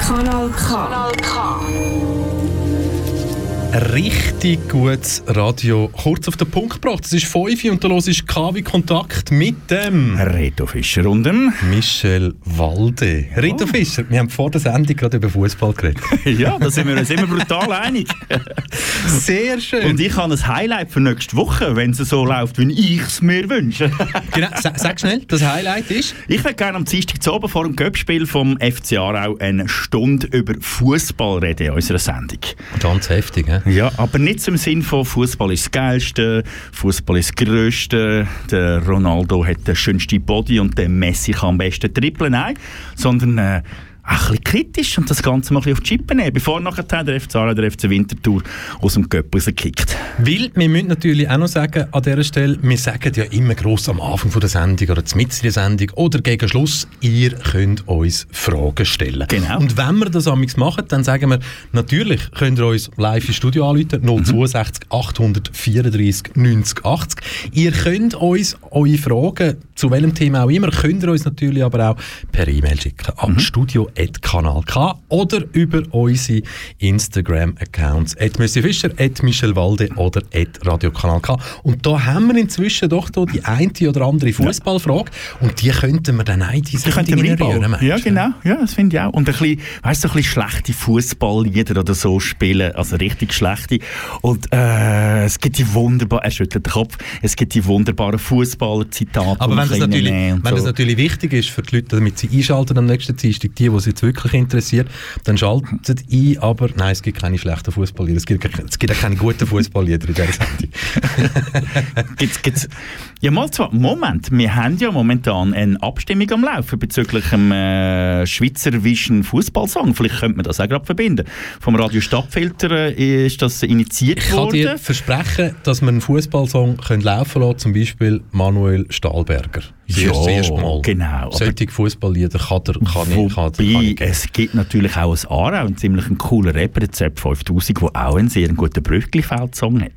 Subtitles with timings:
[0.00, 0.64] Kanal K.
[0.64, 2.17] Kanal K.
[3.78, 5.88] Richtig gutes Radio.
[5.92, 7.04] Kurz auf den Punkt gebracht.
[7.04, 11.22] Es ist 5 Uhr und da los ist KW Kontakt mit dem Reto Fischer und
[11.22, 13.26] dem Michel Walde.
[13.36, 16.02] Reto Fischer, wir haben vor der Sendung gerade über Fußball geredet.
[16.24, 18.08] Ja, da sind wir uns immer brutal einig.
[19.06, 19.90] Sehr schön.
[19.90, 23.22] Und ich habe ein Highlight für nächste Woche, wenn es so läuft, wie ich es
[23.22, 23.90] mir wünsche.
[24.32, 26.16] genau, sag, sag schnell, das Highlight ist?
[26.26, 30.26] Ich würde gerne am Dienstag zu oben vor dem Göppspiel vom FC Aarau eine Stunde
[30.32, 32.40] über Fußball reden in unserer Sendung.
[32.80, 33.67] Ganz heftig, he?
[33.78, 38.86] Ja, aber nicht im Sinn von Fußball ist das Geilste, Fußball ist das Größte, der
[38.86, 42.54] Ronaldo hat den schönsten Body und der Messi kann am besten trippeln, nein,
[42.94, 43.62] sondern äh,
[44.08, 46.82] ein bisschen kritisch und das Ganze mal ein bisschen auf die Chippe nehmen, bevor nachher
[46.82, 48.42] der FC Aarau, der FC Winterthur
[48.80, 49.96] aus dem Göpp rausgekickt.
[50.18, 53.88] Weil, wir müssen natürlich auch noch sagen, an dieser Stelle, wir sagen ja immer gross
[53.88, 58.26] am Anfang von der Sendung oder mitten der Sendung oder gegen Schluss, ihr könnt uns
[58.30, 59.26] Fragen stellen.
[59.28, 59.58] Genau.
[59.58, 61.38] Und wenn wir das amigs machen, dann sagen wir,
[61.72, 67.20] natürlich könnt ihr uns live im Studio anrufen, 062 834 90 80.
[67.52, 71.90] Ihr könnt uns eure Fragen, zu welchem Thema auch immer, könnt ihr uns natürlich aber
[71.90, 71.96] auch
[72.32, 73.40] per E-Mail schicken an mhm.
[73.40, 76.42] studio Kanal K oder über unsere
[76.78, 78.90] Instagram-Accounts at Fischer,
[79.22, 80.22] Michel Walde oder
[80.62, 81.36] Radio Kanal K.
[81.62, 85.10] Und da haben wir inzwischen doch da die eine oder andere Fußballfrage
[85.40, 87.76] und die könnten wir dann auch in diese Sendung rühren.
[87.80, 88.28] Ja, genau.
[88.44, 89.12] Ja, das finde ich auch.
[89.12, 93.78] Und ein bisschen, weißt du, ein bisschen schlechte Fußballlieder oder so spielen, also richtig schlechte.
[94.20, 99.40] Und äh, es gibt die wunderbaren, er schüttelt den Kopf, es gibt die wunderbaren Fußballer-Zitate.
[99.40, 100.50] Aber wenn das, natürlich, wenn so.
[100.50, 103.87] das natürlich wichtig ist für die Leute, damit sie einschalten am nächsten Dienstag, die, die
[103.88, 104.88] jetzt wirklich interessiert,
[105.24, 108.16] dann schaltet ein, aber nein, es gibt keine schlechten Fußballlieder.
[108.16, 110.70] Es gibt, es gibt auch keine guten Fußballlieder in dieser Sendung.
[112.16, 112.68] gibt's, gibt's,
[113.20, 118.26] ja, mal zwar, Moment, wir haben ja momentan eine Abstimmung am Laufen bezüglich dem äh,
[118.26, 119.94] Schweizer Vision Fußballsong.
[119.94, 121.26] Vielleicht könnte man das auch gerade verbinden.
[121.60, 124.54] Vom Radio Stadtfilter äh, ist das initiiert ich worden.
[124.54, 129.62] Ich kann dir versprechen, dass wir einen Fußballsong laufen lassen, zum Beispiel Manuel Stahlberger.
[129.88, 130.82] Ja, erste Mal.
[130.82, 131.30] genau.
[131.30, 135.66] Solche Fußballlieder kann, der, kann, ich, kann, kann ich Es gibt natürlich auch ein Aarau,
[135.66, 139.92] einen ziemlich cooler Rapper, der Z5000, der auch einen sehr guten Brüchli-Feld-Song hat.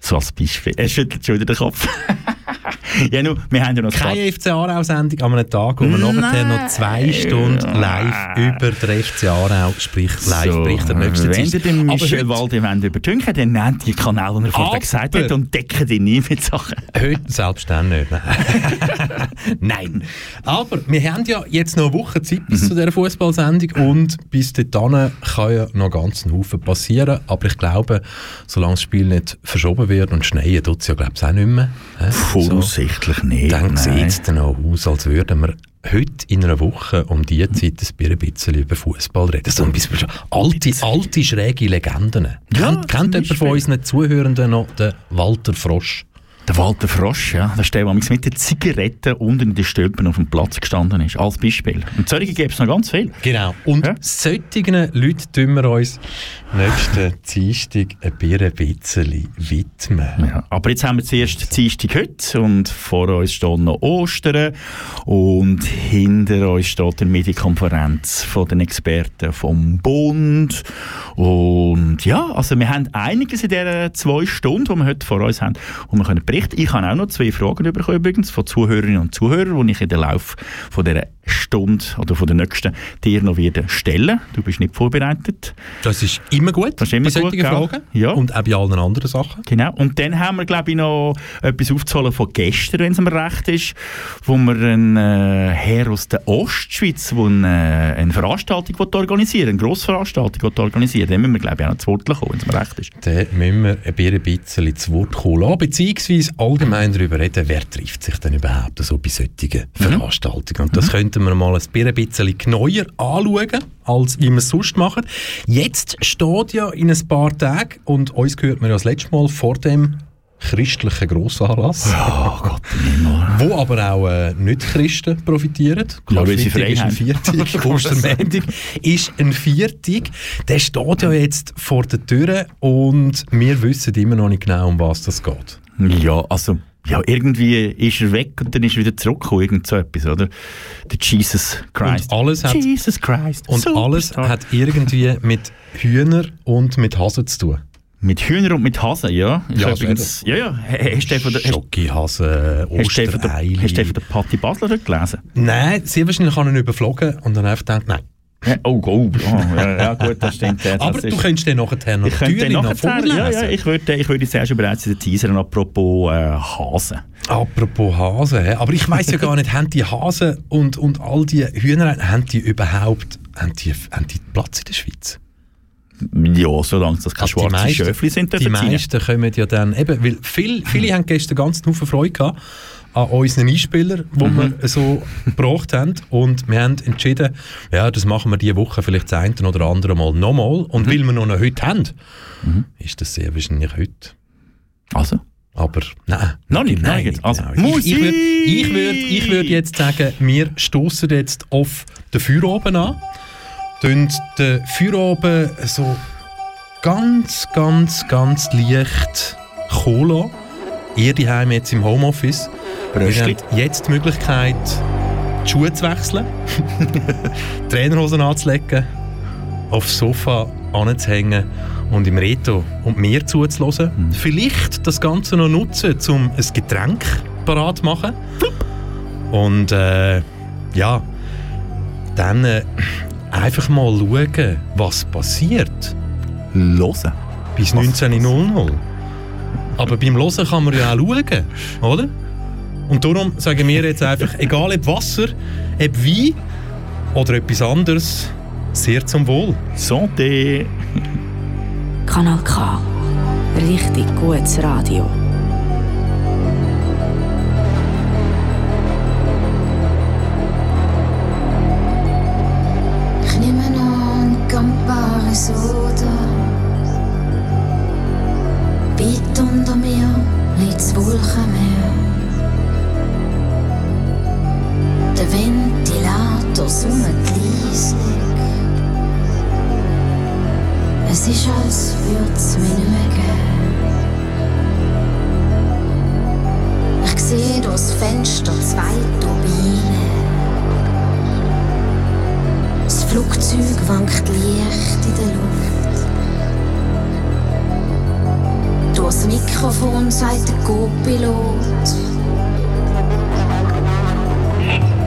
[0.00, 0.72] So als Beispiel.
[0.76, 1.86] Er schüttelt schon wieder den Kopf.
[3.10, 6.44] ja, nur, wir haben ja noch Keine FC Aarau-Sendung an einem Tag, wo wir nachher
[6.44, 11.44] noch zwei Stunden live über den FC Aarau, sprich live so, bricht der nächste Wenn
[11.44, 15.52] ihr den Michel Walde übertünchen dann nehmt die Kanäle, die er vorher gesagt hat, und
[15.52, 16.76] deckt ihn nie mit Sachen.
[16.98, 18.10] Heute selbst dann nicht.
[18.10, 19.28] Nein.
[19.60, 20.04] Nein.
[20.44, 22.68] Aber wir haben ja jetzt noch eine Woche Zeit bis mhm.
[22.68, 27.20] zu dieser Fußballsendung und bis dahin kann ja noch ganz ein Haufen passieren.
[27.26, 28.02] Aber ich glaube,
[28.46, 31.46] solange das Spiel nicht verschoben wird und schneien, tut es ja glaube ich auch nicht
[31.46, 31.70] mehr.
[32.10, 33.52] Voraussichtlich so, nicht.
[33.52, 35.54] Dann sieht es dann auch aus, als würden wir
[35.90, 39.50] heute in einer Woche um diese Zeit ein bisschen über Fußball reden.
[39.50, 42.28] So ein bisschen alte, alte, schräge Legenden.
[42.54, 46.04] Ja, kennt kennt jemand von unseren Zuhörenden noch den Walter Frosch?
[46.48, 50.30] Der Walter Frosch, ja, der der mit der Zigarette unten in den Stülpen auf dem
[50.30, 51.84] Platz gestanden ist, als Beispiel.
[51.98, 53.12] Und solche gibt es noch ganz viel.
[53.20, 53.54] Genau.
[53.66, 53.94] Und ja?
[54.00, 56.00] solchen Leuten tun wir uns
[56.54, 60.08] nächsten Dienstag ein bisschen widmen.
[60.20, 60.42] Ja.
[60.48, 64.54] Aber jetzt haben wir zuerst Dienstag heute und vor uns steht noch Ostern
[65.04, 70.62] und hinter uns steht die Medienkonferenz von den Experten vom Bund
[71.14, 75.42] und ja, also wir haben einiges in diesen zwei Stunden, die wir heute vor uns
[75.42, 75.54] haben,
[75.88, 76.54] und wir können berichten Bericht.
[76.54, 79.88] Ich habe auch noch zwei Fragen bekommen übrigens von Zuhörerinnen und Zuhörern, die ich in
[79.88, 80.36] der Lauf
[80.70, 82.72] von dieser Stunde oder von der nächsten
[83.04, 84.20] dir noch wieder stellen.
[84.32, 85.54] Du bist nicht vorbereitet.
[85.82, 86.80] Das ist immer gut.
[86.80, 87.82] Das ist immer gut, Fragen.
[87.92, 88.12] Ja.
[88.12, 89.42] Und auch bei allen anderen Sachen.
[89.46, 89.72] Genau.
[89.74, 93.48] Und dann haben wir, glaube ich, noch etwas aufzuholen von gestern, wenn es mir recht
[93.48, 93.74] ist,
[94.24, 99.58] wo wir einen äh, Herr aus der Ostschweiz, der eine, äh, eine Veranstaltung organisieren eine
[99.58, 102.54] Grossveranstaltung organisieren Dann müssen wir, glaube ich, auch noch zu Wort kommen, wenn es mir
[102.54, 102.90] recht ist.
[103.02, 108.18] Dann müssen wir ein bisschen zu Wort kommen beziehungsweise allgemein darüber reden, wer trifft sich
[108.18, 109.66] denn überhaupt so bei solchen mhm.
[109.72, 110.68] Veranstaltungen.
[110.68, 110.90] Und das mhm.
[110.90, 115.04] könnten wir mal ein bisschen neuer anschauen, als wie wir es sonst machen.
[115.46, 119.28] Jetzt steht ja in ein paar Tagen, und uns gehört man ja das letzte Mal
[119.28, 119.98] vor dem
[120.40, 121.92] christlichen Grossanlass.
[121.92, 122.62] Oh Gott,
[123.38, 125.88] Wo aber auch äh, Nicht-Christen profitieren.
[126.06, 128.44] Klar, weil sie frei ist ein Viertig, Ostermäntig
[128.82, 130.10] ist ein Viertig.
[130.46, 134.78] Der steht ja jetzt vor der Tür und wir wissen immer noch nicht genau, um
[134.78, 135.58] was das geht.
[135.78, 139.76] Ja, also ja, irgendwie ist er weg und dann ist er wieder zurückgekommen, irgend so
[139.76, 140.28] etwas, oder?
[140.90, 142.10] Der Jesus Christ.
[142.10, 143.48] Und alles hat, Jesus Christ.
[143.48, 143.84] Und Superstar.
[143.84, 147.58] alles hat irgendwie mit Hühner und mit Hasen zu tun.
[148.00, 149.44] Mit Hühner und mit Hasen, ja.
[149.48, 150.56] Ich Ja, übrigens, ja, ja.
[150.56, 153.56] Hast du den von der, Schokihasen, Ostereili.
[153.56, 155.18] hast du von Patti Basler gelesen?
[155.34, 158.00] Nein, sehr wahrscheinlich habe ich ihn überflogen und dann einfach gedacht, nein.
[158.62, 160.64] Oh, oh, oh ja, ja, gut, das stimmt.
[160.64, 163.16] Das Aber du ist, könntest den nachher noch ich vorlesen.
[163.16, 166.98] ja, ja, ich würde, ich würde zuerst bereits den Teaser apropos äh, Hasen.
[167.26, 171.44] Apropos Hasen, aber ich weiß ja gar nicht, haben die Hasen und, und all die
[171.44, 175.18] Hühner, haben die überhaupt haben die, haben die Platz in der Schweiz?
[176.14, 180.16] Ja, solange das keine Also schwarzen Schöfli sind, Die meisten kommen ja dann, eben, weil
[180.22, 182.40] viel, viele haben gestern ganz Haufen Freude gehabt
[183.04, 184.54] an unseren Einspielern, die Mhm.
[184.60, 187.34] wir so gebracht haben und wir haben entschieden,
[187.72, 190.90] ja, das machen wir diese Woche vielleicht das eine oder andere Mal nochmal und Mhm.
[190.90, 191.84] weil wir noch einen heute haben,
[192.78, 194.10] ist das sehr wahrscheinlich heute.
[194.94, 195.20] Also?
[195.54, 196.34] Aber nein.
[196.48, 197.24] Noch nicht, nein, nicht.
[197.24, 197.76] Also, genau.
[197.78, 198.46] Ich, ich würde Musik!
[198.46, 201.84] ich würd, ich würd jetzt sagen, wir stoßen jetzt auf
[202.14, 202.96] den Feueroben an.
[203.80, 204.08] Tun
[204.38, 205.96] den Feueroben so
[206.82, 209.36] ganz, ganz, ganz leicht
[209.70, 210.30] Cola.
[210.98, 212.50] Ihr daheim jetzt im Homeoffice.
[212.92, 213.34] Wir Bröstli.
[213.36, 214.56] haben jetzt die Möglichkeit,
[215.44, 216.26] die Schuhe zu wechseln,
[216.80, 218.84] die Trainerhosen anzulegen,
[219.70, 221.44] aufs Sofa anzuhängen
[221.92, 223.92] und im Reto und mir zuzulassen.
[224.10, 227.04] Vielleicht das Ganze noch nutzen, um ein Getränk
[227.46, 228.12] parat zu machen.
[229.30, 230.20] Und äh,
[230.74, 231.00] ja,
[232.16, 232.62] dann äh,
[233.30, 235.94] einfach mal schauen, was passiert
[236.54, 237.12] Hören.
[237.54, 238.72] bis Was 19.00.
[239.78, 241.44] Aber beim Hören kann man ja auch schauen,
[241.80, 242.08] oder?
[242.88, 245.28] Und darum sagen wir jetzt einfach, egal ob Wasser,
[245.80, 246.34] ob Wein
[247.14, 248.30] oder etwas anderes,
[248.72, 249.54] sehr zum Wohl.
[249.76, 250.66] Santé.
[252.06, 252.80] Kanal K.
[253.56, 255.08] Richtig gutes Radio.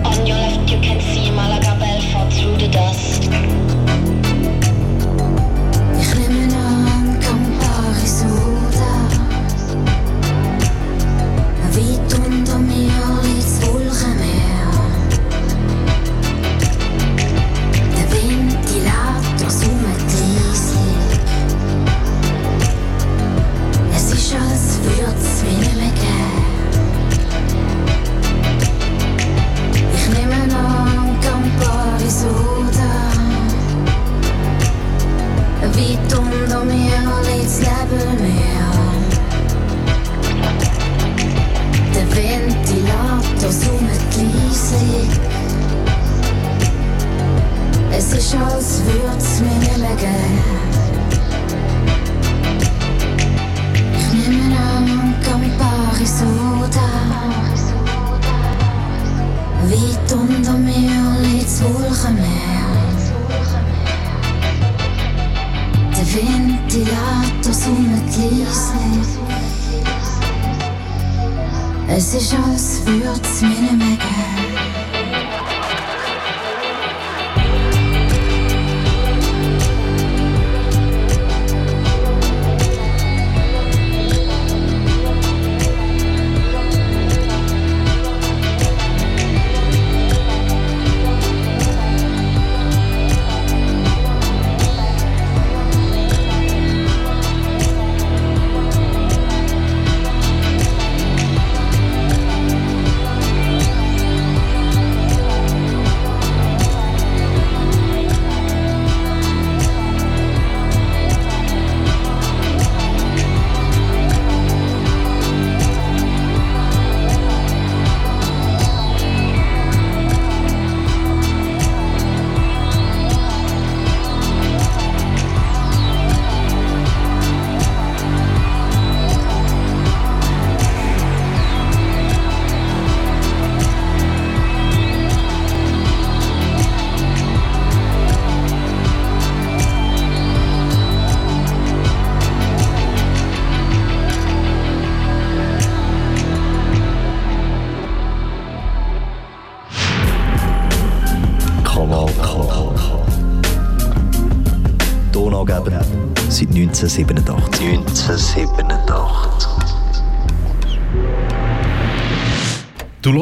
[0.04, 3.61] On your left, you can see Malaga Belfort through the dust.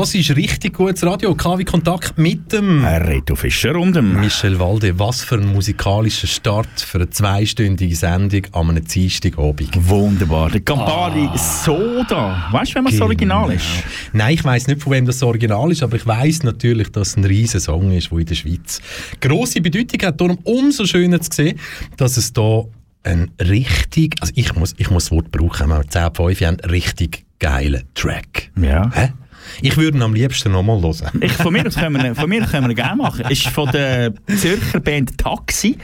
[0.10, 4.98] Du hörst richtig gutes Radio, KW Kontakt mit dem Reto Fischer und dem Michel Walde.
[4.98, 9.70] Was für ein musikalischer Start für eine zweistündige Sendung an einem Dienstagabend.
[9.88, 10.50] Wunderbar.
[10.50, 12.48] Der Campari Soda.
[12.52, 13.68] Weißt du, wenn man das Original ist?
[14.12, 17.18] Nein, ich weiss nicht, von wem das Original ist, aber ich weiss natürlich, dass es
[17.18, 18.82] ein riesen Song ist, der in der Schweiz
[19.22, 20.20] grosse Bedeutung hat.
[20.20, 21.60] Darum umso schöner zu sehen,
[21.98, 22.64] dass es da
[23.04, 26.60] ein richtig, also ich muss, ich muss das Wort brauchen, wenn wir 10 5 haben,
[26.62, 28.50] richtig geilen Track.
[28.60, 28.90] Ja.
[28.94, 29.14] Hä?
[29.62, 31.20] Ich würde ihn am liebsten nochmal hören.
[31.22, 33.26] Ich, von mir aus können wir, von mir aus können wir ihn gerne machen.
[33.30, 35.78] Ist von der Zürcher Band Taxi,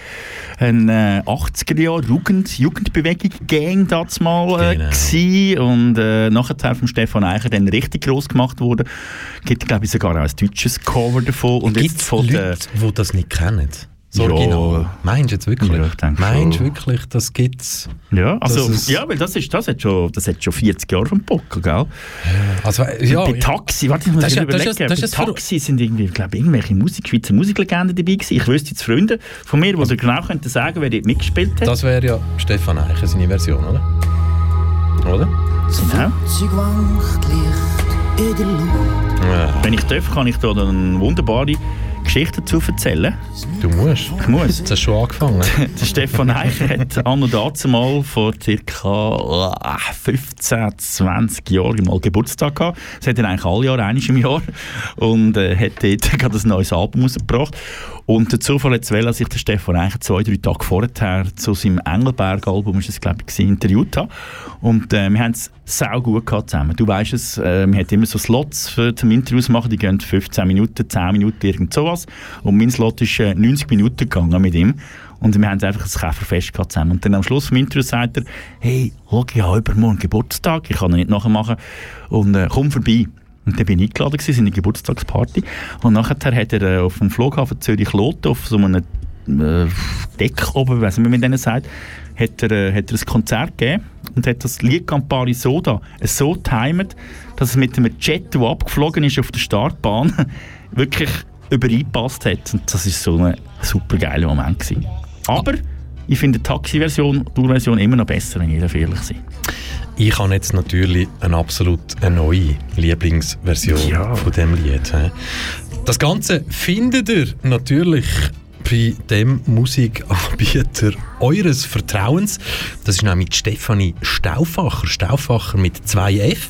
[0.59, 5.65] eine äh, 80er Jahre Jugend, Jugendbewegung Gang damals mal äh, Genau.
[5.69, 8.85] und äh, nachher von Stefan Eicher dann richtig groß gemacht wurde.
[9.45, 12.93] Gibt glaube ich sogar auch ein deutsches Cover davon und Gibt jetzt von Leute, die
[12.93, 13.69] das nicht kennen?
[14.15, 14.31] Das Ja.
[14.31, 14.85] Original.
[15.03, 15.71] Meinst du jetzt wirklich?
[15.71, 17.89] Ja, ich denke Meinst du wirklich, das gibt's?
[18.11, 20.89] ja, also Das ist- ja, weil das ist das hat schon das hat schon 40
[20.91, 21.85] Jahre vom Buckel, gell?
[22.63, 24.63] Also, ja, bei ich- Taxi, warte, ich muss Das ist ja- überlegen.
[24.65, 28.35] das ist ja- das ja- Taxi sind irgendwie, glaube irgendwelche Musik, Schweizer Musiklegenden dabei gewesen.
[28.37, 31.67] Ich wüsste jetzt Freunde von mir, die so genau könnten sagen, wer dort mitgespielt hat.
[31.67, 33.81] das wäre ja Stefan Eicher seine Version, oder?
[35.13, 35.27] Oder?
[35.77, 36.11] genau.
[39.31, 41.53] Ja, Wenn ich darf, kann ich da eine wunderbare
[42.05, 43.13] Geschichte dazu erzählen.
[43.61, 44.11] du musst.
[44.21, 44.59] Ich muss.
[44.59, 45.41] Jetzt hast schon angefangen.
[45.79, 49.55] Der Stefan Eicher hat an und dazu mal vor ca.
[49.63, 52.77] äh, 15, 20 Jahren mal Geburtstag gehabt.
[52.99, 54.41] Das hat er eigentlich alle Jahre, einmal im Jahr.
[54.95, 57.57] Und äh, hat dort gerade ein neues Album rausgebracht.
[58.05, 61.79] Und der Zufall hat wollen, dass ich Stefan Eicher zwei, drei Tage vorher zu seinem
[61.83, 64.09] Engelberg-Album, ist es glaube ich, gewesen, interviewt habe.
[64.61, 66.75] Und äh, wir haben es sau gut gehabt zusammen.
[66.75, 69.99] Du weißt es, äh, wir haben immer so Slots für, zum Interviews machen, die gehen
[69.99, 72.05] 15 Minuten, 10 Minuten, irgend sowas.
[72.43, 74.75] Und mein Slot ist äh, 90 Minuten gegangen mit ihm.
[75.19, 76.91] Und wir haben einfach ein Käferfest gehabt zusammen.
[76.91, 78.23] Und dann am Schluss vom Interview sagt er,
[78.59, 81.55] hey, schau, ich habe übermorgen Geburtstag, ich kann ihn nicht nachmachen.
[82.09, 83.07] Und äh, komm vorbei.
[83.45, 85.43] Und dann bin ich eingeladen gewesen, seine Geburtstagsparty.
[85.83, 88.83] Und nachher hat er äh, auf dem Flughafen Zürich-Lotte auf so einem
[89.27, 89.65] äh,
[90.19, 91.67] Deck oben, wie man denen sagt,
[92.15, 93.83] hat er, äh, hat er ein Konzert gegeben
[94.15, 96.95] und hat das Lied Campari Soda so timet,
[97.35, 100.13] dass es mit einem Jet, der abgeflogen ist auf der Startbahn,
[100.71, 101.09] wirklich
[101.49, 102.53] übereingepasst hat.
[102.53, 104.85] Und das ist so ein super geiler Moment gewesen.
[105.27, 105.53] Aber
[106.07, 109.23] ich finde die Taxi-Version, die Tour-Version immer noch besser, wenn ich ehrlich sein.
[109.97, 114.13] Ich habe jetzt natürlich eine absolut eine neue Lieblingsversion Ja.
[114.15, 114.91] von dem Lied.
[115.85, 118.05] Das Ganze findet ihr natürlich
[118.69, 122.39] bei dem Musikanbieter eures Vertrauens.
[122.83, 124.87] Das ist nämlich Stefanie Stauffacher.
[124.87, 126.47] Stauffacher mit 2F.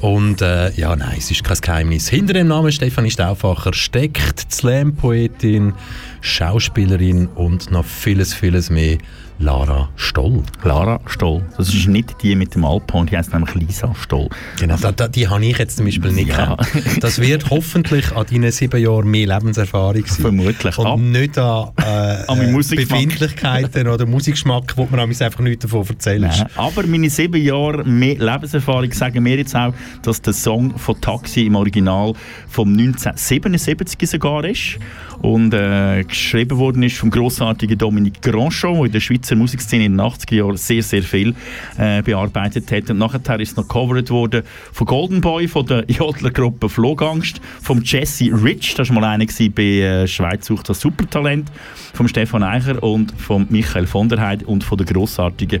[0.00, 2.08] Und äh, ja, nein, es ist kein Geheimnis.
[2.08, 5.74] Hinter dem Namen Stefanie Stauffacher steckt Slam-Poetin,
[6.20, 8.98] Schauspielerin und noch vieles, vieles mehr
[9.40, 10.42] Lara Stoll.
[10.64, 11.42] Lara Stoll.
[11.56, 14.28] Das ist nicht die mit dem Alphorn, die heißt nämlich Lisa Stoll.
[14.58, 16.56] Genau, da, da, die habe ich jetzt zum Beispiel nicht Ja.
[16.56, 17.02] gekannt.
[17.04, 20.22] Das wird hoffentlich an deinen sieben Jahren mehr Lebenserfahrung sein.
[20.22, 20.76] Vermutlich.
[20.78, 22.52] Und Ab- nicht an, äh, An.
[22.52, 26.46] Befindlichkeiten oder Musikgeschmack, wo man einfach nichts davon erzählt.
[26.56, 31.46] Aber meine sieben Jahre mehr Lebenserfahrung sagen mir jetzt auch, dass der Song von Taxi
[31.46, 32.12] im Original
[32.48, 34.78] vom 1977 sogar ist
[35.22, 39.96] und äh, geschrieben worden ist vom grossartigen Dominique Grandchon, der in der Schweizer Musikszene in
[39.96, 41.34] den 80er Jahren sehr, sehr viel
[41.76, 42.90] äh, bearbeitet hat.
[42.90, 48.30] Und nachher ist noch covered worden von Golden Boy, von der Jodlergruppe Flogangst, vom Jesse
[48.32, 51.50] Rich, das war mal einer gewesen bei äh, Schweiz sucht das Supertalent,
[51.94, 55.60] vom Stefan Eicher und von Michael von der Heid und von der grossartigen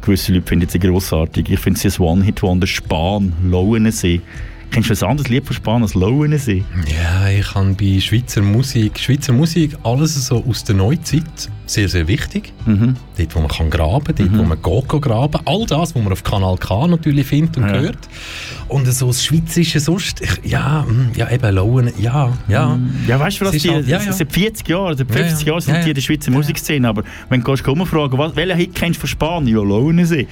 [0.00, 1.50] gewisse Leute finden sie grossartig.
[1.50, 2.66] Ich finde sie ein One-Hit-Wonder.
[2.66, 4.20] Spahn, Lauenensee.
[4.70, 6.62] Kennst du ein anderes Lied von Spahn als Lauenensee?
[6.86, 12.08] Ja, ich habe bei Schweizer Musik, Schweizer Musik, alles so aus der Neuzeit, sehr, sehr
[12.08, 12.52] wichtig.
[12.66, 12.96] Mhm.
[13.16, 15.40] Dort, wo man kann graben, dort, wo man geht graben.
[15.44, 17.80] All das, was man auf Kanal K natürlich findet und Ja.
[17.80, 17.98] hört.
[18.68, 22.78] Und so das Schweizerische sonst, ich, ja, mm, ja, eben Lauen, ja, ja.
[23.06, 24.12] Ja, weißt du, was die, halt- ja, ja.
[24.12, 25.52] seit 40 Jahren, seit Ja, 50 ja.
[25.52, 26.88] Jahren sind die in der Schweizer Musikszene.
[26.88, 29.46] Aber wenn du gehst, fragen, was, welchen Hit kennst du von Spahn?
[29.46, 30.26] Ja, Lauenensee.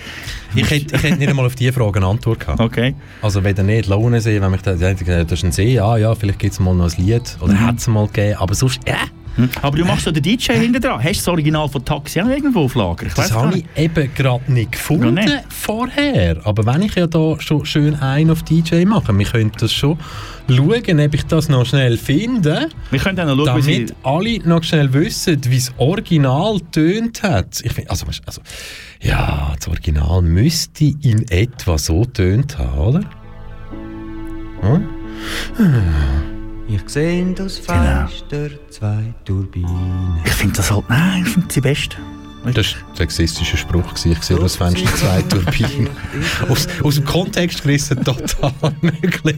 [0.55, 2.61] Ich hätte, ich hätte nicht einmal auf diese Frage eine Antwort gehabt.
[2.61, 2.95] Okay.
[3.23, 6.53] Also wenn nicht Launensee, wenn mich da, das ist ein See, ja, ja, vielleicht gibt
[6.55, 7.61] es mal noch ein Lied oder Mhm.
[7.67, 8.95] hat es mal gegeben, aber sonst, ja,
[9.39, 9.49] Hm.
[9.63, 10.99] Aber du machst so den DJ hinten dran.
[11.03, 13.07] Hast du das Original von Taxi auch irgendwo auf Lager?
[13.07, 15.45] Ich das habe ich eben gerade nicht gefunden Ja, nicht.
[15.49, 16.41] vorher.
[16.45, 19.97] Aber wenn ich ja da schon schön ein auf DJ mache, wir können das schon
[20.49, 24.39] schauen, ob ich das noch schnell finde, Wir können dann noch schauen, wie damit alle
[24.41, 27.61] noch schnell wissen, wie das Original tönt hat.
[27.63, 28.41] Ich find, also, also,
[29.01, 33.01] ja, das Original müsste in etwa so tönt haben, oder?
[34.63, 34.89] Hm?
[36.69, 38.07] Ich sehe aus Genau.
[38.07, 40.19] Fenster zwei Turbinen.
[40.25, 40.89] Ich finde das halt...
[40.89, 41.97] Nein, ich finde sie best.
[42.55, 43.89] Das war ein sexistischer Spruch.
[43.89, 44.13] gewesen.
[44.13, 45.89] Ich sehe das Fenster zwei Turbinen.
[46.49, 49.37] aus, aus dem Kontext gerissen, total möglich.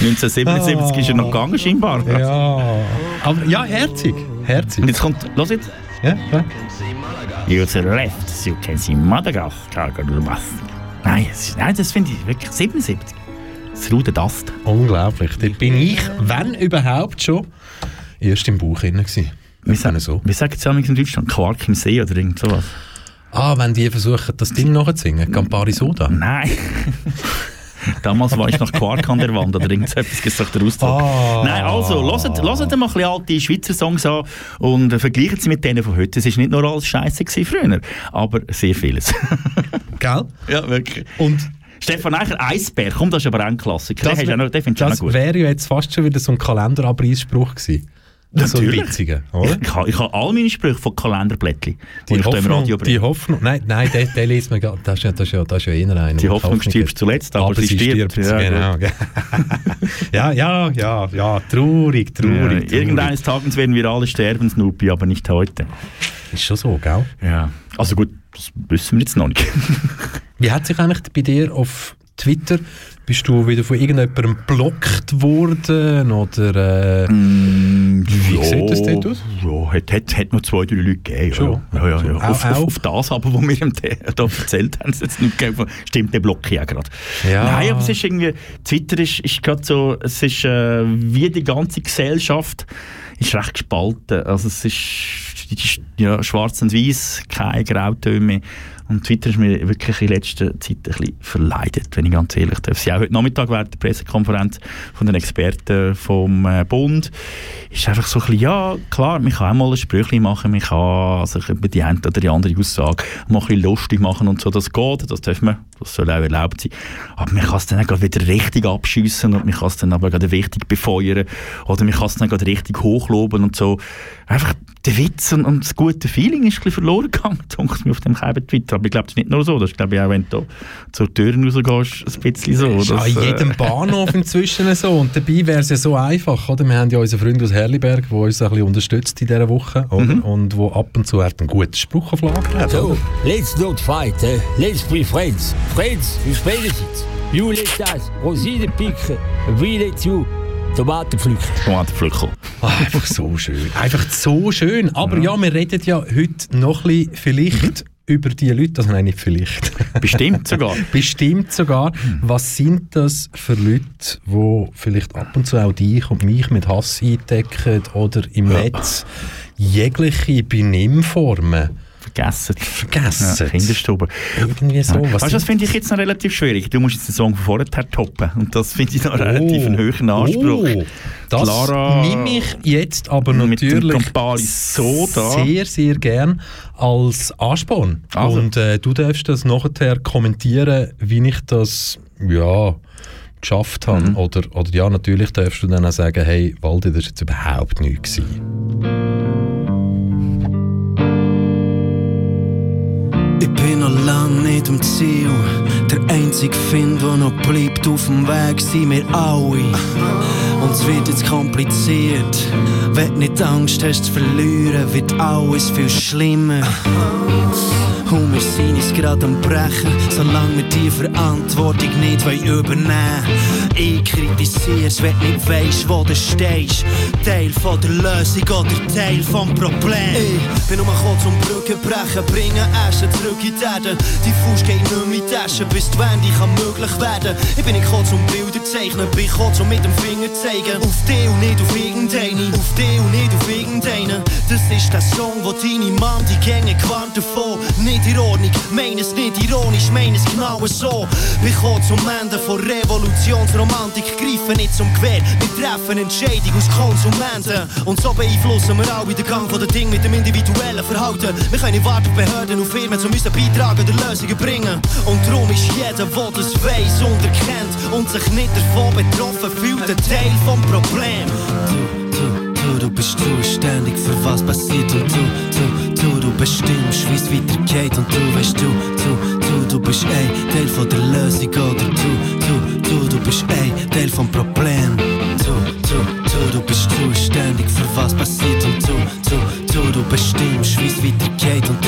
[0.00, 0.98] 1977 Ah.
[1.00, 2.06] ist er noch gegangen, scheinbar.
[2.08, 2.78] Ja.
[3.22, 4.14] Aber ja, herzig.
[4.44, 4.82] Herzig.
[4.82, 5.70] Und jetzt kommt, los jetzt.
[6.02, 6.44] Ja, ja.
[7.46, 9.90] You left, you can see Madagascar.
[11.04, 11.26] Nein,
[11.58, 12.98] nein das finde ich wirklich 77.
[13.92, 14.52] Ruder Dast.
[14.64, 15.32] Unglaublich.
[15.40, 17.46] Dort bin ich, wenn überhaupt schon,
[18.20, 19.30] erst im Bauch drin gewesen.
[19.64, 20.20] Wir sagen, so.
[20.24, 22.64] wir sagen es ja in Deutschland Quark im See oder irgend sowas.
[23.32, 26.08] Ah, wenn die versuchen, das Ding nachzusingen, Campari Soda.
[26.08, 26.50] Nein.
[28.02, 30.62] Damals war ich noch Quark an der Wand oder irgend so etwas, das sagt der
[30.62, 31.02] Ausdruck.
[31.02, 31.42] Ah.
[31.44, 34.22] Nein, also, hört, hört mal ein bisschen alte Schweizer Songs an
[34.58, 36.18] und äh, vergleicht sie mit denen von heute.
[36.18, 37.80] Es war nicht nur alles Scheiße früher,
[38.12, 39.12] aber sehr vieles.
[39.98, 40.24] Gell?
[40.48, 41.04] ja, wirklich.
[41.18, 41.50] Und
[41.84, 44.14] Stefan Eicher, Eisbär, komm, das ist aber auch ein Klassiker.
[44.14, 47.54] Den, ja noch, den auch das wäre ja jetzt fast schon wieder so ein Kalenderabreißspruch
[47.54, 47.88] gewesen.
[48.36, 48.80] So Natürlich.
[48.80, 49.56] witziger, oder?
[49.62, 52.98] Ich habe, ich habe all meine Sprüche von Kalenderblättchen, die, Die Hoffnung, die.
[52.98, 55.58] Hoffnung, nein, nein, den, den liest man gar, das ist ja, das ist ja, das
[55.58, 56.12] ist ja einer.
[56.14, 56.64] Die der Hoffnung hat.
[56.64, 58.16] stirbt zuletzt, aber, sie stirbt.
[58.16, 58.76] Ja, genau.
[60.12, 62.50] ja, ja, ja, ja, traurig, Ja, traurig.
[62.50, 62.72] traurig.
[62.72, 65.66] irgendeines Tages werden wir alle sterben, Snoopy, aber nicht heute.
[66.34, 67.04] Ist schon so, gell?
[67.22, 67.50] Ja.
[67.78, 69.44] Also gut, das wissen wir jetzt noch nicht.
[70.38, 72.58] Wie hat sich eigentlich bei dir auf Twitter,
[73.06, 79.22] bist du wieder von irgendjemandem blockt worden oder äh, wie sieht das dort aus?
[79.42, 81.34] Ja, hat, hat, hat noch zwei, drei Leute gegeben.
[81.34, 81.62] Schon?
[81.72, 82.14] Ja, ja, ja.
[82.14, 82.66] Auf, Auch- auf, auch?
[82.66, 83.72] auf das aber, was wir ihm
[84.14, 85.66] da erzählt haben, es jetzt nicht gegeben.
[85.86, 86.88] Stimmt, der blockiert ja gerade.
[87.28, 87.44] Ja.
[87.44, 91.42] Nein, aber es ist irgendwie, Twitter ist, ist gerade so, es ist äh, wie die
[91.42, 92.64] ganze Gesellschaft
[93.18, 94.22] ist recht gespalten.
[94.24, 98.40] Also es ist, ja, schwarz und weiß, keine Grautöne.
[98.86, 102.58] Und Twitter ist mir wirklich in letzter Zeit ein bisschen verleidet, wenn ich ganz ehrlich
[102.60, 102.78] darf.
[102.78, 104.60] Sie auch heute Nachmittag während der Pressekonferenz
[104.92, 107.10] von den Experten vom äh, Bund
[107.70, 110.60] ist einfach so ein bisschen, ja, klar, man kann auch mal ein Sprüchchen machen, man
[110.60, 114.42] kann sich über die eine oder die andere Aussage mal ein bisschen lustig machen und
[114.42, 116.72] so, das geht, das darf man, das soll auch erlaubt sein.
[117.16, 120.10] Aber man kann es dann auch wieder richtig abschiessen und man kann es dann aber
[120.10, 121.26] gerade richtig befeuern
[121.66, 123.78] oder man kann es dann gerade richtig hochloben und so.
[124.26, 124.54] Einfach
[124.86, 128.00] der Witz und, und das gute Feeling ist ein bisschen verloren gegangen, denke mir auf
[128.00, 128.76] dem Scheiben Twitter.
[128.76, 130.46] Aber ich glaube, das ist nicht nur so, das ist glaube ich auch, wenn du
[130.92, 132.68] zur Tür rausgehst, ein bisschen so.
[132.68, 134.90] ist dass, an äh, jedem Bahnhof inzwischen so.
[134.90, 136.64] Und dabei wäre es ja so einfach, oder?
[136.64, 139.86] Wir haben ja unseren Freund aus Herliberg, der uns ein bisschen unterstützt in dieser Woche,
[139.90, 140.16] oder?
[140.16, 140.22] Mhm.
[140.22, 143.80] Und wo ab und zu hat einen guten Spruch auf Lager hat, So, let's not
[143.80, 144.40] fight, eh?
[144.58, 145.54] let's be friends.
[145.74, 147.36] Friends, wie spielen sie?
[147.36, 149.16] You let us Rosinen picken,
[149.58, 150.24] we let you
[150.76, 151.44] Tomaten pflücken.
[151.64, 152.30] Tomatenpflückel.
[152.60, 153.70] Ah, einfach so schön.
[153.80, 154.92] Einfach so schön.
[154.96, 159.04] Aber ja, wir reden ja heute noch ein bisschen vielleicht über die Leute, also nein,
[159.04, 159.72] nicht vielleicht.
[160.00, 160.74] Bestimmt sogar.
[160.90, 161.92] Bestimmt sogar.
[162.22, 166.66] Was sind das für Leute, die vielleicht ab und zu auch dich und mich mit
[166.66, 169.06] Hass eindecken oder im Netz
[169.56, 171.70] jegliche Benimmformen
[172.14, 172.54] Vergessen.
[172.56, 173.36] vergessen?
[173.38, 174.08] Ja, Kinderstube.
[174.38, 174.94] Irgendwie so.
[175.12, 176.70] Was Weißt du, das finde ich jetzt noch relativ schwierig.
[176.70, 178.30] Du musst jetzt den Song von vorher toppen.
[178.36, 180.68] Und das finde ich noch relativ einen höheren Anspruch.
[180.74, 180.84] Oh,
[181.28, 184.02] das Clara nehme ich jetzt aber natürlich
[184.38, 185.44] Soda.
[185.44, 186.40] sehr, sehr gern
[186.76, 188.04] als Ansporn.
[188.14, 188.38] Also.
[188.38, 192.74] Und äh, du darfst das nachher kommentieren, wie ich das ja,
[193.40, 194.10] geschafft habe.
[194.10, 194.16] Mhm.
[194.16, 197.80] Oder, oder ja, natürlich darfst du dann auch sagen, hey, Waldi, das war jetzt überhaupt
[197.80, 198.16] nichts.
[198.16, 199.53] gewesen.
[203.44, 205.28] Ich bin noch lang nicht am Ziel.
[205.90, 209.66] Der einzige Find, der noch bleibt auf dem Weg, sind wir alle.
[210.62, 212.42] Und es wird jetzt kompliziert.
[212.92, 216.62] Wenn du nicht Angst hast zu verlieren, wird alles viel schlimmer.
[218.10, 223.24] Und wir sind uns gerade am Brechen, solange wir die Verantwortung nicht wollen übernehmen
[223.76, 226.84] Ich kritisier's, wenn du nicht weisst, wo du stehst.
[227.24, 230.14] Teil von der Lösung oder Teil vom Problem.
[230.56, 233.96] Ich bin nur gekommen zum Brücken brechen, bringen Asche zurück in die Erde.
[234.24, 237.36] Die Fuß geht nicht mehr in Tasche, bis die Wende kann möglich werden.
[237.56, 240.80] Ich bin nicht gekommen zum Bilder zeichnen, bin gekommen zum mit dem Finger zeigen.
[240.80, 244.22] Auf die und nicht auf irgendeine, auf die und nicht auf irgendeinen.
[244.48, 247.58] Das ist der Song, wo deine Mann die Gänge gewarnt davon.
[247.78, 251.08] Nicht in Ordnung, mein es nicht ironisch, mein es genau so.
[251.42, 252.60] Wir kommen zum Ende von
[253.64, 255.20] Revolutionsromantik, greifen nicht zum Gewehr.
[255.40, 257.68] Wir treffen Entscheidung aus Konsumenten.
[257.84, 261.34] Und so beeinflussen wir alle den Gang von den mit dem individuellen Verhalten.
[261.50, 264.80] Wir können nicht warten Behörden und Firmen, um unseren Beitrag an der Lösungen bringen.
[265.06, 269.88] Und darum ist jeder, der das weiss und erkennt und sich nicht davon betroffen fühlt,
[269.88, 271.26] ein Teil vom Problem.
[272.10, 277.14] Du, du, du bist zuständig für was passiert und du, du, du, du bestimmst, wie
[277.14, 281.48] es weitergeht und du weißt, du, du, du, du bist ein Teil von der Lösung
[281.48, 284.96] oder du, du, du, du bist ein Teil vom Problem.
[284.96, 285.52] Du,
[285.88, 285.98] du,
[286.30, 288.94] du, du bist zuständig für was passiert und du,
[289.30, 289.63] du,
[289.94, 291.84] du, du bestimmst, wie es weitergeht und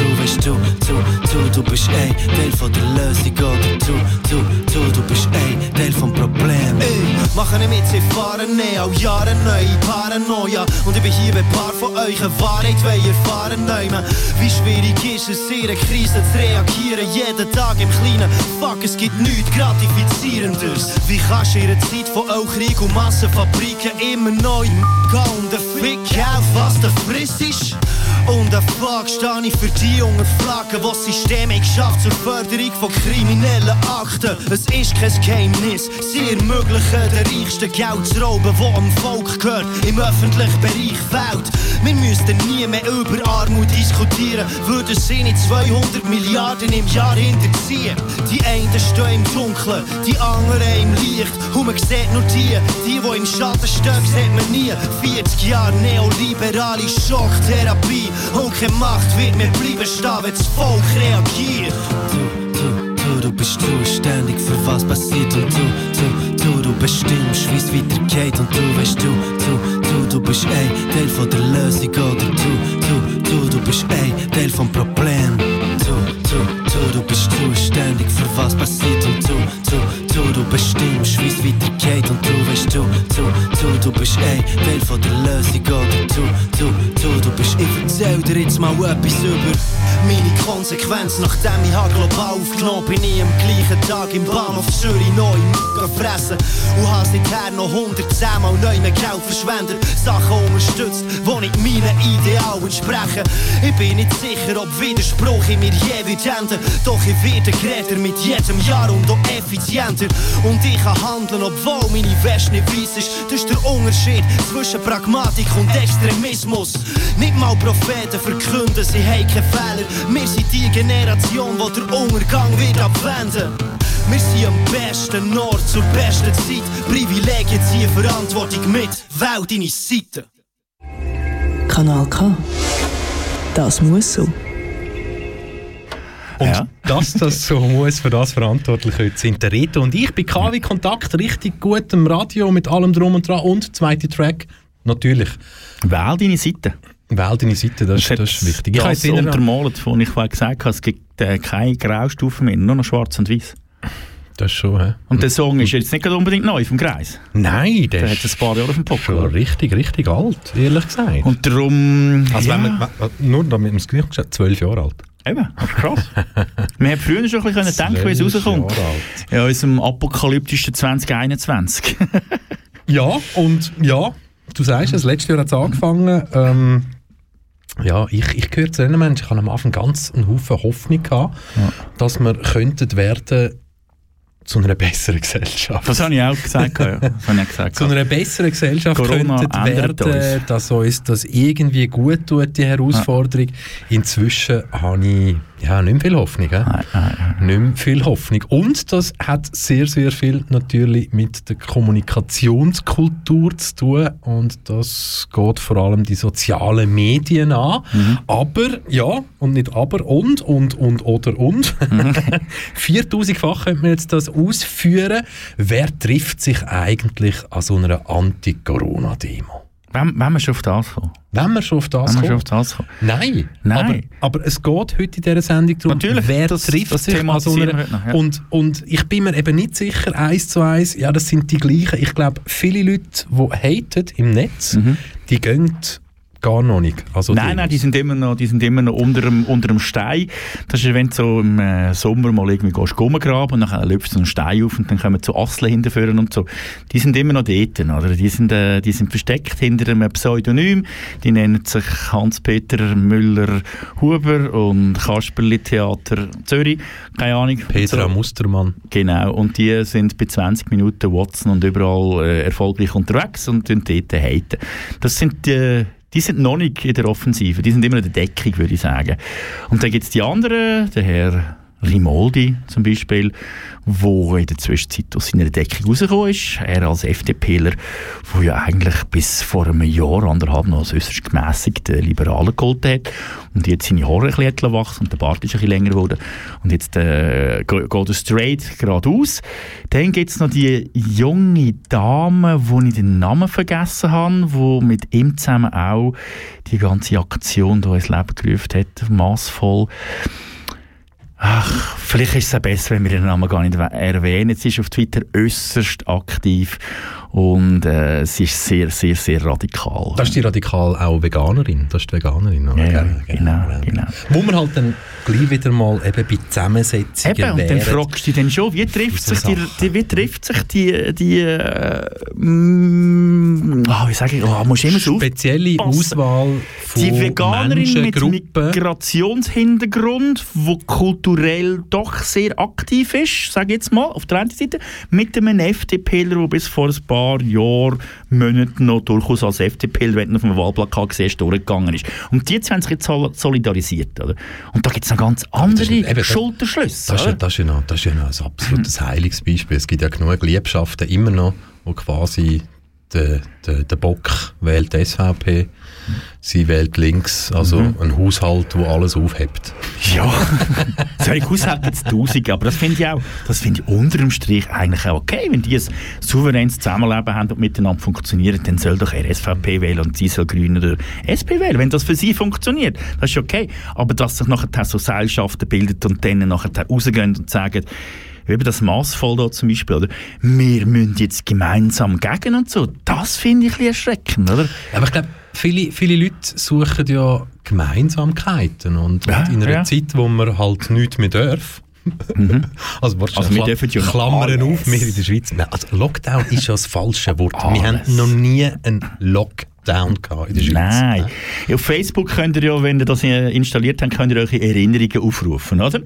[1.57, 3.95] du bist ein Teil von der Lösung oder du,
[4.29, 4.39] du,
[4.73, 6.81] du, du bist ein Teil vom Problem.
[6.81, 10.65] Ey, machen nicht mit, sie fahren ne, all Jahre neue Paranoia.
[10.85, 14.05] Und ich bin hier, ein paar von euch eine Wahrheit wollen erfahren nehmen.
[14.41, 18.31] Wie schwierig ist es, in einer Krise zu reagieren, jeden Tag im Kleinen.
[18.61, 20.95] Fuck, es gibt nichts Gratifizierendes.
[21.09, 26.07] Wie kannst du in einer Zeit von auch Krieg und Massenfabriken immer neu und den
[26.07, 27.77] Fick auf, was der Friss ist?
[28.27, 32.11] Und ein Fuck stehe ich für die jungen Flaggen, die das System hat geschafft zur
[32.13, 34.37] Förderung von kriminellen Akten.
[34.51, 39.67] Es ist kein Geheimnis, sie ermöglichen den reichsten Geld zu rauben, wo am Volk gehört,
[39.87, 41.51] im öffentlichen Bereich fällt.
[41.85, 47.97] Wir müssten nie mehr über Armut diskutieren, würden sie nicht 200 Milliarden im Jahr hinterziehen.
[48.31, 51.33] Die einen stehen im Dunkeln, die anderen im Licht.
[51.55, 54.73] Und man sieht nur die, die, die im Schatten stehen, sieht man nie.
[55.03, 61.75] 40 Jahre neoliberale Schocktherapie und keine Macht wird mehr bleiben stehen, wenn das Volk reagiert.
[62.11, 65.65] Du, du, du, du bist zuständig für was passiert und du,
[65.99, 70.47] du, du, du bestimmst, wie es weitergeht und du weißt du, du, du, du bist
[70.47, 72.53] ein Teil von der Lösung oder du,
[72.87, 75.37] du, du, du bist ein Teil vom Problem.
[75.39, 75.95] Du,
[76.29, 79.35] du, du, du bist zuständig für was passiert und du,
[79.71, 82.85] du, du, du bestimmst, wie es weitergeht und du weißt du,
[83.15, 83.23] du,
[83.61, 86.23] du, du bist ein Teil von der Lösung oder du,
[86.59, 89.53] du, du, du bist, ich erzähl dir jetzt mal etwas über
[90.07, 95.13] meine Konsequenz, nachdem ich hab global aufgenommen bin ich am gleichen Tag im Bahnhof Zürich
[95.17, 95.37] neu
[95.81, 96.37] gefressen
[96.79, 101.97] und habe seither noch 110 Mal neu mehr Geld verschwendet, Sachen unterstützt, die nicht meinen
[102.01, 103.23] Idealen entsprechen.
[103.63, 107.99] Ich bin nicht sicher, ob Widerspruch in mir je wird enden, doch ich werde geredet
[107.99, 110.07] mit jedem Jahr und auch effizienter.
[110.45, 113.11] Und ich kann handeln, obwohl meine Wäsche nicht weiss ist.
[113.31, 116.75] Das ist der Unterschied zwischen Pragmatik und Extremismus.
[117.19, 119.87] Nicht mal Propheten verkünden, sie haben keine Fehler.
[120.09, 123.53] Wir sind die Generation, die der Untergang wird abwenden.
[124.09, 126.63] Wir sind am besten Ort zur besten Zeit.
[126.89, 128.91] Privilegien ziehen Verantwortung mit.
[129.19, 130.27] Wähl deine Seite.
[131.69, 132.37] Kanal K.
[133.55, 134.29] Das muss so.
[136.39, 136.67] Und Ja.
[136.83, 140.61] dass das so muss, für das verantwortlich heute sind der Reto und ich bei KW
[140.61, 144.47] Kontakt richtig gut im Radio mit allem drum und dran und zweite Track
[144.85, 145.29] natürlich.
[145.83, 146.75] Wähl deine Seite.
[147.09, 148.77] Wähl deine Seite, das, das ist wichtig.
[148.77, 152.57] Ich habe Das erinnert- untermalt, wo ich gesagt habe, es gibt äh, keine Graustufen mehr,
[152.57, 153.55] nur noch schwarz und weiß.
[154.37, 154.95] das ist schon, hä?
[155.09, 157.19] Und der Song ist jetzt nicht unbedingt neu vom Kreis.
[157.33, 159.33] Nein, der Der hat ist ein paar Jahre auf dem schon Poker.
[159.33, 161.25] richtig, richtig alt, ehrlich gesagt.
[161.25, 162.27] Und darum...
[162.35, 162.89] also ja, wenn man,
[163.21, 164.97] nur damit man es gleich gesagt zwölf Jahre alt.
[165.27, 166.11] Eben, das ist krass.
[166.79, 168.73] wir haben früher schon ein bisschen denken, wie es rauskommt.
[169.31, 171.97] Ja, in unserem apokalyptischen 2021.
[172.89, 174.15] Ja, und ja,
[174.55, 176.23] du sagst es, letztes Jahr hat es angefangen.
[176.33, 176.85] Ähm,
[177.83, 181.03] ja, ich, ich gehöre zu den Menschen, ich hatte am Anfang ganz einen Haufen Hoffnung,
[181.03, 181.37] gehabt,
[181.99, 183.59] dass wir könnten werden
[184.47, 185.89] zu einer besseren Gesellschaft.
[185.89, 186.79] Das habe ich auch gesagt.
[186.79, 186.99] Ja.
[186.99, 187.77] Das habe ich gesagt.
[187.77, 190.47] zu einer besseren Gesellschaft Corona ändert werden, uns.
[190.47, 193.49] dass uns das irgendwie gut tut, die Herausforderung.
[193.91, 196.49] Inzwischen habe ich ja, nicht mehr viel Hoffnung.
[196.51, 196.57] He?
[196.57, 197.47] Nein, nein, nein.
[197.47, 198.45] Nicht mehr viel Hoffnung.
[198.49, 204.11] Und das hat sehr, sehr viel natürlich mit der Kommunikationskultur zu tun.
[204.21, 207.83] Und das geht vor allem die sozialen Medien an.
[208.27, 211.75] Aber, ja, und nicht aber, und, und, und, oder, und.
[212.77, 215.25] 4000-fach könnte man jetzt das ausführen.
[215.57, 219.66] Wer trifft sich eigentlich an so einer Anti-Corona-Demo?
[219.99, 221.11] Wenn, wenn wir schon auf das kommen.
[221.33, 222.37] Wenn wir schon auf das Wenn wir schon kommen.
[222.37, 222.89] auf das kommen.
[223.01, 224.09] Nein, Nein.
[224.21, 227.29] Aber, aber es geht heute in dieser Sendung darum, Natürlich, wer das- trifft das sich
[227.29, 227.73] an so einer...
[227.87, 228.13] noch, ja.
[228.15, 231.59] und, und ich bin mir eben nicht sicher, eins zu eins, ja, das sind die
[231.59, 231.99] gleichen.
[232.03, 234.79] Ich glaube, viele Leute, die haten im Netz,
[235.31, 235.77] die gehen
[236.47, 237.05] gar noch nicht.
[237.13, 237.35] Also.
[237.35, 240.29] Nein, nein, die sind immer noch, die sind immer noch unter dem, unter dem Stein.
[240.69, 244.15] Das ist, wenn du so im äh, Sommer mal irgendwie gehst, rumgraben und dann läufst
[244.15, 246.47] du einen Stein auf und dann kommen so Asseln hinterführen und so.
[246.93, 248.15] Die sind immer noch dort, oder?
[248.15, 250.87] Die sind, äh, die sind versteckt hinter einem Pseudonym.
[251.25, 256.79] Die nennen sich Hans-Peter Müller-Huber und Kasperli Theater Zürich.
[257.19, 257.59] Keine Ahnung.
[257.69, 258.09] Petra So.
[258.09, 258.75] Mustermann.
[258.91, 264.13] Genau, und die sind bei 20 Minuten Watson und überall äh, erfolgreich unterwegs und dort
[264.13, 264.59] haten.
[265.01, 268.13] Das sind die, die sind noch nicht in der Offensive, die sind immer in der
[268.13, 269.17] Deckung, würde ich sagen.
[269.71, 273.33] Und dann gibt es die anderen, der Herr Rimoldi zum Beispiel,
[273.85, 276.59] wo in der Zwischenzeit aus seiner Deckung rausgekommen ist.
[276.65, 277.73] Er als FDPler,
[278.35, 283.13] der ja eigentlich bis vor einem Jahr, anderthalb noch als äußerst gemäßigte Liberalen gehalten hat
[283.55, 286.19] und jetzt seine Haare ein bisschen wachsen und der Bart ist ein bisschen länger geworden
[286.65, 289.43] und jetzt äh, ge- geht er straight geradeaus.
[289.91, 295.15] Dann gibt es noch die junge Dame, wo ich den Namen vergessen habe, die mit
[295.15, 296.15] ihm zusammen auch
[296.69, 299.87] die ganze Aktion hier ins Leben gerufen hat, massvoll.
[301.39, 304.57] Ach, vielleicht ist es auch besser, wenn wir den Namen gar nicht erwähnen.
[304.57, 306.79] Sie ist auf Twitter äußerst aktiv
[307.37, 310.15] und äh, sie ist sehr, sehr, sehr radikal.
[310.17, 311.87] Das ist die radikal auch Veganerin.
[311.91, 312.67] Das ist die Veganerin.
[312.67, 312.83] oder?
[312.83, 313.23] ja, Gell?
[313.27, 314.05] genau, genau.
[314.31, 314.95] Wo man halt dann
[315.27, 318.87] gleich wieder mal eben bei Zusammensetzungen Eben, und dann fragst du dich dann schon, wie
[318.87, 324.43] trifft sich die, die, wie trifft sich die, die äh, mm, ah, wie sage ich,
[324.43, 326.19] oh, musst du immer so spezielle aufpassen.
[326.19, 326.49] Auswahl
[326.87, 328.67] von die Veganerin mit Menschengruppen.
[328.69, 334.79] Migrationshintergrund, wo kulturell doch sehr aktiv ist, sage ich jetzt mal, auf der einen Seite,
[335.11, 337.99] mit einem FDPler, der bis vor ein paar Jahren,
[338.31, 342.07] Monaten noch durchaus als FDPler, wenn du auf dem Wahlplakat siehst, durchgegangen ist.
[342.31, 344.19] Und die zwei haben sich jetzt sol- solidarisiert.
[344.21, 344.35] Oder?
[344.73, 347.13] Und da gibt es noch ganz andere eben, Schulterschlüsse.
[347.13, 347.39] Das ist, ja, oder?
[347.39, 349.77] das, ist ja noch, das ist ja noch ein absolutes Heiligsbeispiel.
[349.77, 352.63] Es gibt ja genug Liebschaften immer noch, wo quasi
[353.13, 355.69] der, der, der Bock wählt die SVP,
[356.41, 359.75] sie wählt links, also ein Haushalt, wo alles aufhebt.
[360.15, 360.33] Ja,
[361.19, 364.31] solche Haushalte gibt es tausende, aber das finde ich auch, das finde ich unter dem
[364.31, 365.49] Strich eigentlich auch okay.
[365.51, 365.83] Wenn die ein
[366.21, 370.47] souveränes Zusammenleben haben und miteinander funktionieren, dann soll doch er SVP wählen und sie soll
[370.47, 371.79] Grüne oder SP wählen.
[371.79, 373.69] Wenn das für sie funktioniert, das ist okay.
[373.95, 377.85] Aber dass sich nachher so Seilschaften bildet und dann nachher rausgehen und sagen,
[378.47, 380.09] wie eben das Massvoll da zum Beispiel, oder?
[380.41, 382.87] Wir müssen jetzt gemeinsam gegen und so.
[383.05, 384.69] Das finde ich ein bisschen erschreckend, oder?
[384.95, 389.85] Aber ich glaube, viele, viele Leute suchen ja Gemeinsamkeiten und, Ja, und in einer ja.
[389.85, 391.83] Zeit, wo man halt nichts mehr darf,
[393.01, 394.63] also, wahrscheinlich Also wir dürfen ja Klammern alles.
[394.63, 395.53] auf, wir in der Schweiz.
[395.53, 397.55] Nein, also Lockdown ist ja das falsche Wort.
[397.55, 398.09] Wir haben Alles.
[398.09, 401.01] noch nie einen Lockdown gehabt in der Schweiz.
[401.01, 401.27] Nein.
[401.69, 405.19] Ja, Auf Facebook könnt ihr ja, wenn ihr das installiert habt, könnt ihr eure Erinnerungen
[405.21, 406.01] aufrufen, oder?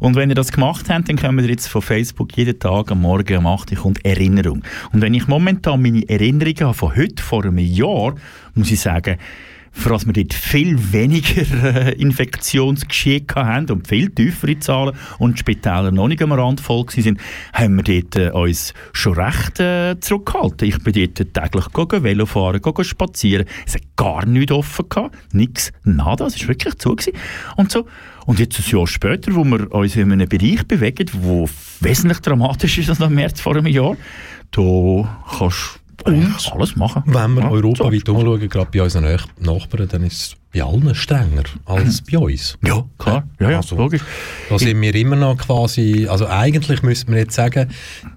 [0.00, 3.00] Und wenn ihr das gemacht habt, dann kommen wir jetzt von Facebook jeden Tag am
[3.02, 4.62] Morgen um 8 Uhr kommt Erinnerung.
[4.92, 8.14] Und wenn ich momentan meine Erinnerungen habe von heute, vor einem Jahr,
[8.54, 9.16] muss ich sagen,
[9.72, 15.40] für dass wir dort viel weniger äh, Infektionsgeschehen haben und viel tiefere Zahlen und die
[15.40, 17.18] Spitäler noch nicht am Rand voll waren,
[17.52, 20.68] haben wir dort äh, uns schon recht äh, zurückgehalten.
[20.68, 23.46] Ich bin dort täglich gegangen, Velofahren, gegangen, spazieren.
[23.66, 26.94] Es hat gar nichts offen gehabt, nichts, nada, es war wirklich zu.
[26.94, 27.12] Gewesen.
[27.56, 27.86] Und so.
[28.26, 31.48] Und jetzt ein Jahr später, wo wir uns in einem Bereich bewegen, der
[31.80, 33.96] wesentlich dramatischer ist als im März vor einem Jahr,
[34.52, 37.02] da kannst eigentlich alles machen.
[37.06, 40.94] Wenn wir Ja, europaweit umschauen, gerade bei unseren Nach- Nachbarn, dann ist es bei allen
[40.94, 42.58] strenger als bei uns.
[42.64, 43.26] Ja, klar.
[43.40, 44.02] Ja, ja, Also, logisch.
[44.50, 47.70] Da sind wir immer noch quasi, also eigentlich müsste man jetzt sagen,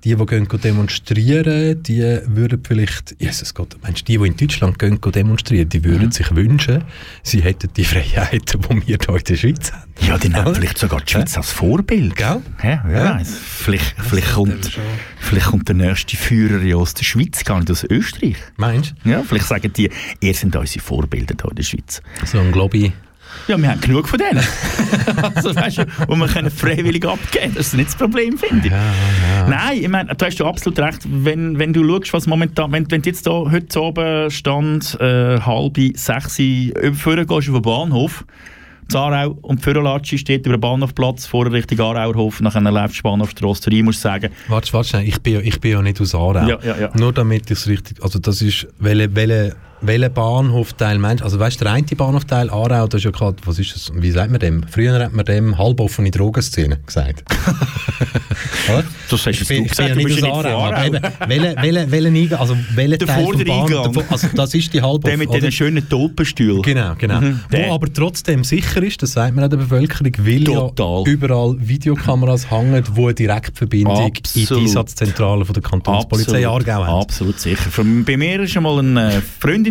[0.04, 5.00] die, die gehen demonstrieren, die würden vielleicht, Jesus Gott, meinst die, die in Deutschland gehen
[5.02, 5.84] demonstrieren, die Mhm.
[5.86, 6.84] würden sich wünschen,
[7.24, 9.84] sie hätten die Freiheiten, die wir hier in der Schweiz haben.
[10.02, 12.16] Ja, die nehmen vielleicht sogar die Schweiz als Vorbild.
[12.16, 12.42] Gell?
[12.64, 13.16] Ja, wer Ja.
[13.16, 13.34] weiss.
[13.38, 14.78] Vielleicht, vielleicht, kommt,
[15.20, 18.36] vielleicht kommt der nächste Führer ja aus der Schweiz, gar nicht aus Österreich.
[18.58, 19.10] Meinst du?
[19.10, 22.02] Ja, vielleicht sagen die, ihr sind unsere Vorbilder hier in der Schweiz.
[22.26, 22.92] So ein Globi.
[23.48, 24.44] Ja, wir haben genug von denen.
[25.36, 28.74] also, weißt du, wo wir können freiwillig abgeben Das ist nicht das Problem, finde ich.
[29.48, 31.02] Nein, ich meine, du hast ja absolut recht.
[31.08, 35.40] Wenn, wenn du schaust, was momentan, wenn, wenn du jetzt da heute oben stand, äh,
[35.42, 38.26] halb sechs überführen gehst auf den Bahnhof,
[38.88, 43.86] Zarau und Fürelatschi steht über den Bahnhofplatz vor Richtung Arauerhof, nachher läufst du Bahnhofstrasse rein,
[43.86, 46.48] musst du sagen, Warte, warte ich bin, ja- ich bin ja nicht aus Aarau.
[46.48, 46.90] Ja, ja, ja.
[46.96, 49.56] Nur damit ich es richtig, also das ist, welche, welche,
[49.88, 51.26] welcher Bahnhofteil meinst du?
[51.26, 54.12] Also weißt du, der eine Bahnhofteil Aarau, das ist ja gerade, was ist das, wie
[54.12, 54.64] sagt man dem?
[54.70, 57.24] Früher hat man dem halboffene Drogenszene gesagt.
[59.10, 61.92] Das hast Ich bin, du ich gesagt, bin ja nicht aus Aarau, aber eben, welcher,
[61.92, 63.94] welcher Eingang, also welcher Der Teil vom vordere Bahn, Eingang.
[63.94, 66.62] der- also das ist die halboffene, Der mit diesen schönen Tulpenstühlen.
[66.64, 67.20] Genau, genau.
[67.52, 67.68] Der.
[67.70, 71.04] Wo aber trotzdem sicher ist, das sagt man auch der Bevölkerung, weil Total.
[71.06, 74.64] ja überall Videokameras hängen, die eine Direktverbindung in die Absolut.
[74.64, 77.02] Einsatzzentrale von der Kantonspolizei Aargau haben.
[77.02, 77.70] Absolut sicher.
[78.06, 79.22] Bei mir war schon mal ein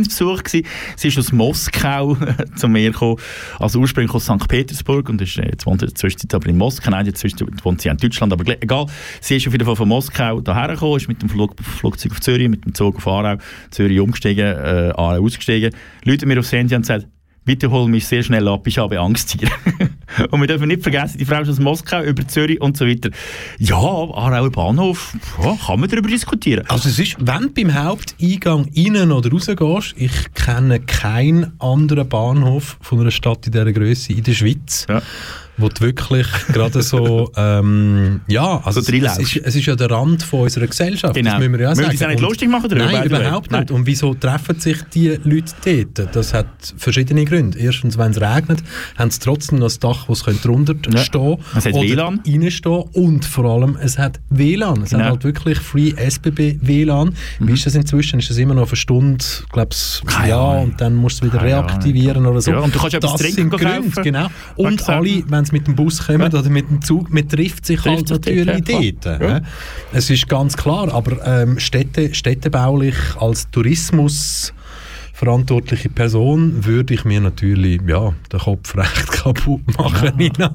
[0.04, 0.42] Freundinsbesuch.
[0.42, 0.66] Gewesen.
[0.96, 2.16] Sie ist aus Moskau
[2.56, 3.16] zu mir gekommen.
[3.58, 4.48] Also ursprünglich aus St.
[4.48, 6.90] Petersburg und ist, äh, jetzt wohnt sie aber in Moskau.
[6.90, 7.24] Nein, jetzt
[7.64, 8.86] wohnt sie in Deutschland, aber egal.
[9.20, 12.20] Sie ist auf jeden Fall von Moskau daher gekommen, ist mit dem Flug, Flugzeug auf
[12.20, 13.36] Zürich, mit dem Zug auf Aarau,
[13.70, 17.06] Zürich umgestiegen, äh, Aarau ausgestiegen, Leute mir aufs Handy und gesagt,
[17.44, 19.48] bitte hol mich sehr schnell ab, ich habe Angst hier.
[20.30, 23.10] und wir dürfen nicht vergessen, die Frau ist aus Moskau, über Zürich und so weiter.
[23.58, 26.64] Ja, Aarauer Bahnhof, ja, kann man darüber diskutieren.
[26.68, 32.08] Also es ist, wenn du beim Haupteingang rein oder raus gehst, ich kenne keinen anderen
[32.08, 35.02] Bahnhof von einer Stadt in dieser Größe in der Schweiz, Ja.
[35.56, 39.90] wo du wirklich gerade so, ähm, ja, also So es, ist, es ist ja der
[39.90, 41.30] Rand von unserer Gesellschaft, Genau.
[41.30, 42.00] das müssen wir ja auch Müssen sagen.
[42.00, 43.60] wir nicht lustig machen darüber, Nein, überhaupt Nein.
[43.60, 43.70] nicht.
[43.70, 45.52] Und wieso treffen sich die Leute
[45.94, 46.16] dort?
[46.16, 47.58] Das hat verschiedene Gründe.
[47.58, 48.62] Erstens, wenn es regnet,
[48.98, 50.98] haben sie trotzdem noch das Dach, sie können drunter Ja.
[50.98, 52.20] stehen Es hat oder WLAN.
[52.26, 54.82] reinstehen und vor allem, es hat WLAN.
[54.82, 55.04] Es Genau.
[55.04, 57.14] hat halt wirklich Free SBB WLAN.
[57.40, 58.18] Wie ist das inzwischen?
[58.20, 60.08] Ist das immer noch auf eine Stunde, glaub's, Mhm.
[60.08, 60.64] Keine ja, Ahnung.
[60.64, 62.50] und dann musst du es wieder Keine reaktivieren oder so.
[62.50, 63.90] Ja, und du kannst etwas das trinken sind kaufen.
[63.92, 64.26] Gründe, genau.
[64.56, 64.98] Und sagen.
[65.06, 67.88] alle, wenn sie mit dem Bus kommen oder mit dem Zug, man trifft sich Trifft
[67.96, 69.20] halt sich dort, natürlich ja, dort.
[69.20, 69.36] klar.
[69.36, 69.42] äh.
[69.92, 74.52] Es ist ganz klar, aber ähm, Städte, städtebaulich als Tourismus
[75.14, 80.12] verantwortliche Person würde ich mir natürlich ja, den Kopf recht kaputt machen.
[80.38, 80.50] Ja.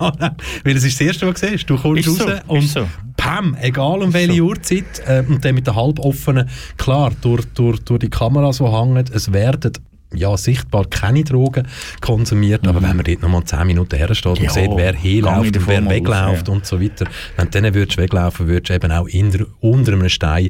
[0.65, 1.69] Weil es ist das Erste, was du siehst.
[1.69, 2.88] Du kommst Ist so, raus ist und so.
[3.15, 4.43] Pam, egal um welche so.
[4.43, 9.06] Uhrzeit, äh, und dann mit der halboffenen, klar, durch, durch, durch die Kameras, die hängen,
[9.13, 9.72] es werden
[10.13, 11.67] ja, sichtbar keine Drogen
[12.02, 14.45] konsumiert, aber wenn man dort nochmal 10 Minuten hersteht und Mhm.
[14.45, 16.54] Ja, sieht, wer hinläuft und wer wegläuft ja.
[16.54, 17.06] und so weiter,
[17.38, 20.50] wenn du denen würdest weglaufen würdest du eben auch in, unter einem Stein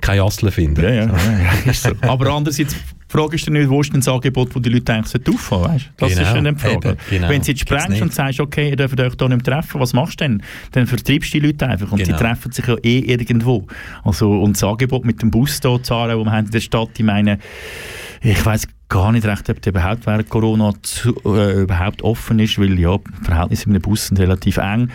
[0.00, 0.82] keine Asseln finden.
[0.82, 1.90] Ja, ja, ja, so.
[2.02, 4.92] Aber andererseits, die Frage ist dann nicht, wo ist denn das Angebot, das die Leute
[4.94, 5.90] eigentlich auffahren weißt?
[5.96, 6.88] Das Genau, ist die Frage.
[6.90, 7.28] eben, genau.
[7.28, 9.92] Wenn du jetzt sprengst und sagst, okay, ihr dürft euch hier nicht mehr treffen, was
[9.92, 10.42] machst du denn?
[10.72, 12.16] Dann vertreibst du die Leute einfach und Genau.
[12.16, 13.66] die treffen sich ja eh irgendwo.
[14.04, 16.60] Also, und das Angebot mit dem Bus hier zu Aarau, das wir haben in der
[16.60, 17.38] Stadt, ich meine,
[18.22, 22.58] ich weiss gar nicht recht, ob der überhaupt während Corona zu, äh, überhaupt offen ist,
[22.58, 24.90] weil ja, die Verhältnisse in einem Bus sind relativ eng.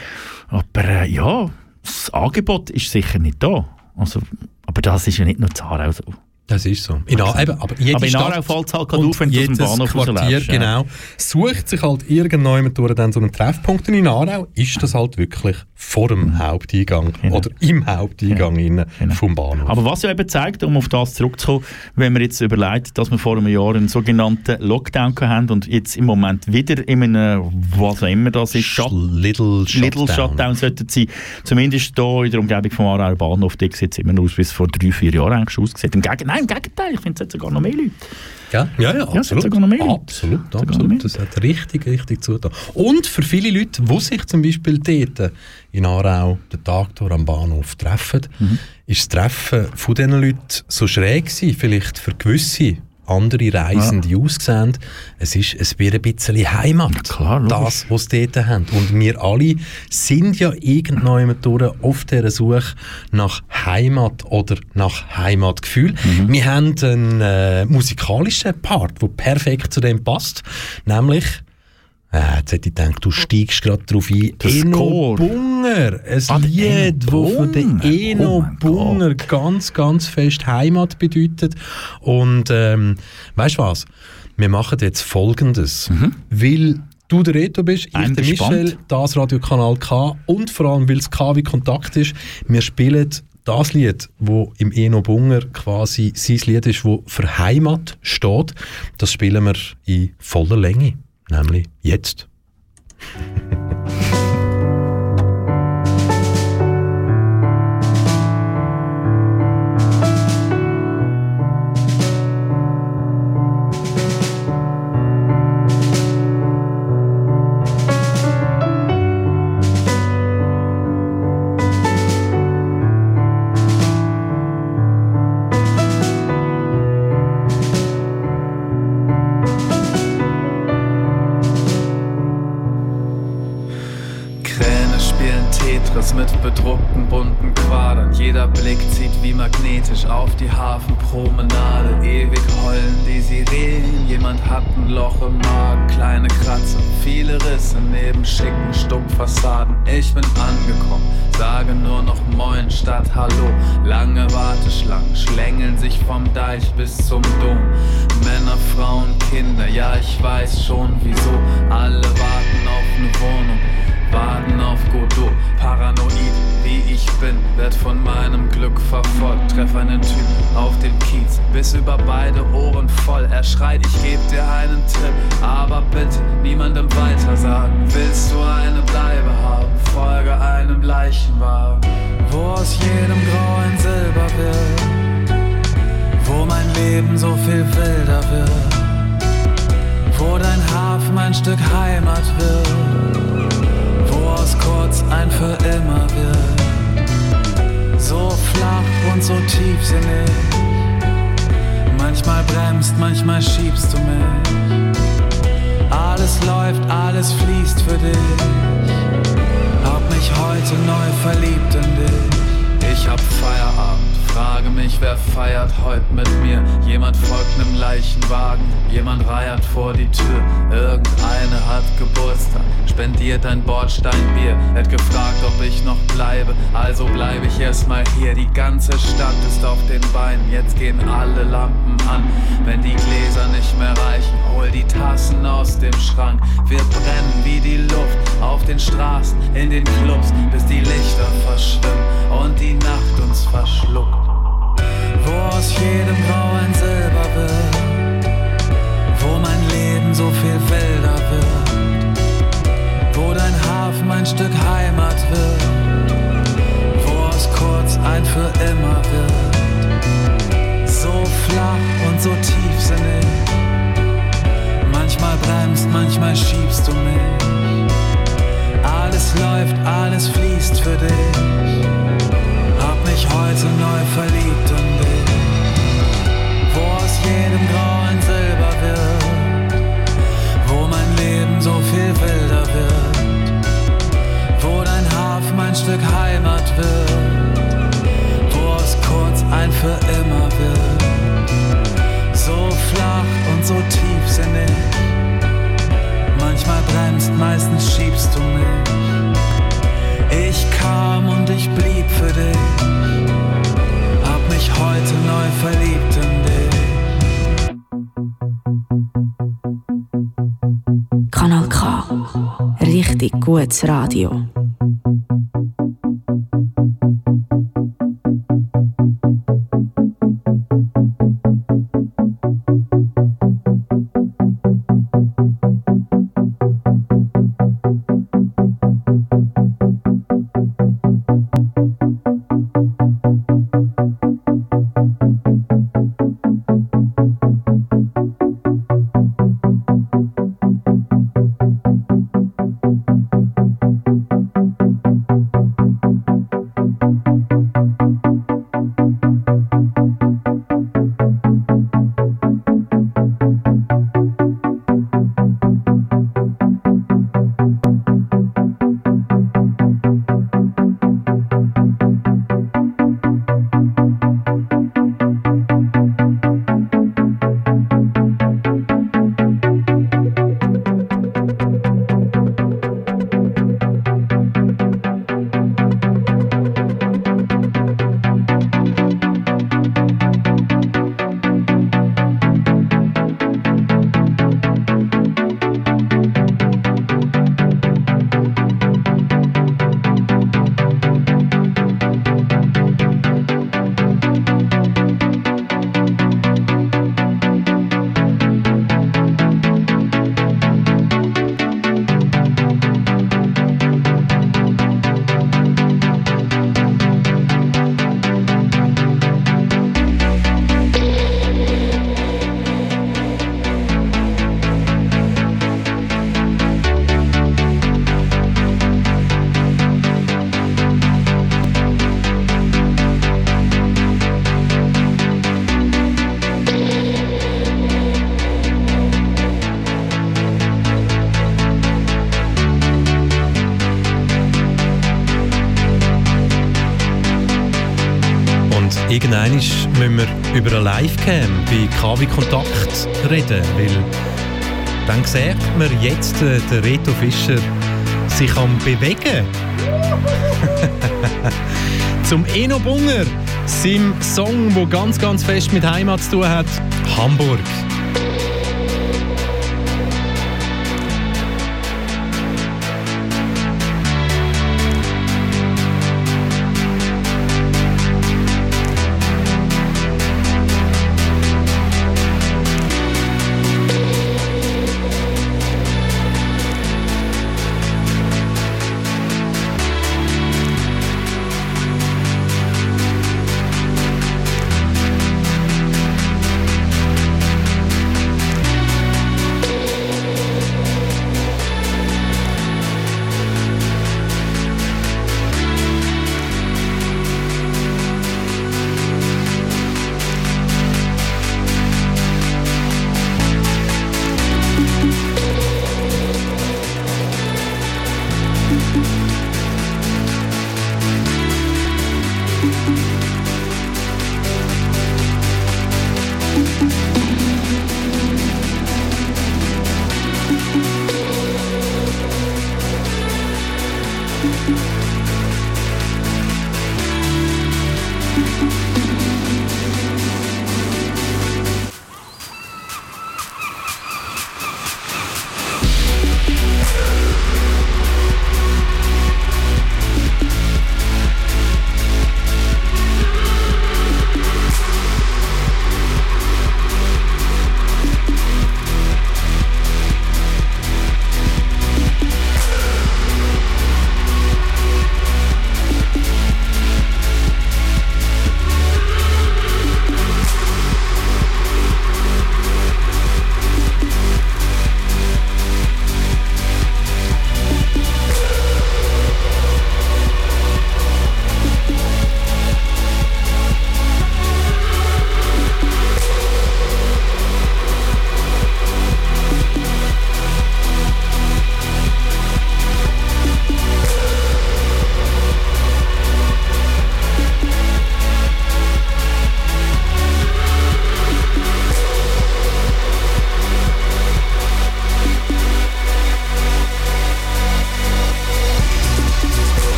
[0.47, 1.49] Aber äh, ja,
[1.81, 3.67] das Angebot ist sicher nicht da.
[4.01, 4.19] Also,
[4.65, 6.03] aber das ist ja nicht nur in Aarau so.
[6.51, 7.01] Das ist so.
[7.05, 9.19] In, A- eben, aber jede Aber in Stadt Aarau fällt es halt gerade und auf,
[9.19, 10.85] wenn du aus dem jedes Bahnhof Quartier, genau,
[11.17, 15.17] sucht sich halt irgendjemand durch dann so einen Treffpunkt Und in Aarau, ist das halt
[15.17, 17.37] wirklich vor dem Haupteingang Genau.
[17.37, 19.13] oder im Haupteingang innen Genau.
[19.15, 19.69] vom Bahnhof.
[19.69, 21.63] Aber was ja eben zeigt, um auf das zurückzukommen,
[21.95, 25.95] wenn man jetzt überlegt, dass wir vor einem Jahr einen sogenannten Lockdown hatten und jetzt
[25.97, 27.43] im Moment wieder in einem,
[27.77, 29.81] was auch immer das ist, Shut Little Shutdown.
[29.83, 31.07] Little Shutdown sollten sein.
[31.43, 34.41] Zumindest hier in der Umgebung vom Aarauer Bahnhof, da sieht es immer noch aus, wie
[34.41, 35.95] es vor drei, vier Jahren eigentlich aussieht.
[35.95, 37.91] Im Gegenteil, nein, im Gegenteil, ich finde, es hat sogar noch mehr Leute.
[38.51, 39.43] Ja, ja, ja, absolut.
[39.43, 39.91] sogar noch mehr Leute.
[39.91, 41.04] absolut.
[41.06, 42.51] Das hat richtig, richtig zugetan.
[42.73, 45.32] Und für viele Leute, die sich zum Beispiel dort
[45.71, 48.60] in Aarau den Tag durch am Bahnhof treffen, Mhm.
[48.88, 54.77] ist das Treffen von diesen Leuten so schräg gewesen, vielleicht für gewisse andere Reisende ausgesehen.
[55.19, 57.57] Es ist es wird ein bisschen Heimat, klar, logisch.
[57.57, 58.65] das, was sie dort haben.
[58.71, 59.55] Und wir alle
[59.89, 62.75] sind ja irgendwann durch auf dieser Suche
[63.11, 65.93] nach Heimat oder nach Heimatgefühl.
[66.03, 66.31] Mhm.
[66.31, 70.43] Wir haben einen äh, musikalischen Part, der perfekt zu dem passt,
[70.85, 71.25] nämlich
[72.12, 74.34] äh, jetzt hätte ich gedacht, du steigst gerade drauf ein.
[74.43, 75.15] Der Eno Score.
[75.15, 77.84] Bunger, ein Ah, Lied, das von der Bunger.
[77.86, 81.56] Eno Oh Bunger ganz, ganz fest Heimat bedeutet.
[82.02, 82.95] Und ähm,
[83.36, 83.86] weißt du was?
[84.38, 85.89] Wir machen jetzt Folgendes.
[86.30, 88.00] Weil du der Reto bist, ich Mhm.
[88.02, 88.52] Ein der gespannt.
[88.63, 92.13] Michel, das Radiokanal K und vor allem, weil es K wie Kontakt ist,
[92.47, 93.10] wir spielen
[93.43, 98.54] das Lied, wo im Eno Bunger quasi sein Lied ist, wo für Heimat steht,
[98.97, 100.93] das spielen wir in voller Länge,
[101.32, 102.28] nämlich jetzt.
[149.93, 150.31] Ich bin
[152.71, 153.49] statt Hallo.
[153.84, 157.57] Lange Warteschlangen schlängeln sich vom Deich bis zum Dom.
[158.23, 161.31] Männer, Frauen, Kinder, ja ich weiß schon wieso.
[161.69, 163.60] Alle warten auf eine Wohnung
[164.12, 165.31] warten auf Godot.
[165.57, 166.13] Paranoid,
[166.63, 169.51] wie ich bin, werd von meinem Glück verfolgt.
[169.51, 170.15] Treff einen Typ
[170.55, 173.27] auf dem Kiez, bis über beide Ohren voll.
[173.31, 177.86] Er schreit, ich geb dir einen Tipp, aber bitte niemandem weiter sagen.
[177.88, 179.67] Willst du eine Bleibe haben?
[179.93, 181.81] Folge einem Leichenwagen,
[182.32, 185.32] wo aus jedem Grau ein Silber wird.
[186.25, 188.52] Wo mein Leben so viel wilder wird.
[190.17, 193.02] Wo dein Hafen ein Stück Heimat wird
[194.12, 198.02] wo aus kurz ein für immer wird.
[198.02, 200.29] So flach und so tiefsinnig.
[201.98, 204.92] Manchmal bremst, manchmal schiebst du mich.
[205.90, 208.71] Alles läuft, alles fließt für dich.
[210.12, 212.91] Mich heute neu verliebt in dich.
[212.91, 214.00] Ich hab Feierabend,
[214.34, 216.63] Frage mich, wer feiert heute mit mir?
[216.86, 220.42] Jemand folgt nem Leichenwagen, jemand reiert vor die Tür.
[220.71, 224.56] Irgendeine hat Geburtstag, spendiert ein Bordsteinbier.
[224.73, 228.34] Hätt gefragt, ob ich noch bleibe, also bleib ich erstmal hier.
[228.34, 232.23] Die ganze Stadt ist auf den Beinen, jetzt gehen alle Lampen an.
[232.63, 236.42] Wenn die Gläser nicht mehr reichen, hol die Tassen aus dem Schrank.
[236.67, 242.06] Wir brennen wie die Luft auf den Straßen, in den Clubs, bis die Lichter verschwimmen
[242.32, 244.21] und die Nacht uns verschluckt.
[245.26, 248.26] Wo aus jedem Grau ein Silber wird,
[249.19, 255.62] wo mein Leben so viel wilder wird, wo dein Hafen ein Stück Heimat wird,
[257.06, 259.52] wo aus kurz ein für immer wird.
[260.88, 263.26] So flach und so tiefsinnig,
[264.92, 267.42] manchmal bremst, manchmal schiebst du mich.
[268.84, 272.10] Alles läuft, alles fließt für dich.
[273.12, 275.31] Mich heute neu verliebt in dich.
[276.73, 279.73] Wo aus jedem Grau ein Silber wird.
[280.67, 283.65] Wo mein Leben so viel wilder wird.
[284.62, 287.95] Wo dein Hafen ein Stück Heimat wird.
[288.53, 291.01] Wo aus kurz ein für immer wird.
[292.33, 294.71] So flach und so tiefsinnig.
[296.39, 299.31] Manchmal bremst, meistens schiebst du mich.
[300.32, 302.58] Ich kam und ich blieb für dich.
[304.23, 306.62] Hab mich heute neu verliebt in dich.
[311.32, 312.04] Kanal K.
[312.79, 314.46] Richtig gutes Radio.
[446.02, 447.58] Jetzt äh, den Reto Fischer
[448.27, 449.45] sich am bewegen.
[452.23, 453.25] Zum Eno Bunger,
[453.65, 456.65] seinem Song, der ganz, ganz fest mit Heimat zu tun hat,
[457.17, 457.60] Hamburg.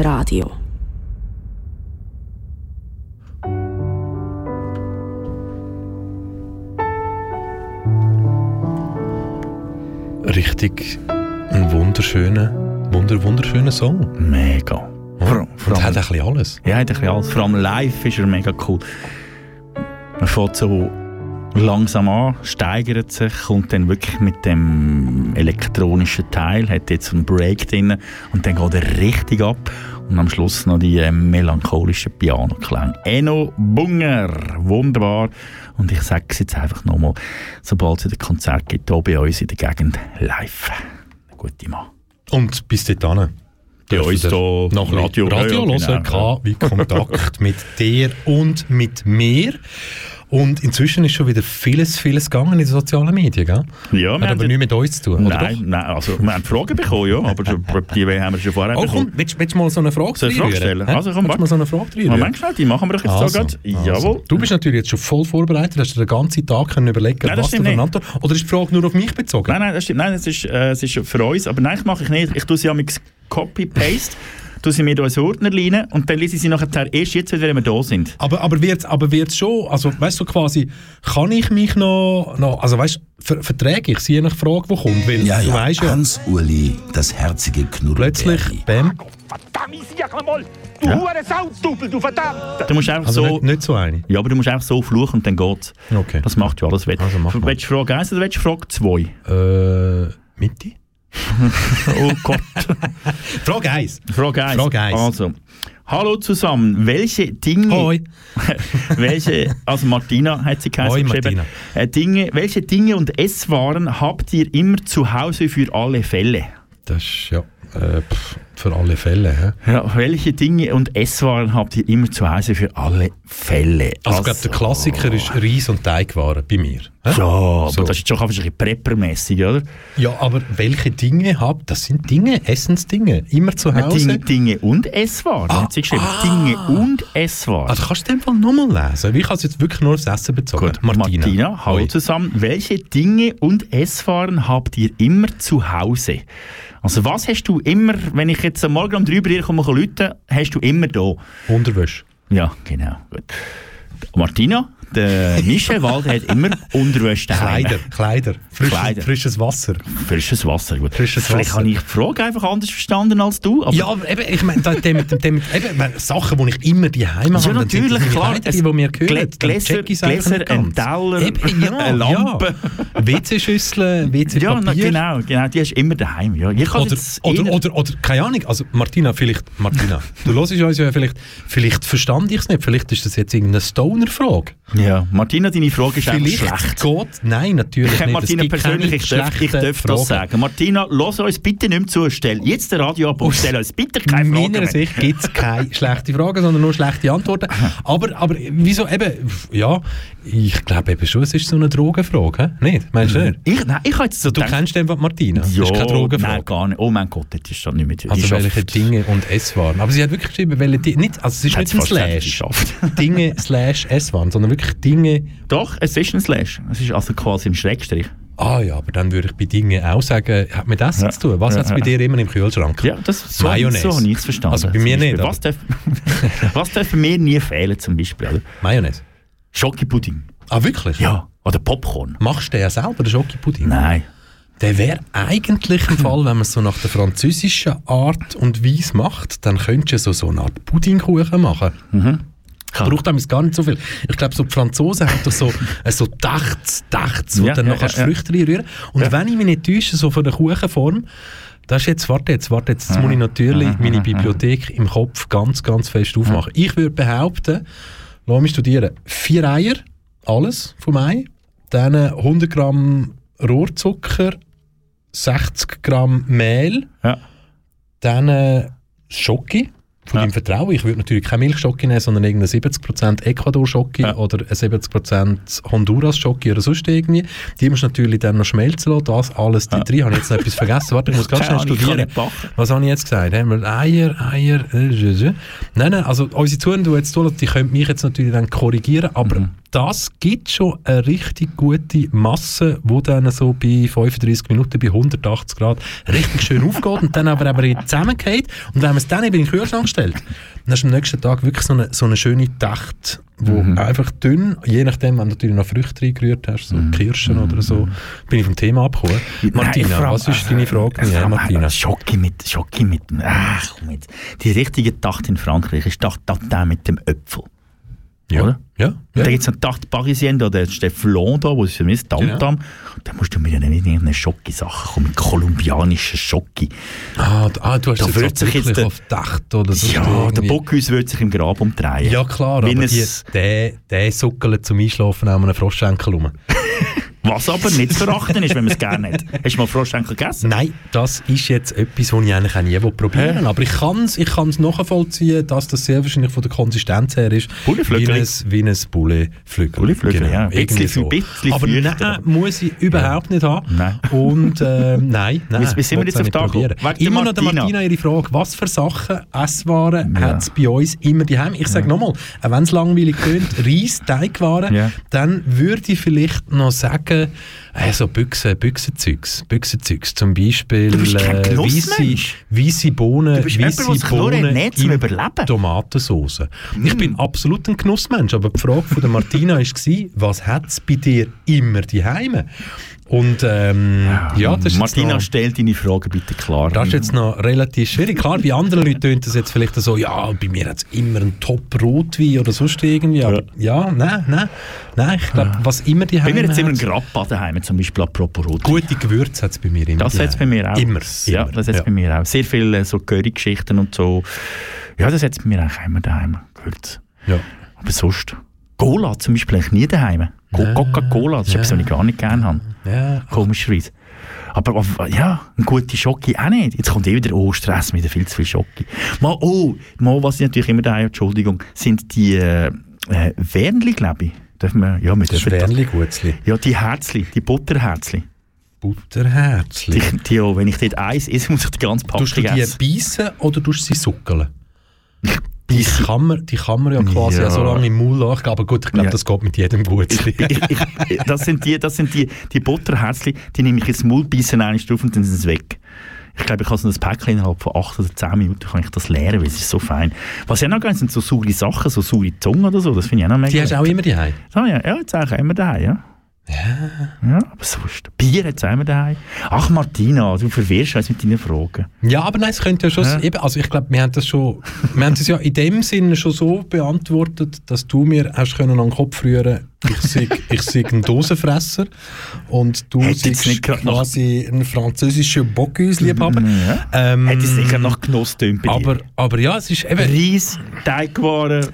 [0.00, 0.50] Radio.
[10.24, 10.98] Richtig
[11.50, 12.52] ein wunderschöner,
[12.92, 14.06] wunder, wunderschöner Song.
[14.18, 14.88] Mega.
[15.18, 16.60] Vor, vor Und hat allem, ein bisschen alles.
[16.64, 17.30] ja, hat ein bisschen alles.
[17.30, 18.78] Vor allem live ist er mega cool.
[20.18, 20.90] Man fährt so
[21.58, 27.68] langsam an, steigert sich, kommt dann wirklich mit dem elektronischen Teil, hat jetzt einen Break
[27.68, 27.96] drin
[28.32, 29.56] und dann geht er richtig ab.
[30.08, 32.94] Und am Schluss noch die äh, melancholischen Piano-Klänge.
[33.04, 34.28] Enno Bunger,
[34.58, 35.30] wunderbar.
[35.78, 37.14] Und ich sage es jetzt einfach nochmal,
[37.62, 40.70] sobald es wieder Konzert gibt, hier bei uns in der Gegend live.
[41.30, 41.86] Ein guter Mann.
[42.30, 43.30] Und bis dahin.
[43.88, 48.68] Bei uns hier noch Radio Radio, hören, Radio hören, genau, wie Kontakt mit dir und
[48.68, 49.54] mit mir.
[50.28, 53.62] Und inzwischen ist schon wieder vieles, vieles gegangen in den sozialen Medien, gell?
[53.92, 57.08] Ja, Hat aber nichts mit uns zu tun, Nein, nein, also wir haben Fragen bekommen,
[57.08, 57.44] ja, aber
[57.94, 59.10] die haben wir schon vorher Oh bekommen.
[59.10, 60.82] komm, willst, willst du mal so eine Frage Soll Frage stellen?
[60.88, 62.10] Also, komm, willst mal so eine Frage reinrühren?
[62.18, 63.58] Moment schnell, die machen wir doch jetzt Also, so gerade.
[63.64, 63.86] also.
[63.88, 64.22] Jawohl.
[64.26, 67.38] Du bist natürlich jetzt schon voll vorbereitet, hast dir den ganzen Tag können überlegen, Nein,
[67.38, 67.78] was du nicht.
[67.78, 68.04] Antwort...
[68.20, 69.52] Oder ist die Frage nur auf mich bezogen?
[69.52, 69.98] Nein, nein, das stimmt.
[69.98, 71.46] Nein, das ist, äh, es ist für uns.
[71.46, 72.34] Aber nein, das mache ich nicht.
[72.34, 74.16] Ich tue sie mit Copy-Paste,
[74.66, 77.54] tue sie mir unseren Ordner rein und dann lese ich sie nachher erst jetzt, wenn
[77.54, 78.16] wir da sind.
[78.18, 80.68] Aber, aber wird es aber wird's schon, also weißt du quasi,
[81.02, 84.66] kann ich mich noch, noch also weißt du, ver verträge ich sie je nach Frage,
[84.68, 88.62] die kommt, weil Ja, du ja, weißt ja, Hans-Uli, das herzige plötzlich, Knuddelbärli.
[88.66, 88.92] bam,
[90.80, 90.88] Du
[92.66, 93.32] Du musst einfach also so...
[93.34, 94.02] nicht, nicht so eine.
[94.08, 95.72] Ja, aber du musst einfach so fluchen und dann geht's.
[95.94, 96.20] Okay.
[96.22, 97.00] Das macht ja alles wett.
[97.00, 97.46] Also mach mal.
[97.46, 99.00] willst du Frage 1 oder willst du Frage 2?
[99.28, 100.72] Äh, Mitte?
[102.00, 102.40] Oh Gott.
[103.44, 104.00] Frage 1.
[104.12, 104.60] Frage 1.
[104.60, 104.98] Frage eins.
[105.00, 105.32] Also,
[105.86, 106.86] hallo zusammen.
[106.86, 107.74] Welche Dinge...
[107.74, 108.04] Hoi.
[108.96, 111.36] welche, also Martina hat sie geheißen, Hoi, geschrieben.
[111.36, 111.82] Martina.
[111.82, 116.46] Äh, Dinge, welche Dinge und Esswaren habt ihr immer zu Hause für alle Fälle?
[116.84, 117.40] Das ist ja
[117.74, 119.54] äh, pff, für alle Fälle.
[119.64, 119.72] Hä?
[119.72, 123.92] Ja, welche Dinge und Esswaren habt ihr immer zu Hause für alle Fälle?
[124.04, 126.80] Also, ich glaube, der Klassiker ist Reis und Teigwaren bei mir.
[127.04, 127.10] Hä?
[127.18, 127.82] Ja, aber So.
[127.84, 129.62] das ist schon ein bisschen preppermässig, oder?
[129.96, 133.98] Ja, aber welche Dinge habt, das sind Dinge, Essensdinge, immer zu Hause.
[133.98, 136.02] Dinge, Dinge und Esswaren, Ah, hat sie geschrieben.
[136.04, 136.22] ah.
[136.22, 137.68] Dinge und Esswaren.
[137.70, 139.14] Also kannst du dem Fall nochmal lesen?
[139.14, 140.66] Ich habe es jetzt wirklich nur aufs Essen bezogen.
[140.66, 141.86] Gut, Martina, hallo Hoi.
[141.88, 142.32] zusammen.
[142.34, 146.20] Welche Dinge und Esswaren habt ihr immer zu Hause?
[146.86, 149.60] Also was hast du immer, wenn ich jetzt am Morgen um drei bei dir komme,
[149.66, 151.14] rufen, hast du immer da?
[151.48, 152.04] Unterwäsche.
[152.30, 152.96] Ja, genau.
[153.10, 153.24] Gut.
[154.14, 157.64] Martina, der Michel Walde hat immer Unterwäsche daheim.
[157.64, 158.34] Kleider, Kleider.
[158.50, 159.02] Frisches, Kleider.
[159.02, 159.74] frisches Wasser.
[160.06, 160.94] Frisches Wasser, gut.
[160.94, 161.58] Frisches Vielleicht Wasser.
[161.60, 163.64] habe ich die Frage einfach anders verstanden als du.
[163.64, 166.88] Aber Ja, aber eben, ich meine, dem, dem, dem, eben, wenn Sachen, die ich immer
[166.88, 168.30] die habe, Ja, sind natürlich, meine klar.
[168.34, 169.30] Kleider, die, die mir gehören.
[169.38, 170.74] Gläser- Gläser, ein.
[170.74, 172.54] Teller, Eben, ja, eine Lampe.
[172.94, 173.06] Ja.
[173.06, 174.40] WC-Schüsseln, WC-Papier.
[174.42, 176.34] ja, na, genau, genau, die hast du immer daheim.
[176.34, 176.48] Ja.
[176.50, 181.16] Oder, oder, oder, oder, keine Ahnung, also Martina, vielleicht, Martina, du hörst uns ja vielleicht,
[181.46, 184.52] vielleicht verstand ich es nicht, vielleicht ist das jetzt irgendeine Stoner-Frage.
[184.74, 186.82] ja, Martina, deine Frage ist einfach Vielleicht schlecht.
[186.82, 188.12] geht, nein, natürlich Ich nicht.
[188.12, 190.40] Martina Es persönlich, ich darf, ich darf das sagen.
[190.40, 193.72] Martina, lass uns bitte nicht mehr zu, stell jetzt den Radio ab und stell uns
[193.72, 194.68] bitte keine Aus Fragen meiner mehr.
[194.70, 197.46] Sicht gibt es keine schlechten Fragen, sondern nur schlechte Antworten.
[197.84, 199.12] Aber, aber wieso eben,
[199.52, 199.80] ja,
[200.24, 202.70] ich glaube eben schon, es ist so eine Drogenfrage, hä?
[202.72, 202.86] nicht?
[202.92, 203.38] Meinst du nicht?
[203.44, 205.86] Ich, nein, ich habe jetzt so Du gedacht- kennst von Martina, das ja, ist keine
[205.86, 206.32] Drogenfrage.
[206.34, 206.78] Nein, gar nicht.
[206.78, 209.80] Oh mein Gott, das ist schon nicht mehr Also welche Dinge und Esswaren.
[209.80, 212.42] Aber sie hat wirklich geschrieben, welche Dinge, nicht, also es ist nicht ein Slash.
[212.98, 216.60] Dinge slash Esswaren, sondern wirklich Dinge, Doch, es ist ein Slash.
[216.70, 218.06] Es ist also quasi ein Schrägstrich.
[218.38, 221.10] ah ja, aber dann würde ich bei Dingen auch sagen, hat mit Essen Ja.
[221.10, 221.40] zu tun.
[221.40, 222.82] Was Ja, hat es bei dir immer im Kühlschrank?
[222.84, 223.82] Ja, das, so, Mayonnaise.
[223.90, 224.52] so habe ich es verstanden.
[224.52, 225.56] Also bei mir nicht, Was darf,
[226.54, 228.28] was darf mir nie fehlen zum Beispiel?
[228.28, 228.40] Oder?
[228.62, 229.02] Mayonnaise.
[229.52, 230.22] Schokipudding.
[230.50, 230.98] Ah, wirklich?
[231.00, 231.28] Ja.
[231.44, 232.16] Oder Popcorn.
[232.20, 233.68] Machst du den ja selber, den Schokipudding?
[233.68, 234.02] Nein.
[234.60, 238.96] Der wäre eigentlich im Fall, wenn man es so nach der französischen Art und Weise
[238.96, 241.72] macht, dann könntest du so, so eine Art Puddingkuchen machen.
[242.76, 242.90] Kann.
[242.90, 243.76] Braucht damals gar nicht so viel.
[244.08, 245.52] Ich glaube, so die Franzosen haben doch so,
[245.84, 248.04] äh, so Dachts, Dachts, wo Ja, dann noch ja, ja.
[248.04, 248.64] Früchte reinrühren.
[248.92, 251.06] Und wenn ich mich nicht täusche, so von der Kuchenform,
[251.66, 255.28] das ist jetzt, warte jetzt, warte jetzt, jetzt muss ich natürlich meine Bibliothek im Kopf
[255.28, 256.52] ganz, ganz fest aufmachen.
[256.54, 257.66] Ich würde behaupten,
[258.26, 259.74] lass mich studieren, vier Eier,
[260.24, 261.24] alles vom Ei,
[261.70, 264.34] dann 100 Gramm Rohrzucker,
[265.12, 267.18] 60 Gramm Mehl, Ja.
[268.00, 268.70] dann
[269.08, 269.70] Schoki
[270.06, 270.22] von Ja.
[270.26, 270.70] deinem Vertrauen.
[270.72, 274.16] Ich würde natürlich keine Milchschoki nehmen, sondern irgendeine 70% Ecuador-Schoki Ja.
[274.16, 277.24] oder eine 70% Honduras-Schoki oder sonst irgendwie.
[277.60, 279.04] Die musst du natürlich dann noch schmelzen lassen.
[279.04, 279.80] Das alles ja.
[279.80, 280.04] drin.
[280.04, 280.94] Habe ich jetzt noch etwas vergessen?
[280.94, 282.06] Warte, ich muss ganz schnell studieren.
[282.56, 283.34] Was habe ich jetzt gesagt?
[283.34, 285.32] Haben wir Eier, Eier, äh, äh, äh.
[285.74, 289.10] Nein, nein, also unsere Zuhörer, die jetzt zuhören, die können mich jetzt natürlich dann korrigieren,
[289.14, 289.48] aber Mhm.
[289.76, 295.58] Das gibt schon eine richtig gute Masse, wo dann so bei 35 Minuten bei 180
[295.58, 298.48] Grad richtig schön aufgeht und dann aber eben zusammengeht.
[298.74, 301.20] Und wenn man es dann eben in den Kühlschrank stellt, dann hast du am nächsten
[301.20, 303.76] Tag wirklich so eine, so eine schöne Tacht, wo Mhm.
[303.76, 306.92] einfach dünn, je nachdem, wenn du natürlich noch Früchte reingerührt hast, Mhm.
[306.92, 307.86] so Kirschen oder so,
[308.30, 309.20] bin ich vom Thema abgekommen.
[309.52, 311.02] Martina, Nein, Frau- was ist deine Frage?
[311.02, 311.66] Äh, Ja, Frau- Martina.
[311.66, 314.08] äh, Schocki mit, Schocki mit, ach, jetzt.
[314.40, 316.20] Die richtige Tacht in Frankreich ist Tacht,
[316.66, 317.42] mit dem Äpfel.
[318.30, 318.42] Ja.
[318.42, 318.60] Oder?
[318.78, 319.22] Ja, ja.
[319.22, 322.10] da gibt es noch Tacht Parisienne, da, der Steflon da, wo es für mich ist,
[322.10, 322.58] Tamtam.
[323.04, 326.68] Da musst du mir ja nicht irgendeine Schocki-Sache kommen, mit kolumbianischen Schocki.
[327.16, 329.86] Ah, ah, du hast Da jetzt sich jetzt der- auf Dach oder so.
[329.86, 330.42] Ja, der.
[330.42, 332.10] Bockhus wird sich im Grab umdrehen.
[332.10, 336.32] Ja klar, Wenn aber die, der, der suckelt zum Einschlafen auch einen Froschschenkel rum.
[337.26, 339.24] Was aber nicht zu verachten ist, wenn man es gerne hat.
[339.44, 340.50] Hast du mal Froschschenkel gegessen?
[340.50, 343.46] Nein, das ist jetzt etwas, was ich eigentlich auch nie probieren will.
[343.46, 347.32] Aber ich kann es ich kann's nachvollziehen, dass das sehr wahrscheinlich von der Konsistenz her
[347.32, 347.48] ist.
[347.66, 348.14] Wie Bulleflügel.
[348.14, 349.80] ein, wie ein Bulleflügel.
[349.80, 350.48] Bulleflügel, ja.
[350.50, 351.08] irgendwie so.
[351.08, 351.96] bisschen Aber feuchter.
[352.00, 353.66] nein, muss ich überhaupt nicht haben.
[353.76, 353.98] Nein.
[354.10, 355.68] Und äh, nein, nein.
[355.76, 356.74] Wie- sind wir jetzt auf da probieren.
[356.98, 357.82] Immer noch der Martina.
[357.82, 360.20] Ihre Frage, was für Sachen, Esswaren Ja.
[360.22, 361.54] hat es bei uns immer daheim?
[361.54, 362.12] Ich sage nochmal,
[362.42, 364.90] auch wenn es langweilig tönt, Reis, Teigwaren, Ja.
[365.10, 367.30] dann würde ich vielleicht noch sagen, Stärke
[367.76, 374.90] also Büchse, Büchsenzeugs, Büchsenzeugs, zum Beispiel äh, weisse, weisse Bohnen, weisse nur Bohnen ernährt zum
[374.90, 375.46] Überleben.
[375.46, 376.42] Tomatensauce.
[376.84, 376.98] Ich Mm.
[376.98, 379.64] bin absolut ein Genussmensch, aber die Frage von der Martina war,
[380.14, 382.44] was hat es bei dir immer daheim?
[383.08, 384.04] Und ähm,
[384.36, 386.70] ja, das ist Martina, noch, stell deine Frage bitte klar.
[386.72, 388.18] das ist jetzt noch relativ schwierig.
[388.18, 391.20] Klar, bei anderen Leuten tönt das jetzt vielleicht so, ja, bei mir hat es immer
[391.20, 393.22] einen Top-Rotwein oder sonst irgendwie.
[393.24, 394.48] Aber ja, nein, nein.
[394.96, 397.76] Nein, ich glaube, was immer die bei mir hat es immer einen Grappa daheim, zum
[397.76, 398.62] Beispiel apropos Rot.
[398.62, 400.04] Gute Gewürze hat es bei mir immer.
[400.04, 400.78] Das hat es bei mir auch.
[400.78, 401.00] Immer.
[401.26, 401.52] Ja, immer.
[401.52, 401.84] das hat es ja.
[401.84, 402.24] bei mir auch.
[402.24, 404.22] Sehr viele so Curry-Geschichten und so.
[404.98, 406.38] Ja, das hat es bei mir eigentlich immer daheim.
[406.54, 407.00] Gewürz.
[407.26, 407.40] Ja.
[407.74, 408.36] Aber sonst,
[408.76, 410.28] Cola zum Beispiel eigentlich nie daheim.
[410.52, 412.60] Co- Coca-Cola, das ist etwas, was ich gar nicht gerne habe.
[412.84, 413.22] Ja.
[413.30, 413.90] Komischerweise.
[414.54, 416.78] Aber, aber ja, eine gute Schoki auch nicht.
[416.78, 418.86] Jetzt kommt eh wieder, oh, Stress, wieder viel zu viel Schoki.
[419.20, 422.68] Mal, oh, mal, was ich natürlich immer daheim, Entschuldigung, sind die äh,
[423.08, 424.32] äh, Wernli, glaube ich.
[424.60, 426.34] Dürfen wir, ja, das- Sternli-Gutzli.
[426.44, 428.22] Ja, die Herzli, die Butterherzli.
[428.80, 429.98] Butterherzli.
[430.00, 432.40] Die, die, ja, wenn ich dort eins esse, muss ich die ganze Packung Tust du
[432.42, 432.78] die essen.
[432.78, 434.48] beißen oder tust du sie suckeln?
[435.68, 437.50] Die kann, man, die kann man ja quasi Ja.
[437.50, 439.10] so lange im Mund lachen, aber gut, ich glaube, Ja.
[439.10, 440.12] das geht mit jedem gut.
[440.12, 444.22] ich, ich, das sind die, das sind die, die Butterherzli, die nehme ich ins Maul,
[444.26, 445.80] beißen eine drauf und dann sind sie weg.
[446.38, 448.90] Ich glaube, ich kann so ein Päckchen innerhalb von 8 oder 10 Minuten kann ich
[448.90, 450.12] das leeren, weil es ist so fein.
[450.46, 453.22] Was ja noch geil sind so saure Sachen, so saure Zunge oder so, das finde
[453.22, 454.34] ich auch noch mega Die hast du auch immer daheim.
[454.52, 455.98] Ah, ja, ja, jetzt eigentlich immer daheim, ja.
[456.48, 458.16] Ja, aber sonst.
[458.16, 459.16] Bier hat es daheim.
[459.50, 461.86] Ach, Martina, du verwirrst uns mit deinen Fragen.
[462.02, 463.20] Ja, aber nein, es könnte ja schon, Ja.
[463.20, 464.62] eben, also ich glaube, wir haben das schon,
[464.94, 468.78] wir haben das ja in dem Sinne schon so beantwortet, dass du mir hast können
[468.78, 471.86] an den Kopf rühren, ich sei, ich sei ein Dosenfresser
[472.48, 476.42] und du seist nicht quasi ein französischer Bocuse-Liebhaber.
[476.42, 476.86] Ja.
[476.92, 479.04] Ähm, Hätte es sicher nach Genuss tönt bei aber, dir.
[479.16, 481.68] aber ja, es ist eben, Reis, Teigwaren, Es,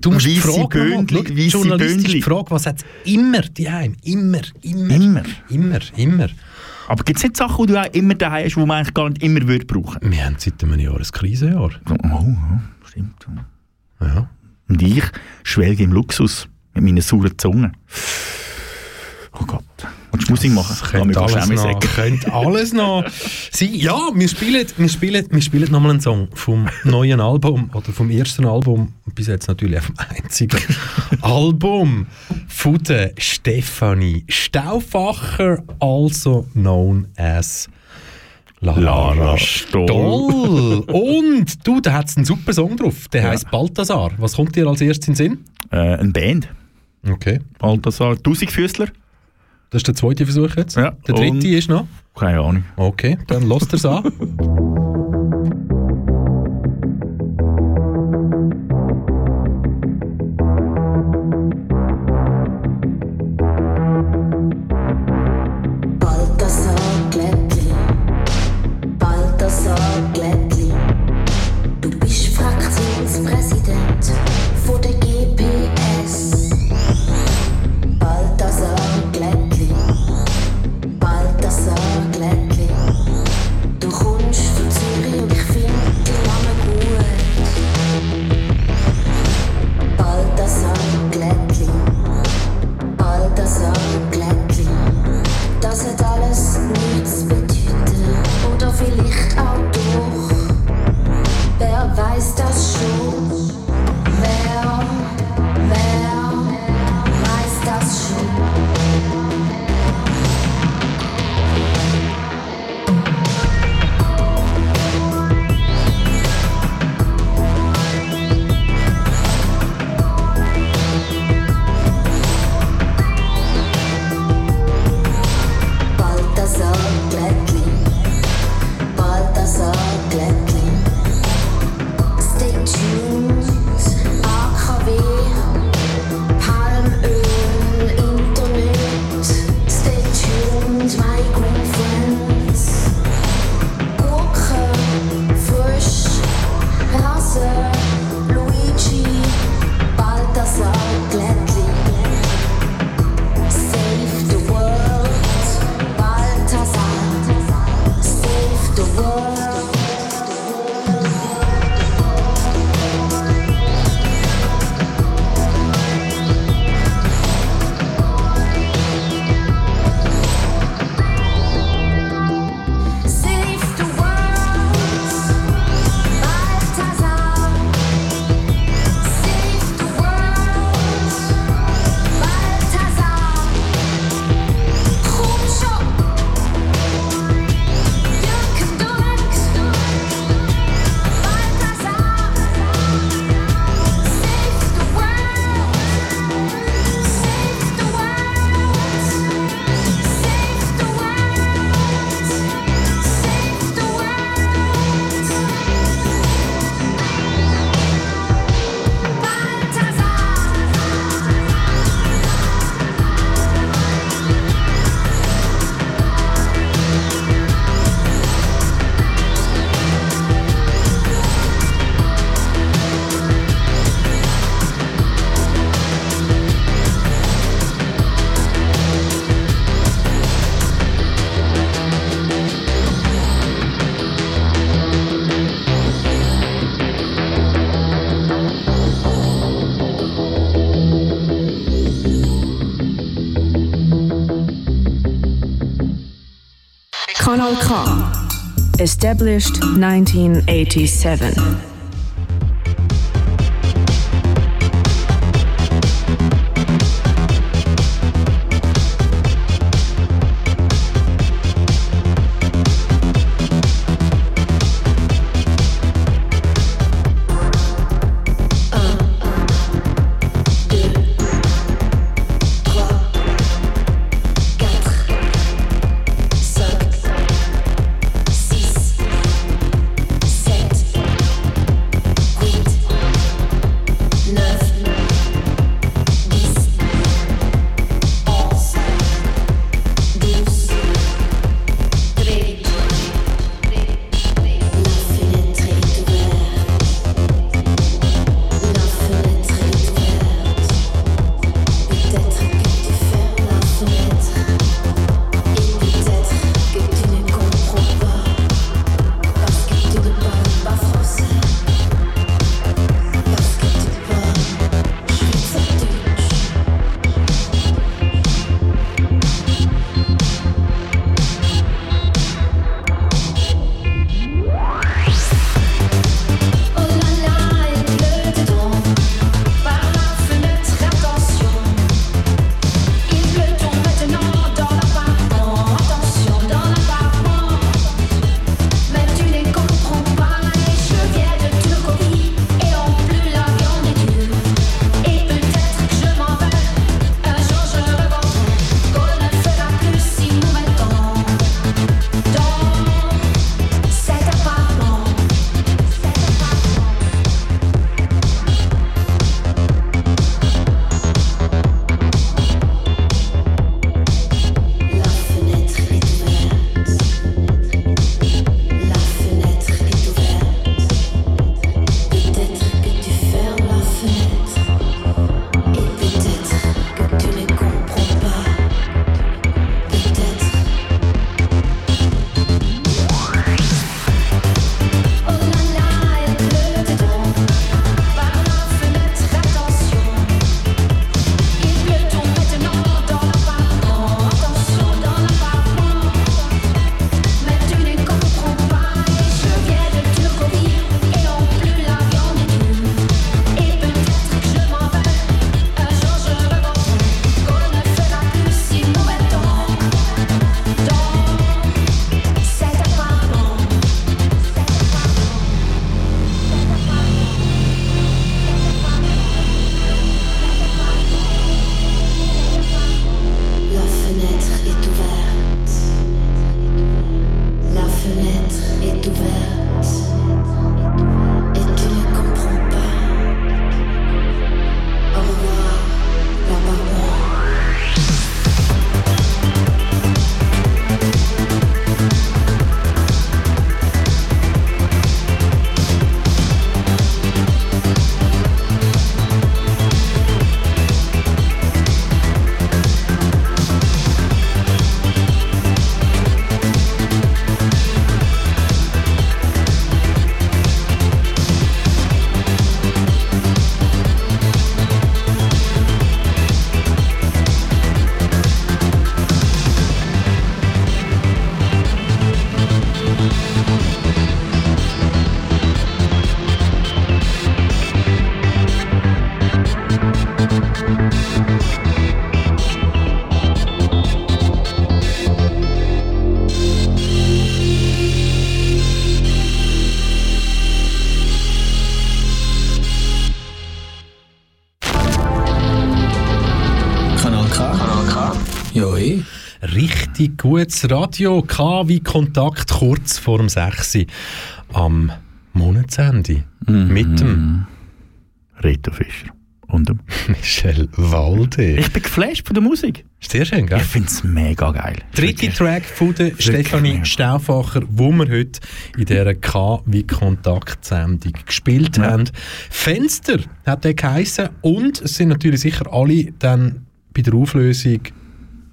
[0.00, 3.40] du musst die Weisse Frage Böndli, schau, weisse journalistisch die Frage, was hat es immer
[3.42, 3.96] daheim?
[4.02, 5.22] Immer, immer, Immer.
[5.48, 6.28] immer, immer.
[6.88, 9.08] Aber gibt es nicht Sachen, die du auch immer daheim hast, die man eigentlich gar
[9.08, 11.70] nicht immer würde brauchen Wir haben seit einem Jahr ein Krisenjahr.
[11.88, 13.26] Oh, ja, stimmt.
[14.00, 14.28] Ja.
[14.68, 15.04] Und ich
[15.44, 17.72] schwelge im Luxus mit meiner sauren Zunge.
[19.40, 19.64] Oh Gott.
[20.12, 20.76] Du Musik machen?
[20.80, 21.80] Das könnte alles, schnell noch, sagen.
[21.94, 23.04] könnte alles noch
[23.50, 23.70] sein.
[23.80, 28.10] Ja, wir spielen, wir spielen, wir spielen nochmal einen Song vom neuen Album oder vom
[28.10, 30.60] ersten Album, bis jetzt natürlich auch vom einzigen
[31.22, 32.06] Album
[32.48, 37.68] von der Stefanie Stauffacher, also known as
[38.60, 39.86] Lara, Lara Stoll.
[39.88, 40.80] Stoll.
[40.88, 44.10] Und du, da hat es einen super Song drauf, der heißt Balthasar.
[44.18, 45.44] Was kommt dir als erstes in den Sinn?
[45.70, 46.48] Äh, eine Band.
[47.08, 47.40] Okay.
[47.58, 48.22] Balthasar.
[48.22, 48.88] Tausendfüßler.
[49.70, 50.76] Das ist der zweite Versuch jetzt.
[50.76, 51.86] Ja, Der dritte ist noch.
[52.16, 52.64] Keine Ahnung.
[52.76, 54.02] Okay, dann lasst es an.
[248.80, 251.69] Established 1987.
[500.20, 501.40] Richtig gutes Radio.
[501.40, 503.94] K wie Kontakt kurz vor dem 6.
[503.96, 504.04] Uhr
[504.74, 505.10] am
[505.54, 506.44] Monatsende.
[506.66, 507.64] Mit dem
[508.58, 509.30] Reto Fischer.
[509.68, 511.76] Und dem Michel Walde.
[511.78, 513.06] ich bin geflasht von der Musik.
[513.18, 513.78] Ist sehr schön, gell?
[513.78, 514.96] Ich finde es mega geil.
[515.14, 515.48] Dritte.
[515.54, 517.00] Track von der Stefanie.
[517.04, 518.60] Stauffacher, wo wir heute
[518.98, 522.10] in dieser K wie Kontakt-Sendung gespielt Ja.
[522.10, 522.24] haben.
[522.68, 528.00] Fenster hat der geheissen und es sind natürlich sicher alle dann bei der Auflösung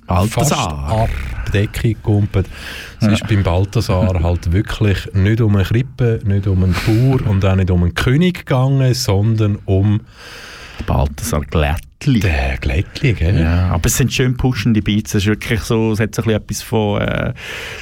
[0.08, 0.90] Balthasar.
[0.90, 1.10] ab
[1.48, 2.48] die Decke gekumpelt.
[3.00, 7.46] Es ist beim Balthasar halt wirklich nicht um eine Krippe, nicht um einen Bauer und
[7.46, 10.02] auch nicht um einen König gegangen, sondern um
[10.86, 11.87] Balthasar Glätt.
[12.00, 12.20] Glättli.
[12.20, 13.40] Der Glättli, gell?
[13.40, 15.16] Ja, aber es sind schön pushende Beats.
[15.16, 17.34] Es ist wirklich so, es hat so ein bisschen etwas von äh,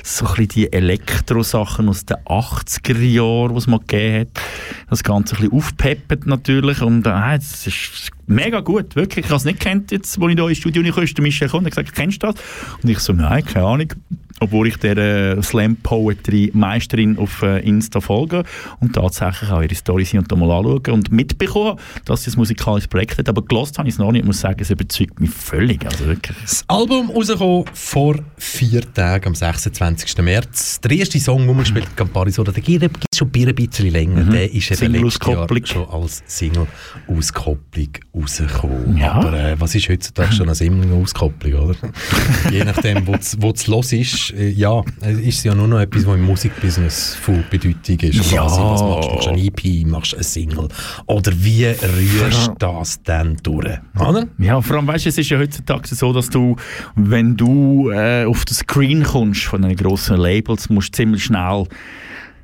[0.03, 4.43] so ein bisschen die Elektro-Sachen aus den 80er Jahren, die es mal gegeben hat.
[4.89, 9.26] Das Ganze ein bisschen aufpeppt natürlich und äh, es ist mega gut, wirklich.
[9.26, 11.66] Ich habe es nicht kennt jetzt, als ich hier ins Studio kam, der Michel kommt
[11.66, 12.36] und gesagt, kennst du das?
[12.82, 13.93] Und ich so, nein, keine Ahnung.
[14.39, 18.43] Obwohl ich der äh, Slam Poetry Meisterin auf äh, Insta folge
[18.79, 22.38] und tatsächlich auch ihre Storys hier und da mal anschauen und mitbekommen, dass sie ein
[22.38, 23.29] musikalisches Projekt hat.
[23.29, 24.21] Aber gelost habe ich es noch nicht.
[24.21, 25.86] Ich muss sagen, es überzeugt mich völlig.
[25.86, 26.38] Also wirklich.
[26.41, 30.17] Das Album rausgekommen vor vier Tagen, am 26.
[30.17, 30.81] März.
[30.81, 34.25] Der erste Song, den man gespielt Campari Soda, der geht schon ein bisschen länger.
[34.25, 34.31] Mhm.
[34.31, 38.97] Der ist eben letztes Jahr schon als Single-Auskopplung rausgekommen.
[38.97, 39.13] Ja.
[39.13, 41.75] Aber äh, was ist heutzutage schon eine Single-Auskopplung, oder?
[42.51, 44.82] Je nachdem, wo es los ist, äh, ja,
[45.21, 48.32] ist ja nur noch etwas, was im Musikbusiness von Bedeutung ist.
[48.32, 48.41] Ja.
[48.41, 49.13] Quasi, was machst du?
[49.13, 50.67] Machst du ein EP, machst du ein Single?
[51.05, 53.80] Oder wie rührst du das dann durch?
[53.99, 54.28] Oder?
[54.38, 56.55] Ja, vor allem, weißt du, es ist ja heutzutage so, dass du,
[56.95, 61.65] wenn du äh, auf den Screen kommst von den grossen Labels, musst du ziemlich schnell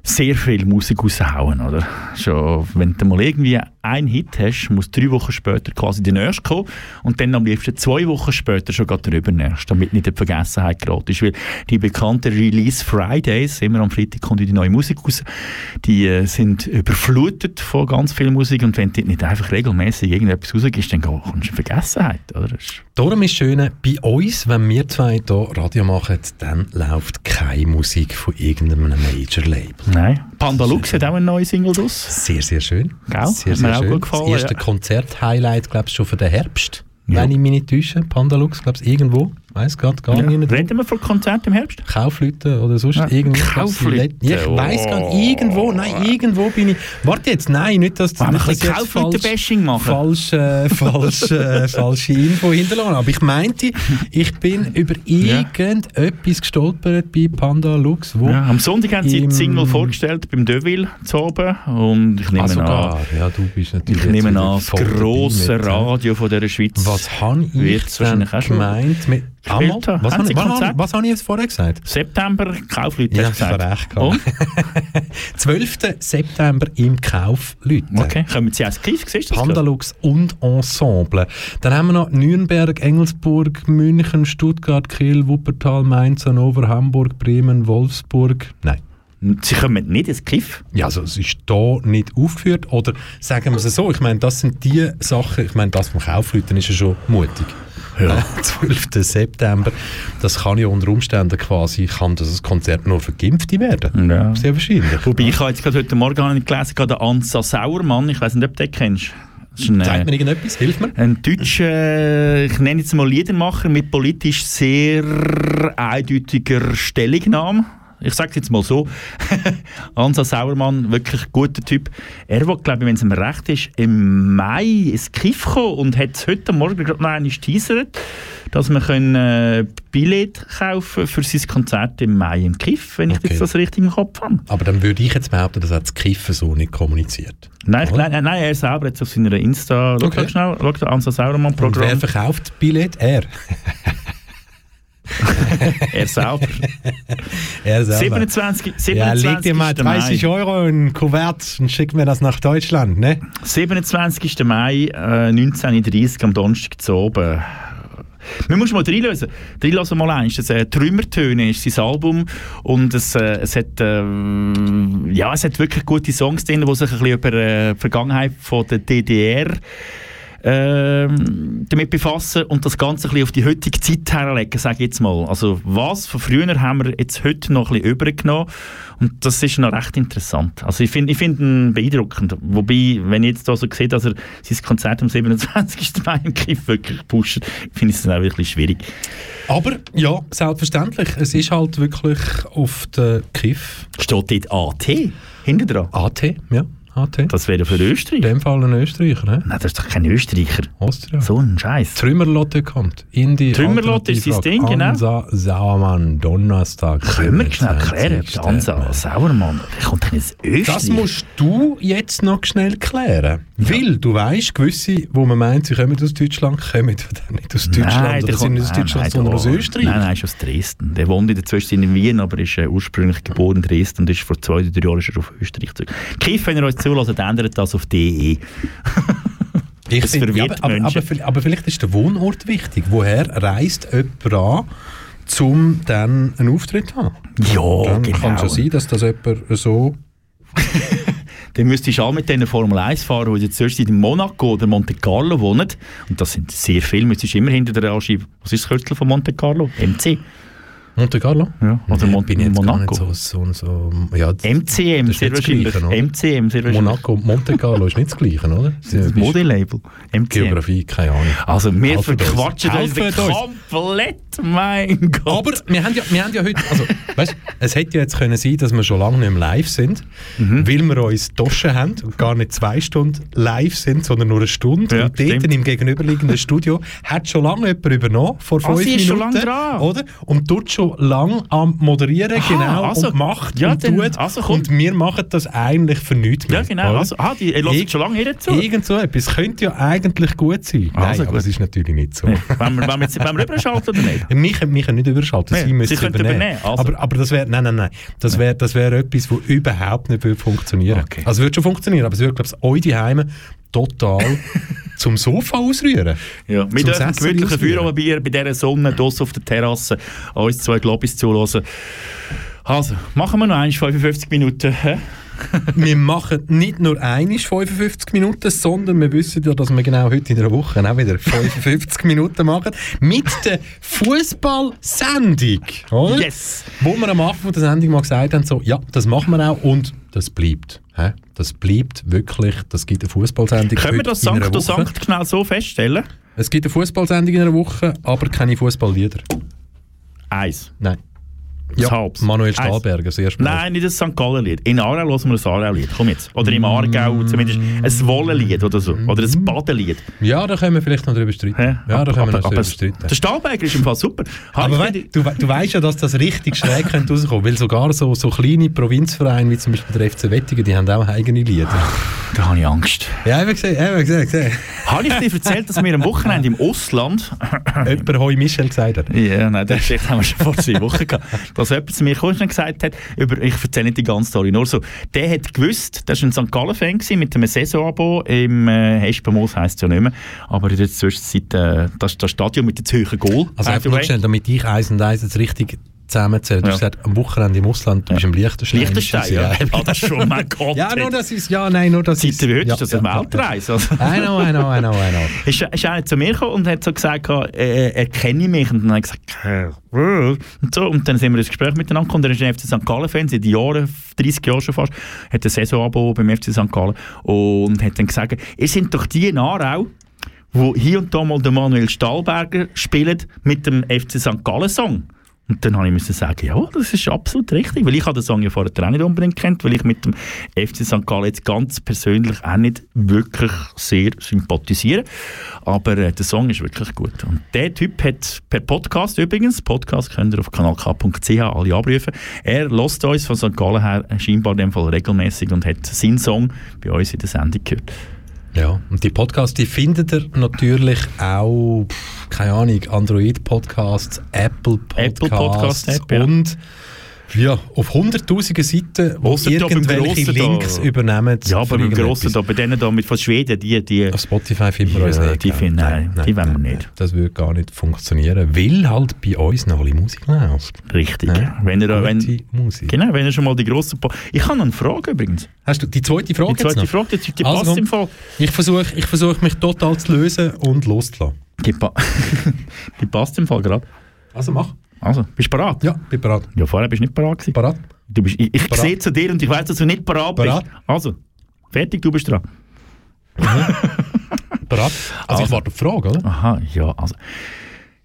[0.03, 1.87] sehr viel Musik raushauen, oder?
[2.15, 6.43] Schon, wenn du mal irgendwie einen Hit hast, muss drei Wochen später quasi der nächste
[6.43, 6.67] kommen
[7.03, 10.17] und dann am liebsten zwei Wochen später schon gerade der übernächste, damit nicht in die
[10.17, 11.33] Vergessenheit geraten ist, weil
[11.69, 15.23] die bekannten Release Fridays, immer am Freitag kommt die neue Musik raus,
[15.85, 20.53] die äh, sind überflutet von ganz viel Musik und wenn du nicht einfach regelmäßig irgendetwas
[20.53, 22.49] rausgibst, dann kommst du in Vergessenheit, oder?
[22.95, 27.65] Darum ist das Schöne, bei uns, wenn wir zwei hier Radio machen, dann läuft keine
[27.65, 29.90] Musik von irgendeinem Major-Label.
[29.93, 30.19] Nein.
[30.39, 32.25] Panda Lux hat auch eine neue Single draus.
[32.25, 32.93] Sehr, sehr schön.
[33.09, 33.27] Gell?
[33.27, 33.91] Sehr, Hat sehr mir auch schön.
[33.91, 34.59] gut gefallen, das erste ja.
[34.59, 36.83] Konzert-Highlight, glaube ich, schon für den Herbst.
[37.07, 37.21] Ja.
[37.21, 38.01] Wenn ich mich nicht täusche.
[38.01, 39.31] Pandalux, glaube ich, irgendwo.
[39.53, 40.23] Weiß gerade gar Ja.
[40.23, 40.51] nicht.
[40.51, 41.85] Reden wir von Konzert im Herbst?
[41.85, 43.39] Kaufleute oder sonst Ja, irgendwo.
[43.43, 45.09] Kaufleute, Ja, ich weiß gar nicht.
[45.11, 45.19] oh.
[45.19, 46.77] Irgendwo, nein, irgendwo bin ich.
[47.03, 49.81] Warte jetzt, nein, nicht, dass jetzt falsch, Kaufleute-Bashing machen?
[49.83, 52.95] falsch, äh, falsch, äh, falsche Info hinterlassen.
[52.95, 53.71] Aber ich meinte,
[54.11, 55.39] ich bin über Ja.
[55.49, 60.45] irgendetwas gestolpert bei Panda Lux, wo Ja, am Sonntag haben sie die Single vorgestellt beim
[60.45, 62.95] Deville zu oben und ich nehme Ah, sogar.
[62.95, 66.73] an, Ja, du bist natürlich ich nehme an, das grosse mit, Radio von dieser Schweiz.
[66.85, 69.07] Was habe ich denn wahrscheinlich auch schon gemeint?
[69.07, 69.79] Mit, Einmal?
[70.01, 71.87] Was, Haben habe was, was habe ich jetzt vorher gesagt?
[71.87, 73.97] September, Kaufleute, Ja, ich habe recht gehabt.
[73.97, 74.21] Und?
[75.37, 75.77] 12.
[75.99, 77.85] September im Kaufleute.
[77.95, 79.43] Okay, kommen Sie als Kief, siehst du das?
[79.43, 81.27] Pandalux und Ensemble.
[81.61, 88.53] Dann haben wir noch Nürnberg, Engelsburg, München, Stuttgart, Kiel, Wuppertal, Mainz, Hannover, Hamburg, Bremen, Wolfsburg.
[88.63, 88.79] Nein.
[89.21, 90.63] Sie kommen nicht ins Kiff.
[90.73, 92.71] Ja, also es ist da nicht aufgeführt.
[92.71, 96.01] Oder sagen wir es so, ich meine, das sind die Sachen, ich meine, das vom
[96.01, 97.45] Kaufleuten ist ja schon mutig.
[97.99, 98.25] Ja.
[98.41, 98.87] 12.
[99.01, 99.71] September,
[100.21, 104.09] das kann ja unter Umständen quasi, kann das Konzert nur für Geimpfte werden.
[104.09, 104.35] Ja.
[104.35, 105.05] Sehr wahrscheinlich.
[105.05, 108.33] Wobei ich habe jetzt gerade heute Morgen ich gelesen, gerade der Ansa Sauermann, ich weiß
[108.35, 109.11] nicht, ob du den kennst.
[109.59, 110.91] Ein, Zeigt äh, mir irgendetwas, hilf mir.
[110.95, 115.03] Ein deutscher, äh, ich nenne jetzt mal Liedermacher mit politisch sehr
[115.75, 117.65] eindeutiger Stellungnahme.
[118.03, 118.87] Ich sage es jetzt mal so.
[119.95, 121.89] Ansa Sauermann, wirklich guter Typ.
[122.27, 125.97] Er will, glaube ich, wenn es ihm recht ist, im Mai ins Kiff kommen und
[125.97, 127.97] hat es heute Morgen gerade noch einmal teasert,
[128.51, 133.17] dass wir können, äh, Billett kaufen für sein Konzert im Mai im Kiff, wenn ich
[133.17, 133.27] Okay.
[133.29, 134.39] jetzt das richtig im Kopf habe.
[134.47, 137.49] Aber dann würde ich jetzt behaupten, das hat das Kiffen so nicht kommuniziert.
[137.65, 139.97] Nein, ich, nein, nein, er selber jetzt auf seiner Insta.
[139.99, 140.21] Schau Okay.
[140.21, 140.29] okay.
[140.29, 141.99] schnell, schau Ansa Sauermann Und wer Programm.
[141.99, 142.95] verkauft das Billett?
[142.97, 143.21] Er.
[145.93, 146.39] Er selber.
[147.63, 148.15] er selber.
[148.15, 148.73] 27.
[148.77, 148.95] 27.
[148.95, 150.29] Ja, leg dir mal 30 Mai.
[150.29, 153.19] Euro in ein Kuvert und schick mir das nach Deutschland, ne?
[153.43, 154.43] 27.
[154.43, 157.41] Mai äh, 1930 am Donnerstag zu oben.
[158.47, 159.29] Wir müssen mal reinlösen.
[159.63, 160.35] Reinlösen mal eins.
[160.35, 162.25] Das äh, Trümmertöne ist sein Album
[162.63, 164.03] und es, äh, es hat äh,
[165.11, 168.33] ja, es hat wirklich gute Songs drin, die sich ein bisschen über äh, die Vergangenheit
[168.39, 169.51] von der DDR
[170.43, 174.81] ähm, damit befassen und das Ganze ein bisschen auf die heutige Zeit herlegen, sage ich
[174.81, 175.25] jetzt mal.
[175.25, 178.49] Also was von früher haben wir jetzt heute noch ein bisschen übergenommen
[178.99, 180.63] und das ist noch recht interessant.
[180.63, 182.35] Also ich finde ich find ihn beeindruckend.
[182.41, 184.13] Wobei, wenn ich jetzt da so sehe, dass er
[184.43, 185.93] sein Konzert am 27.
[186.05, 187.39] Mai im Kiff wirklich pusht,
[187.71, 188.77] finde ich es dann auch wirklich schwierig.
[189.47, 191.09] Aber ja, selbstverständlich.
[191.17, 192.19] Es ist halt wirklich
[192.53, 193.87] auf der Kiff.
[193.99, 195.11] Steht dort AT
[195.43, 195.87] hinten dran?
[195.91, 196.65] AT, ja.
[197.01, 197.25] AT.
[197.31, 198.17] Das wäre für Österreich.
[198.17, 199.43] In dem Fall ein Österreicher, ne?
[199.45, 200.63] Nein, das ist doch kein Österreicher.
[200.79, 201.21] Austria.
[201.21, 201.95] So ein Scheiß.
[201.95, 203.05] Trümmerlotte kommt.
[203.11, 204.85] In die Trümmerlotte ist sein Ding, genau.
[204.89, 207.01] Ansa Sauermann, Donnerstag.
[207.01, 208.33] Können wir schnell klären, 27.
[208.33, 210.65] der Ansa Sauermann, der kommt ins Österreich.
[210.75, 213.41] Das musst du jetzt noch schnell klären.
[213.57, 217.87] Weil du weißt, gewisse, wo man meint, sie kommen aus Deutschland, kommen nicht aus Deutschland
[217.87, 219.85] Nein, oder der sind kommt- nicht aus Deutschland, nein, sondern der- aus Österreich.
[219.85, 220.93] Nein, nein, ist aus Dresden.
[220.95, 224.09] Der wohnt in der Zwischenzeit in Wien, aber ist äh, ursprünglich geboren in Dresden und
[224.09, 225.91] ist vor zwei drei Jahren schon auf Österreich zurück.
[226.19, 228.37] Kiff, wenn ihr euch zulässt, ändert das auf DE.
[229.89, 232.85] Ich das find- ja, verwirrt aber, aber, aber, aber vielleicht ist der Wohnort wichtig.
[232.89, 237.15] Woher reist jemand an, um dann einen Auftritt zu haben?
[237.53, 238.17] Ja, dann genau.
[238.17, 239.95] kann schon sein, dass das jemand so...
[241.53, 244.67] Dann müsstest du auch mit diesen Formel 1 fahren, die jetzt zuerst in Monaco oder
[244.67, 245.67] Monte Carlo wohnen.
[246.09, 247.05] Und das sind sehr viele.
[247.05, 248.19] Müsstest du immer hinter der Regie.
[248.41, 249.69] Was ist das Kürzel von Monte Carlo?
[249.77, 250.17] MC.
[250.95, 251.47] Monte Carlo?
[251.61, 253.05] Ja, oder Mon bin ich jetzt gar Monaco.
[253.05, 253.45] nicht so...
[253.45, 255.71] so, so ja, das- MCM, das sehr wahrscheinlich.
[255.73, 256.03] Gleiche?
[256.03, 256.73] MCM, sehr wahrscheinlich.
[256.73, 258.73] Monaco, Monte Carlo ist nicht das Gleiche, oder?
[258.83, 259.79] Das ist das Modelabel.
[260.11, 260.27] MCM.
[260.29, 261.25] Geografie, keine Ahnung.
[261.47, 262.93] Also, wir Helfen verquatschen uns
[263.69, 265.27] komplett, mein Gott.
[265.47, 266.83] Aber wir haben ja, wir haben ja heute, also,
[267.15, 270.03] weißt, es hätte ja jetzt können sein, dass wir schon lange nicht mehr live sind,
[270.37, 270.67] Mhm.
[270.67, 274.47] weil wir uns Taschen haben und gar nicht zwei Stunden live sind, sondern nur eine
[274.47, 274.95] Stunde.
[274.97, 275.53] Ja, und dort stimmt.
[275.53, 279.35] im gegenüberliegenden Studio hat schon lange jemand übernommen, vor Ah, fünf sie ist schon Minuten.
[279.37, 279.81] lange dran.
[279.81, 280.03] Oder?
[280.25, 284.17] Und tut schon lange am Moderieren, Aha, genau, also- und macht ja, und dann- tut.
[284.17, 286.59] also und wir machen das eigentlich für nichts mehr.
[286.61, 286.89] ja, genau.
[286.91, 286.99] oder?
[286.99, 288.51] Also, ah, die, Irg- schon lange hier zu.
[288.51, 290.91] Irgend so etwas könnte ja eigentlich gut sein.
[290.93, 291.39] Also Nein, aber gut.
[291.41, 292.27] es ist natürlich nicht so.
[292.27, 292.37] Nee.
[292.59, 294.25] Wenn wir, wenn wir jetzt wenn wir rüberschalten oder nicht?
[294.29, 296.35] Wir können, wir können nicht überschalten, Nee, sie müssen sie übernehmen.
[296.37, 296.83] übernehmen, also.
[296.83, 300.23] aber, aber das wäre, nein, nein, nein, das wäre das wär etwas, das überhaupt nicht
[300.23, 301.21] würde funktionieren Okay.
[301.25, 303.27] Also es würde schon funktionieren, aber es würde, glaube ich, euch die Heime
[303.71, 304.37] total
[304.97, 306.17] zum Sofa ausrühren.
[306.47, 307.59] Ja, Sessel gemütliche ausrühren.
[307.59, 309.97] Feierabendbier bei dieser Sonne draussen auf der Terrasse
[310.33, 311.63] uns zwei Globis zuhören.
[312.63, 314.75] Also, machen wir noch eins 55 Minuten.
[315.75, 320.33] wir machen nicht nur einisch 55 Minuten, sondern wir wissen ja, dass wir genau heute
[320.33, 322.71] in der Woche auch wieder 55 Minuten machen.
[322.99, 325.61] Mit der Fußballsendung.
[326.19, 326.63] Yes!
[326.81, 329.63] Wo wir am Anfang der Sendung mal gesagt haben, so, ja, das machen wir auch
[329.63, 330.81] und das bleibt.
[330.95, 331.13] Hä?
[331.41, 333.75] Das bleibt wirklich, das gibt eine Fußballsendung.
[333.75, 334.61] Können wir das Sankt und.
[334.61, 336.03] Sankt schnell so feststellen?
[336.35, 339.21] Es gibt eine Fußballsendung in einer Woche, aber keine Fußballlieder.
[340.29, 340.71] Eins.
[340.77, 340.99] Nein.
[341.77, 342.21] Das Halbs.
[342.21, 342.53] Manuel.
[342.53, 343.53] Stahlberger, das erste Mal.
[343.55, 344.15] Nein, nicht das St.
[344.15, 344.61] Gallen-Lied.
[344.67, 345.89] In Aarau hören wir ein Aarau-Lied.
[345.95, 346.29] Komm jetzt.
[346.35, 348.93] Oder im Aargau zumindest ein Wollenlied oder so.
[349.07, 349.97] Oder ein Badenlied.
[350.19, 351.61] Ja, da können wir vielleicht noch drüber streiten.
[351.61, 352.97] Ja, da können wir noch drüber streiten.
[353.09, 354.23] der Stahlberger ist im Fall super.
[354.53, 357.45] Habe Aber ich wei, du, wei- du weißt ja, dass das richtig schräg könnte rauskommen,
[357.45, 361.07] weil sogar so, so kleine Provinzvereine wie zum Beispiel der FC Wettigen, die haben auch
[361.07, 361.67] eigene Lieder.
[362.35, 363.07] Da habe ich Angst.
[363.25, 364.51] Ja, gesehen, eben gesehen, gesehen.
[364.85, 367.29] Habe ich dir erzählt, dass wir am Wochenende im Ausland
[367.87, 369.13] Jemand Hoi Michel gesagt hat.
[369.15, 371.25] Ja, nein, das haben wir schon vor zwei Wochen gehabt.
[371.61, 374.65] Dass jemand zu mir kurz gesagt hat, über, ich erzähle nicht die ganze Story, nur
[374.65, 374.81] so,
[375.13, 376.51] der hat gewusst, der war ein St.
[376.51, 380.11] Gallen-Fan mit einem Saisonabo im äh, Hespenmoos heisst es ja nicht mehr,
[380.47, 383.47] aber in der Zwischenzeit äh, das, das Stadion mit dem hohen Goal.
[383.55, 385.77] Also einfach nur schnell, damit ich eins und eins jetzt richtig
[386.11, 386.61] zusammenzähle.
[386.61, 386.73] Du Ja.
[386.73, 388.79] hast gesagt, am Wochenende im Ausland, du bist im Liechtenstein.
[388.81, 389.51] Liechtenstein, ja.
[389.71, 390.75] Ah, das ist schon, mein Gott.
[390.75, 392.47] Ja, nur das ist, ja, nein, nur das Seit ist.
[392.47, 393.73] wie heute ja, ist das ja, eine ja, Weltreise.
[393.73, 393.95] Also.
[393.95, 395.25] I know, I know, I know, I know.
[395.45, 398.69] ist, ist einer zu mir gekommen und hat so gesagt, äh, er kenne mich.
[398.71, 399.63] Und dann habe ich gesagt, äh,
[399.97, 400.37] äh.
[400.61, 400.87] und, so.
[400.89, 402.23] und dann sind wir ins Gespräch miteinander gekommen.
[402.25, 402.85] Er ist ein FC St.
[402.85, 403.87] Gallen-Fan, seit Jahren,
[404.17, 404.93] 30 Jahren schon fast.
[405.31, 406.71] Hat ein Saisonabo beim FC St.
[406.71, 406.93] Gallen.
[407.23, 409.87] Und hat dann gesagt, ihr sind doch die in Aarau,
[410.53, 414.43] wo hier und da mal der Manuel Stahlberger spielt mit dem FC St.
[414.43, 415.03] Gallen-Song.
[415.47, 418.41] Und dann habe ich sagen, ja, das ist absolut richtig, weil ich habe den Song
[418.41, 420.13] ja vorher auch nicht unbedingt kennt, weil ich mit dem
[420.55, 421.05] FC St.
[421.05, 425.03] Gallen jetzt ganz persönlich auch nicht wirklich sehr sympathisiere.
[425.65, 427.23] Aber äh, der Song ist wirklich gut.
[427.25, 432.13] Und der Typ hat per Podcast übrigens, Podcast könnt ihr auf kanalk.ch alle abrufen,
[432.43, 433.55] er lässt uns von St.
[433.55, 437.27] Gallen her scheinbar in dem Fall regelmäßig und hat seinen Song bei uns in der
[437.27, 437.91] Sendung gehört.
[438.53, 441.85] Ja, und die Podcasts, die findet ihr natürlich auch,
[442.29, 446.57] keine Ahnung, Android-Podcasts, Apple Podcasts Apple Podcast App, und ja,
[447.75, 451.39] auf hunderttausende Seiten, wo Ausser irgendwelche Grossen da- Links übernehmen.
[451.45, 452.05] Ja, aber beim irgendetwas.
[452.05, 455.05] Grossen da, bei denen da mit von Schweden, die, die Auf Spotify finden wir Ja,
[455.07, 455.43] uns nicht.
[455.43, 456.89] die finden- nein, die wollen wir nicht.
[456.95, 460.81] Das würde gar nicht funktionieren, weil halt bei uns noch alle Musik läuft.
[460.93, 461.29] Richtig.
[461.35, 462.89] Ja, Wenn ihr, wenn, Musik.
[462.89, 463.99] genau, wenn ihr schon mal die grossen...
[463.99, 465.47] Po ich habe noch eine Frage übrigens.
[465.65, 466.87] Hast du die zweite Frage Die zweite?
[466.87, 468.07] Frage, die, die Also passt im Fall.
[468.39, 471.37] Ich versuche ich versuch mich total zu lösen und loszulassen.
[471.65, 471.93] Die, pa
[473.01, 473.85] die passt im Fall gerade.
[474.33, 474.73] Also mach.
[475.01, 475.83] Also, bist du bereit?
[475.83, 476.43] Ja, bin bereit.
[476.55, 477.53] Ja, vorher bist du nicht bereit gewesen.
[477.53, 477.77] Bereit?
[478.07, 478.79] Du bist, ich ich Bereit.
[478.79, 480.45] sehe zu dir und ich weiß, dass du nicht bereit bist.
[480.47, 480.65] Bereit.
[480.85, 481.15] Also,
[481.71, 482.41] fertig, du bist dran.
[483.37, 483.71] Bereit?
[484.69, 485.51] Also, ich Also.
[485.51, 486.25] warte auf die Frage, oder?
[486.25, 487.15] Aha, ja, also.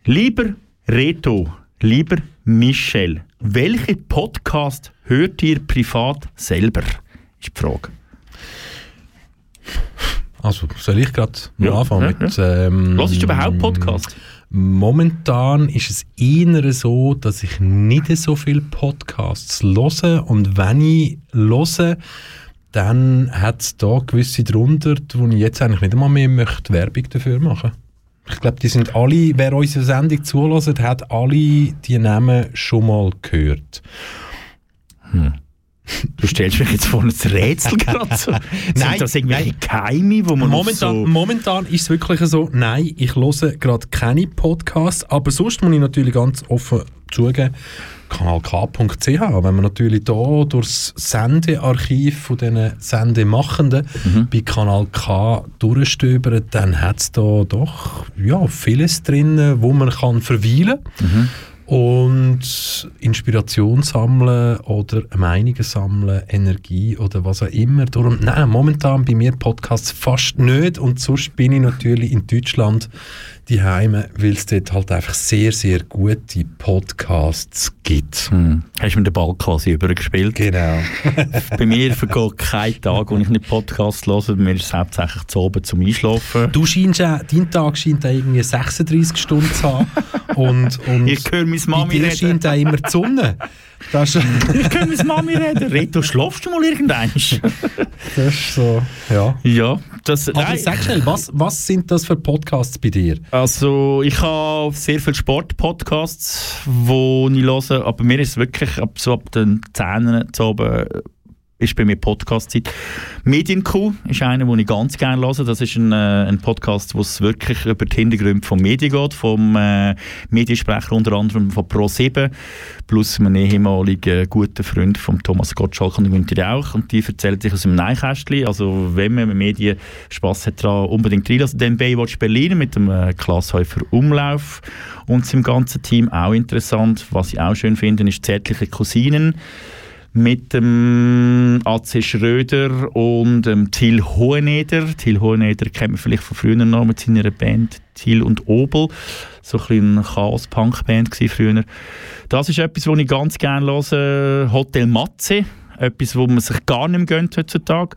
[0.04, 0.54] Lieber
[0.88, 6.82] Reto, lieber Michel, welchen Podcast hört ihr privat selber?
[7.40, 7.88] Ist die Frage.
[10.42, 12.38] Also, soll ich gerade mal Ja, anfangen ja, mit...
[12.38, 14.16] Ähm, Was ist überhaupt Podcast?
[14.58, 20.24] Momentan ist es eher so, dass ich nicht so viele Podcasts höre.
[20.26, 21.98] Und wenn ich höre,
[22.72, 27.02] dann hat es da gewisse drunter, wo ich jetzt eigentlich nicht einmal mehr möchte Werbung
[27.10, 27.72] dafür machen.
[28.30, 33.10] Ich glaube, die sind alle, wer unsere Sendung zulässt, hat alle die Namen schon mal
[33.20, 33.82] gehört.
[36.20, 38.30] Du stellst mich jetzt vor ein Rätsel gerade so.
[38.32, 38.40] Nein,
[38.74, 41.06] Sind das irgendwelche Geheime, wo man Momentan, so...
[41.06, 45.80] momentan ist es wirklich so, nein, ich höre gerade keine Podcasts, aber sonst muss ich
[45.80, 46.82] natürlich ganz offen
[47.12, 47.54] zugeben,
[48.08, 54.28] kanalk.ch, wenn man natürlich da durchs Sendearchiv von diesen Sendemachenden Mhm.
[54.32, 60.20] bei Kanal K durchstöbert, dann hat es da doch ja, vieles drin, wo man kann
[60.22, 61.28] verweilen Mhm.
[61.66, 67.86] Und Inspiration sammeln oder Meinungen sammeln, Energie oder was auch immer.
[67.86, 72.88] Darum, nein, momentan bei mir Podcasts fast nicht und sonst bin ich natürlich in Deutschland
[73.48, 78.28] die Heime, weil es dort halt einfach sehr, sehr gute Podcasts gibt.
[78.30, 78.64] Hm.
[78.80, 80.34] Hast du mir den Ball quasi übergespielt?
[80.34, 80.80] Genau.
[81.56, 84.22] Bei mir vergeht kein Tag, wo ich nicht Podcast höre.
[84.26, 86.50] Bei mir ist es hauptsächlich zu oben zum Einschlafen.
[86.50, 89.86] Du scheinst ja, dein Tag scheint auch irgendwie 36 Stunden zu haben
[90.34, 92.16] und, und Ich höre meine Mami reden.
[92.16, 93.36] scheint auch immer die Sonne.
[93.92, 94.22] Das Ich
[94.74, 95.70] höre meine Mami reden.
[95.70, 97.12] Reto, schlafst du mal irgendwann?
[97.14, 99.38] das ist so, ja.
[99.44, 100.28] ja, das...
[100.28, 100.58] Aber nein.
[100.58, 103.18] sag schnell, was, was sind das für Podcasts bei dir?
[103.30, 108.98] Also, ich habe sehr viele Sportpodcasts, die ich höre, aber mir ist es wirklich ab,
[108.98, 110.86] so ab den 10 zu oben
[111.58, 112.70] ist bei mir Podcast-Zeit.
[113.24, 115.44] Medienkuh ist einer, den ich ganz gerne höre.
[115.44, 119.14] Das ist ein, äh, ein Podcast, wo es wirklich über die Hintergründe von Medien geht,
[119.14, 119.94] vom äh,
[120.28, 122.30] Mediensprecher unter anderem von Pro7,
[122.86, 126.74] plus einem ehemaligen guten Freund von Thomas Gottschalk und Günther Rauch.
[126.74, 128.46] Und die erzählen sich aus dem Neinkästchen.
[128.46, 129.78] Also wenn man mit Medien
[130.10, 131.40] Spass hat, daran unbedingt rein.
[131.40, 133.54] Also den Baywatch Berlin mit dem äh, Klaas
[133.90, 134.60] Umlauf
[135.06, 137.06] und seinem ganzen Team auch interessant.
[137.12, 139.36] Was ich auch schön finde, ist Zärtliche Cousinen
[140.16, 144.96] mit dem AC Schröder und dem Till Hoheneder.
[144.96, 148.88] Till Hoheneder kennt man vielleicht von früher noch mit seiner Band Till und Obel.
[149.42, 151.64] So ein eine Chaos-Punk-Band gewesen früher.
[152.28, 154.52] Das ist etwas, was ich ganz gerne höre.
[154.52, 155.44] Hotel Matze.
[155.78, 157.96] Etwas, wo man sich gar nicht mehr gönnt heutzutage.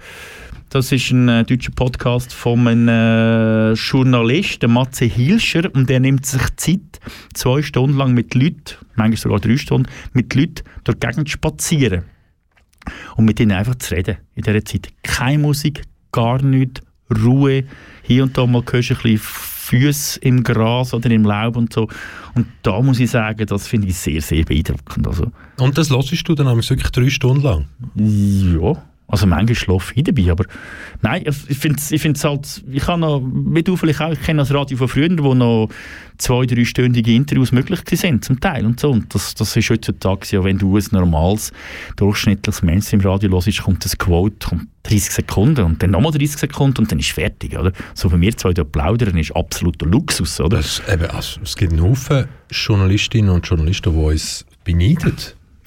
[0.70, 6.28] Das ist ein äh, deutscher Podcast von einem äh, Journalist, Matze Hilscher, und der nimmt
[6.28, 6.99] sich Zeit,
[7.34, 12.03] zwei Stunden lang mit Leuten, manchmal sogar drei Stunden, mit Leuten durch die Gegend spazieren.
[13.18, 14.90] Und mit ihnen einfach zu reden in dieser Zeit.
[15.03, 16.81] Keine Musik, gar nichts,
[17.23, 17.65] Ruhe.
[18.03, 19.19] Hier und da mal hörst du ein bisschen
[19.69, 21.88] Füße im Gras oder im Laub und so.
[22.34, 25.07] Und da muss ich sagen, das finde ich sehr, sehr beeindruckend.
[25.07, 27.65] Also, Und das hörst du dann wirklich drei Stunden lang?
[27.95, 30.45] ja, also manchmal schlafe ich dabei, aber
[31.02, 34.22] nein, ich finde es ich find's halt, ich habe noch, wie du vielleicht auch, ich
[34.22, 35.69] kenne das Radio von früher, wo noch
[36.18, 40.44] zwei, dreistündige Interviews möglich sind, zum Teil und so, und das, das ist heutzutage ja,
[40.44, 41.52] wenn du ein normales,
[41.95, 46.91] durchschnittliches Mainstream-Radio hörst, kommt das Quote, kommt 30 Sekunden und dann nochmal 30 Sekunden und
[46.91, 47.72] dann ist fertig, oder?
[47.94, 50.57] So bei mir zwei da plaudern ist absoluter Luxus, oder?
[50.57, 55.15] Das, eben, also, es gibt einen Haufen Journalistinnen und Journalisten, die uns beneiden.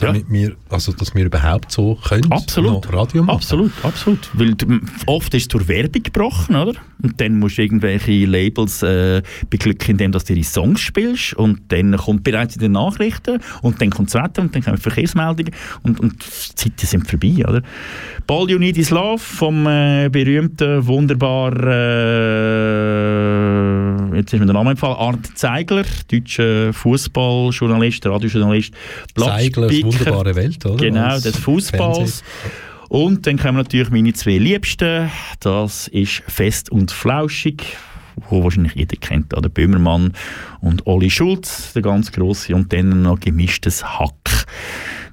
[0.02, 0.08] Ja.
[0.08, 2.92] Damit wir, also, dass wir überhaupt so können, Absolut.
[2.92, 3.36] Radio machen.
[3.36, 4.30] Absolut, absolut.
[4.34, 4.56] Weil
[5.06, 6.74] oft ist es durch Werbung gebrochen, oder?
[7.02, 11.34] Und dann musst du irgendwelche Labels äh, beglücken, indem du ihre Songs spielst.
[11.34, 14.78] Und dann kommt bereits in den Nachrichten und dann kommt das Wetter und dann kommen
[14.78, 15.52] Verkehrsmeldungen
[15.82, 17.62] und, und die Zeiten sind vorbei, oder?
[18.26, 22.82] Ball You Need Is Love vom äh, berühmten, wunderbar, äh,
[24.16, 28.72] jetzt ist mir der Name empfallen, Art Zeigler, deutscher Fußballjournalist, Radiojournalist,
[29.14, 29.91] Blatt-Speaker.
[29.98, 30.76] Wunderbare Welt, oder?
[30.76, 32.22] Genau, des Fußballs.
[32.88, 35.10] Und dann kommen natürlich meine zwei Liebsten.
[35.40, 37.78] Das ist Fest und Flauschig,
[38.28, 39.48] wo wahrscheinlich jeder kennt, oder?
[39.48, 40.12] Böhmermann
[40.60, 44.46] und Olli Schulz, der ganz große, und dann noch gemischtes Hack,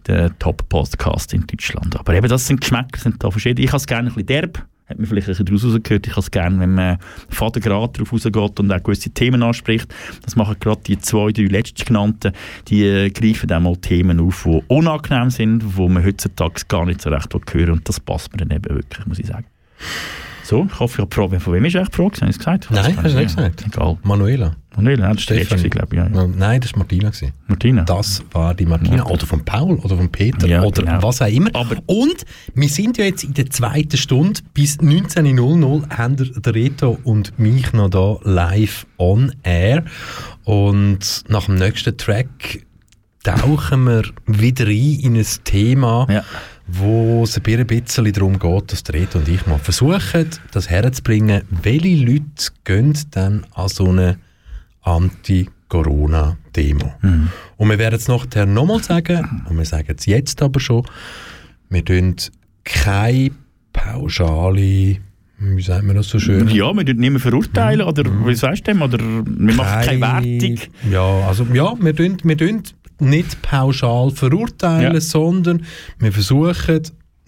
[0.07, 1.97] der Top-Podcast in Deutschland.
[1.97, 3.61] Aber eben, das sind Geschmäcker, sind da verschieden.
[3.61, 4.65] Ich habe es gerne ein bisschen derb.
[4.89, 6.07] Hat man vielleicht ein bisschen daraus rausgehört.
[6.07, 6.97] Ich habe es gerne, wenn man
[7.29, 9.93] fadengrad drauf rausgeht und auch gewisse Themen anspricht.
[10.23, 12.33] Das machen gerade die zwei, drei letztgenannten.
[12.67, 17.01] Die äh, greifen auch mal Themen auf, die unangenehm sind, wo man heutzutage gar nicht
[17.01, 19.45] so recht hören Und das passt mir dann eben wirklich, muss ich sagen.
[20.49, 22.15] So, ich hoffe, ich habe Frage, von wem ist eigentlich die Frage?
[22.21, 22.67] Habe ich es gesagt?
[22.71, 23.65] Nein, hast du nicht ich- gesagt.
[23.67, 23.97] Egal.
[24.01, 24.55] Manuela.
[24.75, 25.69] Manuela, ja, das Stefanie.
[25.69, 25.97] glaube ich.
[26.01, 26.27] Ja, ja.
[26.27, 27.09] Nein, das war Martina.
[27.11, 27.33] Gewesen.
[27.45, 27.83] Martina.
[27.83, 29.05] Das war die Martina.
[29.05, 31.03] Oder von Paul oder von Peter Ja, oder genau.
[31.03, 31.51] was auch immer.
[31.53, 34.41] Aber- und wir sind ja jetzt in der zweiten Stunde.
[34.55, 39.83] Bis 19.00 haben der der Reto und mich noch da live on air.
[40.45, 42.65] Und nach dem nächsten Track
[43.23, 46.23] tauchen wir wieder ein in ein Thema, Ja.
[46.71, 52.05] Wo es ein bisschen darum geht, dass Reto und ich mal versuchen, das herzubringen, welche
[52.05, 54.17] Leute gehen dann an so eine
[54.81, 56.93] Anti-Corona-Demo.
[57.57, 60.85] Und wir werden es nachher nochmal sagen, und wir sagen es jetzt aber schon,
[61.69, 62.15] wir tun
[62.63, 63.31] keine
[63.73, 64.97] pauschale,
[65.41, 66.49] wie sagt man das so schön?
[66.49, 68.81] Ja, wir dürfen nicht mehr verurteilen, oder wie sagst du dem?
[68.81, 70.57] Oder wir machen keine Wertung.
[70.91, 72.61] Ja, also ja, wir tun, wir tun
[72.99, 75.01] nicht pauschal verurteilen, Ja.
[75.01, 75.65] sondern
[75.99, 76.81] wir versuchen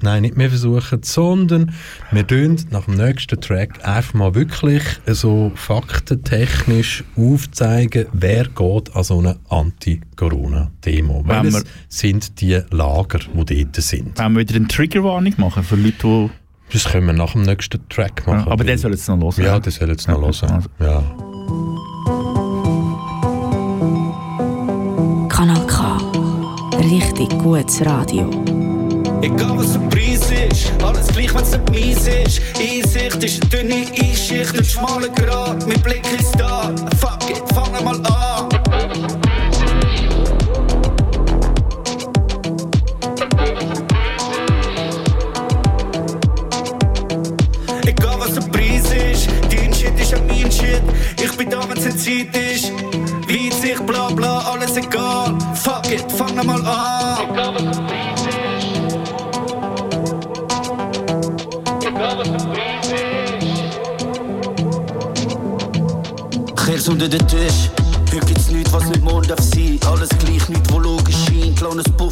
[0.04, 1.74] Nein, nicht mehr versuchen, sondern
[2.10, 9.04] wir tun nach dem nächsten Track einfach mal wirklich so faktentechnisch aufzeigen, wer geht an
[9.04, 11.24] so eine Anti-Corona-Demo.
[11.28, 14.18] Welches wir- sind die Lager, die dort sind?
[14.18, 16.30] Wollen wir wieder eine Triggerwarnung machen für Leute, die...
[16.74, 18.46] Das können wir nach dem nächsten Track machen.
[18.48, 19.44] Ja, aber den soll jetzt noch hören.
[19.46, 20.66] Ja, das soll jetzt noch hören.
[20.80, 21.04] Ja.
[26.82, 28.28] Richtig gutes Radio.
[29.22, 32.42] Egal was der Preis ist, alles gleich, wenn's nicht mies ist.
[32.60, 36.74] Einsicht ist eine dünne Einschicht, ein schmaler Grat, mein Blick ist da.
[37.00, 38.50] Fuck it, fangen mal an.
[47.86, 50.82] Egal was der Preis ist, dein Shit ist auch mein Shit.
[51.24, 52.72] Ich bin da, wenn's Zeit ist.
[53.28, 55.11] Weitsicht, bla bla, alles egal.
[56.42, 58.32] Fuck it, fangen mal an.
[66.56, 67.70] Kehr's unter den Tisch.
[68.12, 69.80] Heute gibt's nichts, was nicht morgen darf sein.
[69.86, 71.58] Alles gleich, nichts, wo logisch scheint.
[71.58, 72.11] Kleines Puff,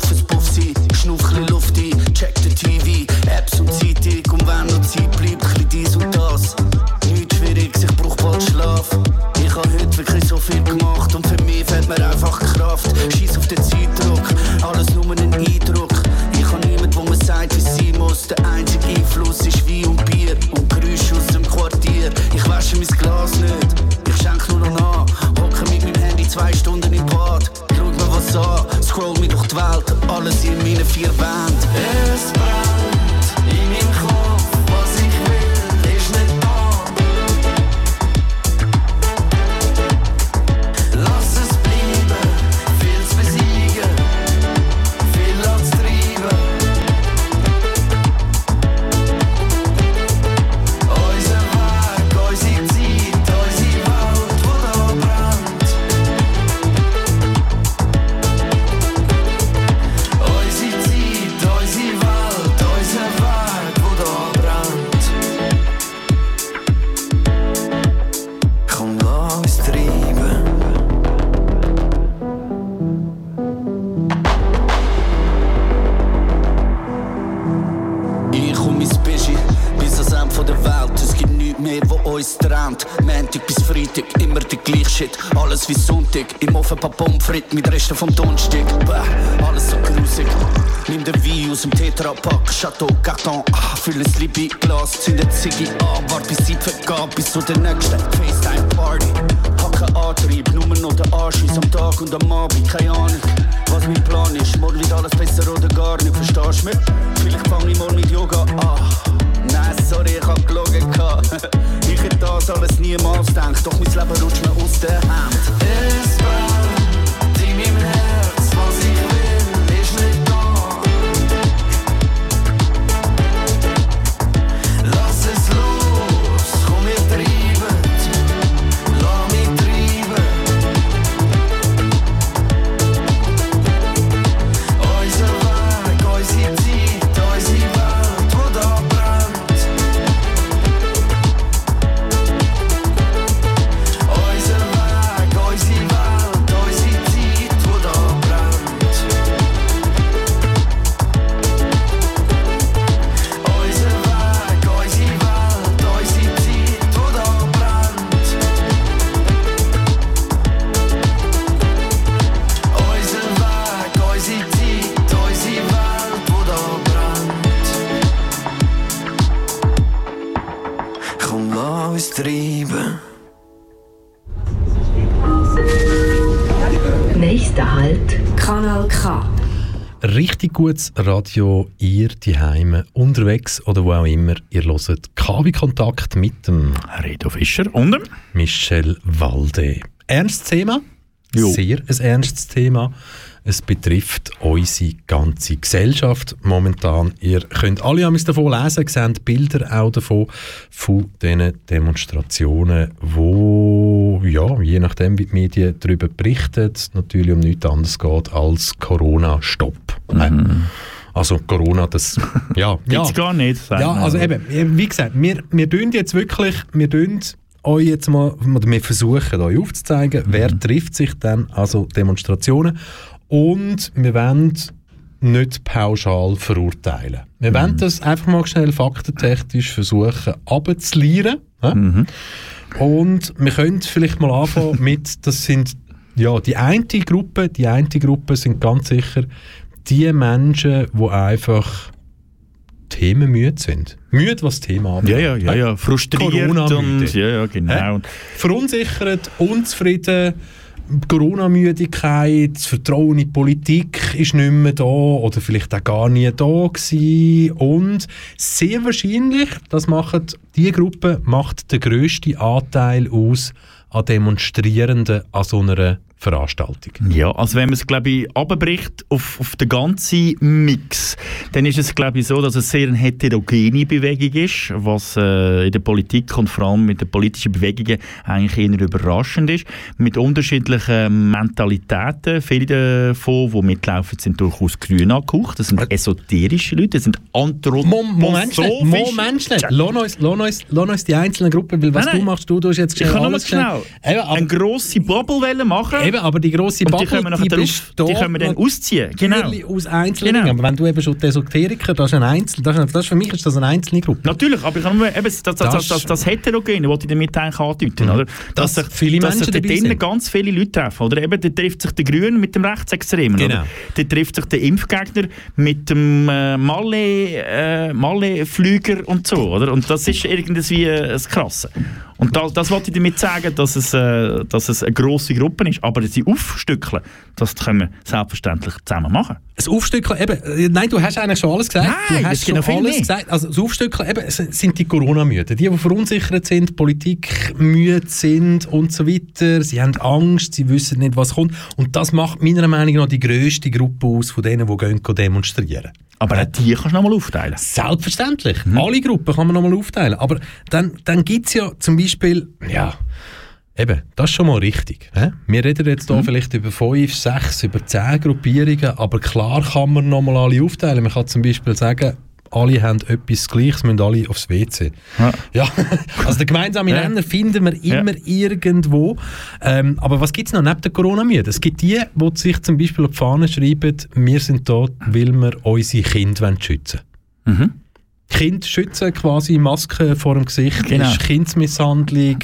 [87.89, 88.65] Resten vom Donnerstag.
[89.45, 90.27] Alles so grusig.
[90.87, 96.09] Nimm den Wein aus dem Tetrapack, Chateau, Carton, ah, füll ein Libby-Glas, zünd Ziggy an,
[96.09, 98.38] wart bis Zeit vergeht, bis zu der nächsten FaceTime-Party.
[180.60, 184.36] Gutes Radio, ihr die Heime unterwegs oder wo auch immer.
[184.49, 188.03] Ihr hört KW Kontakt mit dem Redo Fischer und dem
[188.34, 189.80] Michel Walde.
[190.07, 190.81] Ernstes Thema,
[191.34, 191.49] Jo.
[191.49, 192.91] sehr ein ernstes Thema.
[193.45, 197.14] Es betrifft unsere ganze Gesellschaft momentan.
[197.22, 200.27] Ihr könnt alle am davon lesen, seht Bilder auch davon,
[200.69, 203.68] von diesen Demonstrationen, wo,
[204.30, 208.77] ja, je nachdem, wie die Medien darüber berichten, es natürlich um nichts anderes geht als
[208.80, 209.76] Corona-Stopp.
[211.14, 212.19] Also Corona, das,
[212.56, 213.69] ja, Gibt's gar nicht.
[213.69, 217.19] ja, also eben, wie gesagt, wir, wir tun jetzt wirklich, wir tun
[217.64, 222.77] euch jetzt mal, wir versuchen euch aufzuzeigen, wer trifft sich dann, also Demonstrationen.
[223.27, 224.53] Und wir wollen
[225.21, 227.21] nicht pauschal verurteilen.
[227.39, 231.39] Wir wollen das einfach mal schnell faktentechnisch versuchen abzulieren.
[231.61, 232.05] hä?
[232.79, 235.73] Und wir können vielleicht mal anfangen mit, das sind
[236.15, 239.23] ja die eine Gruppe, die eine Gruppe sind ganz sicher
[239.87, 241.91] die Menschen, die einfach
[242.89, 243.97] themenmüde sind.
[244.11, 245.23] Müde, was das Thema anbelangt.
[245.23, 245.75] Ja, ja, ja, ja.
[245.77, 246.77] Frustriert Corona-müde.
[246.77, 248.01] und ja, ja, genau.
[248.35, 250.33] Verunsichert, unzufrieden,
[251.07, 256.31] Corona-Müdigkeit, das Vertrauen in die Politik ist nicht mehr da oder vielleicht auch gar nie
[256.31, 257.51] da gewesen.
[257.51, 258.07] Und
[258.37, 263.53] sehr wahrscheinlich, das macht, die Gruppe macht den grössten Anteil aus
[263.89, 266.93] an Demonstrierenden an so einer Veranstaltung.
[267.09, 271.15] Ja, also wenn man es, glaube ich, abbricht auf, auf den ganzen Mix,
[271.53, 275.67] dann ist es, glaube ich, so, dass es sehr eine heterogene Bewegung ist, was äh,
[275.67, 279.65] in der Politik und vor allem mit den politischen Bewegungen eigentlich eher überraschend ist,
[279.97, 282.41] mit unterschiedlichen Mentalitäten.
[282.41, 285.57] Viele davon, die mitlaufen, sind durchaus grün angehaucht.
[285.59, 289.15] Das sind esoterische Leute, das sind Moment, schnell, anthroposophisch.
[289.15, 289.59] Moment, schnell.
[289.69, 292.25] Lass uns, lass, uns, die einzelnen Gruppen, weil was Nein, du nein.
[292.25, 296.18] machst, du, du hast jetzt Ich kann nur alles schnell eine grosse Bubble machen eben,
[296.18, 299.11] aber die grosse und Bubble, die können wir, besteht die können wir dann ausziehen.
[299.18, 299.52] Genau.
[299.68, 300.34] aus Einzelnen.
[300.44, 300.49] Genau.
[300.49, 303.10] Aber wenn du eben schon die Esoteriker, das ist ein Einzel, das ist, das ist
[303.10, 304.22] für mich ist das eine einzelne Gruppe.
[304.23, 307.36] Natürlich, aber ich kann nur, eben, das, das, das, das, das Heterogene, was ich damit
[307.38, 308.26] eigentlich andeuten, oder?
[308.56, 309.99] Dass sich, viele dass sich Menschen dabei sind.
[309.99, 311.22] ganz viele Leute treffen, oder?
[311.22, 313.56] Eben, da trifft sich der Grün mit dem Rechtsextremen, Genau.
[313.56, 313.68] oder?
[313.95, 319.72] Da trifft sich der Impfgegner mit dem äh, Malle, äh, Malle-Flüger und so, oder?
[319.72, 321.69] Und das ist irgendwie äh, das Krasse.
[322.19, 325.69] Und das, das wollte ich damit sagen, dass es, äh, dass es eine grosse Gruppe
[325.69, 325.81] ist.
[325.81, 327.01] Aber sie aufstückeln,
[327.37, 329.37] das können wir selbstverständlich zusammen machen.
[329.55, 331.89] Das Aufstückeln, eben, äh, nein, du hast eigentlich schon alles gesagt.
[332.09, 332.99] Nein, du hast viel alles mehr.
[332.99, 333.29] gesagt.
[333.29, 335.55] Also das Aufstückeln, eben, sind die Corona-Müden.
[335.55, 339.63] Die, die verunsichert sind, Politik müde sind und so weiter.
[339.63, 341.53] Sie haben Angst, sie wissen nicht, was kommt.
[341.77, 345.91] Und das macht meiner Meinung nach die grösste Gruppe aus von denen, die gehen, demonstrieren.
[346.21, 347.55] Aber auch die kannst du nochmal aufteilen.
[347.57, 348.57] Selbstverständlich.
[348.75, 350.15] Alle Gruppen kann man nochmal aufteilen.
[350.15, 350.39] Aber
[350.69, 352.09] dann, dann gibt es ja zum Beispiel,
[352.69, 352.94] ja,
[353.77, 355.10] eben, das ist schon mal richtig.
[355.14, 355.31] Hä?
[355.48, 360.10] Wir reden jetzt hier vielleicht über fünf, sechs, über zehn Gruppierungen, aber klar kann man
[360.10, 361.03] nochmal alle aufteilen.
[361.03, 362.18] Man kann zum Beispiel sagen,
[362.52, 364.91] alle haben etwas Gleiches, müssen alle aufs WC.
[365.19, 365.31] Ja.
[365.53, 365.68] Ja,
[366.26, 367.07] also den gemeinsamen Ja.
[367.07, 367.99] Nenner finden wir Ja.
[367.99, 369.18] immer irgendwo.
[369.61, 371.44] Ähm, aber was gibt es noch neben der Corona-Mühe?
[371.45, 375.31] Es gibt die, die sich zum Beispiel auf die Fahne schreiben, wir sind da, weil
[375.31, 377.02] wir unsere Kinder wollen schützen
[377.45, 377.72] Mhm.
[378.30, 381.10] Kind schützen, quasi Maske vor dem Gesicht, Genau.
[381.10, 382.39] ist Kindsmisshandlung,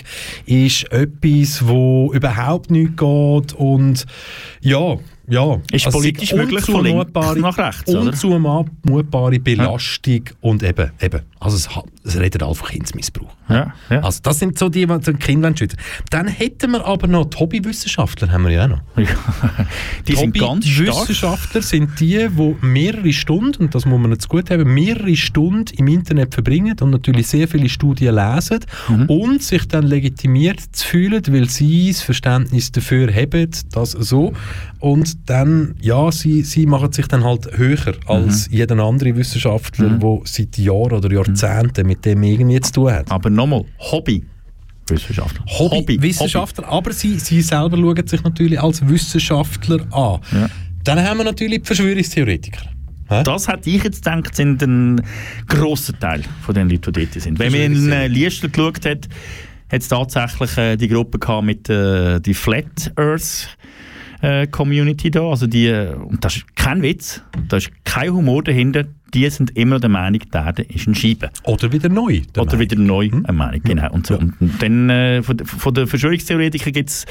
[0.46, 4.06] ist etwas, wo überhaupt nicht geht und
[4.62, 5.60] ja, ja.
[5.72, 7.94] Ist Also politisch möglich von links nach rechts?
[7.94, 11.70] Unzumutbare Belastung und eben, eben, also es,
[12.04, 13.34] es redet alle von Kindsmissbrauch.
[13.50, 14.00] Ja, ja.
[14.02, 15.78] Also das sind so die, die die Kinder schützen
[16.10, 18.82] Dann hätten wir aber noch die Hobbywissenschaftler, haben wir ja auch noch.
[20.08, 20.88] die sind ganz stark.
[21.02, 25.76] Wissenschaftler sind die, die mehrere Stunden, und das muss man jetzt gut haben, mehrere Stunden
[25.78, 29.06] im Internet verbringen und natürlich sehr viele Studien lesen Mhm.
[29.08, 34.34] und sich dann legitimiert zu fühlen, weil sie das Verständnis dafür haben, das so.
[34.80, 38.56] Und dann, ja, sie, sie machen sich dann halt höher als Mhm.
[38.56, 43.12] jeder andere Wissenschaftler, der seit Jahren oder Jahrzehnten mit dem irgendwie zu tun hat.
[43.12, 44.24] Aber nochmal, Hobby.
[44.88, 45.44] Wissenschaftler.
[45.48, 50.20] Hobby-Wissenschaftler, aber sie, sie selber schauen sich natürlich als Wissenschaftler an.
[50.32, 50.50] Ja.
[50.84, 52.62] Dann haben wir natürlich die Verschwörungstheoretiker.
[53.10, 53.24] Hä?
[53.24, 55.02] Das hätte ich jetzt gedacht, sind ein
[55.48, 57.40] grosser Teil von den Leuten, die dort sind.
[57.40, 59.08] Wenn man in äh, Liestl geschaut hat,
[59.72, 63.58] hat es tatsächlich äh, die Gruppe gehabt mit äh, die Flat Earth
[64.22, 65.22] äh, Community da.
[65.30, 68.84] Also die, äh, und das ist kein Witz, da ist kein Humor dahinter.
[69.14, 71.30] Die sind immer der Meinung, Erde ist eine Scheibe.
[71.44, 72.22] Oder wieder neu.
[72.36, 72.60] der Oder Meinung.
[72.60, 73.92] wieder neu eine Meinung, genau.
[73.94, 74.16] Und, so.
[74.16, 74.20] Ja.
[74.20, 77.06] und dann äh, von, der- von den Verschwörungstheoretikern gibt es,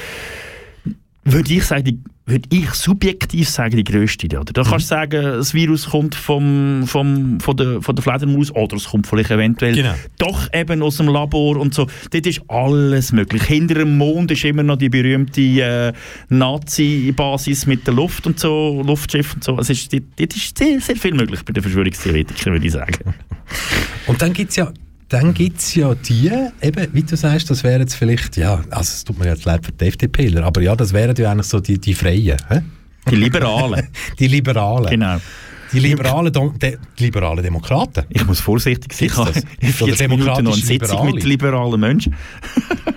[1.25, 4.27] würde ich sagen, die, würde ich subjektiv sagen, die grösste.
[4.27, 4.45] Oder?
[4.45, 8.77] Da kannst du sagen, das Virus kommt vom, vom, von, der, von der Fledermaus oder
[8.77, 9.95] es kommt vielleicht eventuell Genau.
[10.19, 11.87] doch eben aus dem Labor und so.
[12.11, 13.43] Dort ist alles möglich.
[13.45, 15.93] Hinter dem Mond ist immer noch die berühmte äh,
[16.29, 19.59] Nazi-Basis mit der Luft und so, Luftschiff und so.
[19.59, 23.15] Es ist, dort, dort ist sehr, sehr viel möglich bei den Verschwörungstheoretikern, würde ich sagen.
[24.07, 24.73] Und dann gibt es ja,
[25.15, 26.28] dann gibt's ja die,
[26.61, 29.65] eben, wie du sagst, das wären jetzt vielleicht, ja, also es tut mir jetzt leid
[29.65, 32.62] für die FDPler, aber ja, das wären ja eigentlich so die, die Freien, hä?
[33.09, 33.89] Die Liberalen.
[34.19, 34.91] die Liberalen.
[34.91, 35.19] genau.
[35.73, 38.05] Die liberalen, de, die liberalen Demokraten.
[38.09, 39.07] Ich muss vorsichtig sein.
[39.09, 39.43] Ich habe das?
[39.59, 42.15] in 40 Oder Minuten noch eine Sitzung mit liberalen Menschen.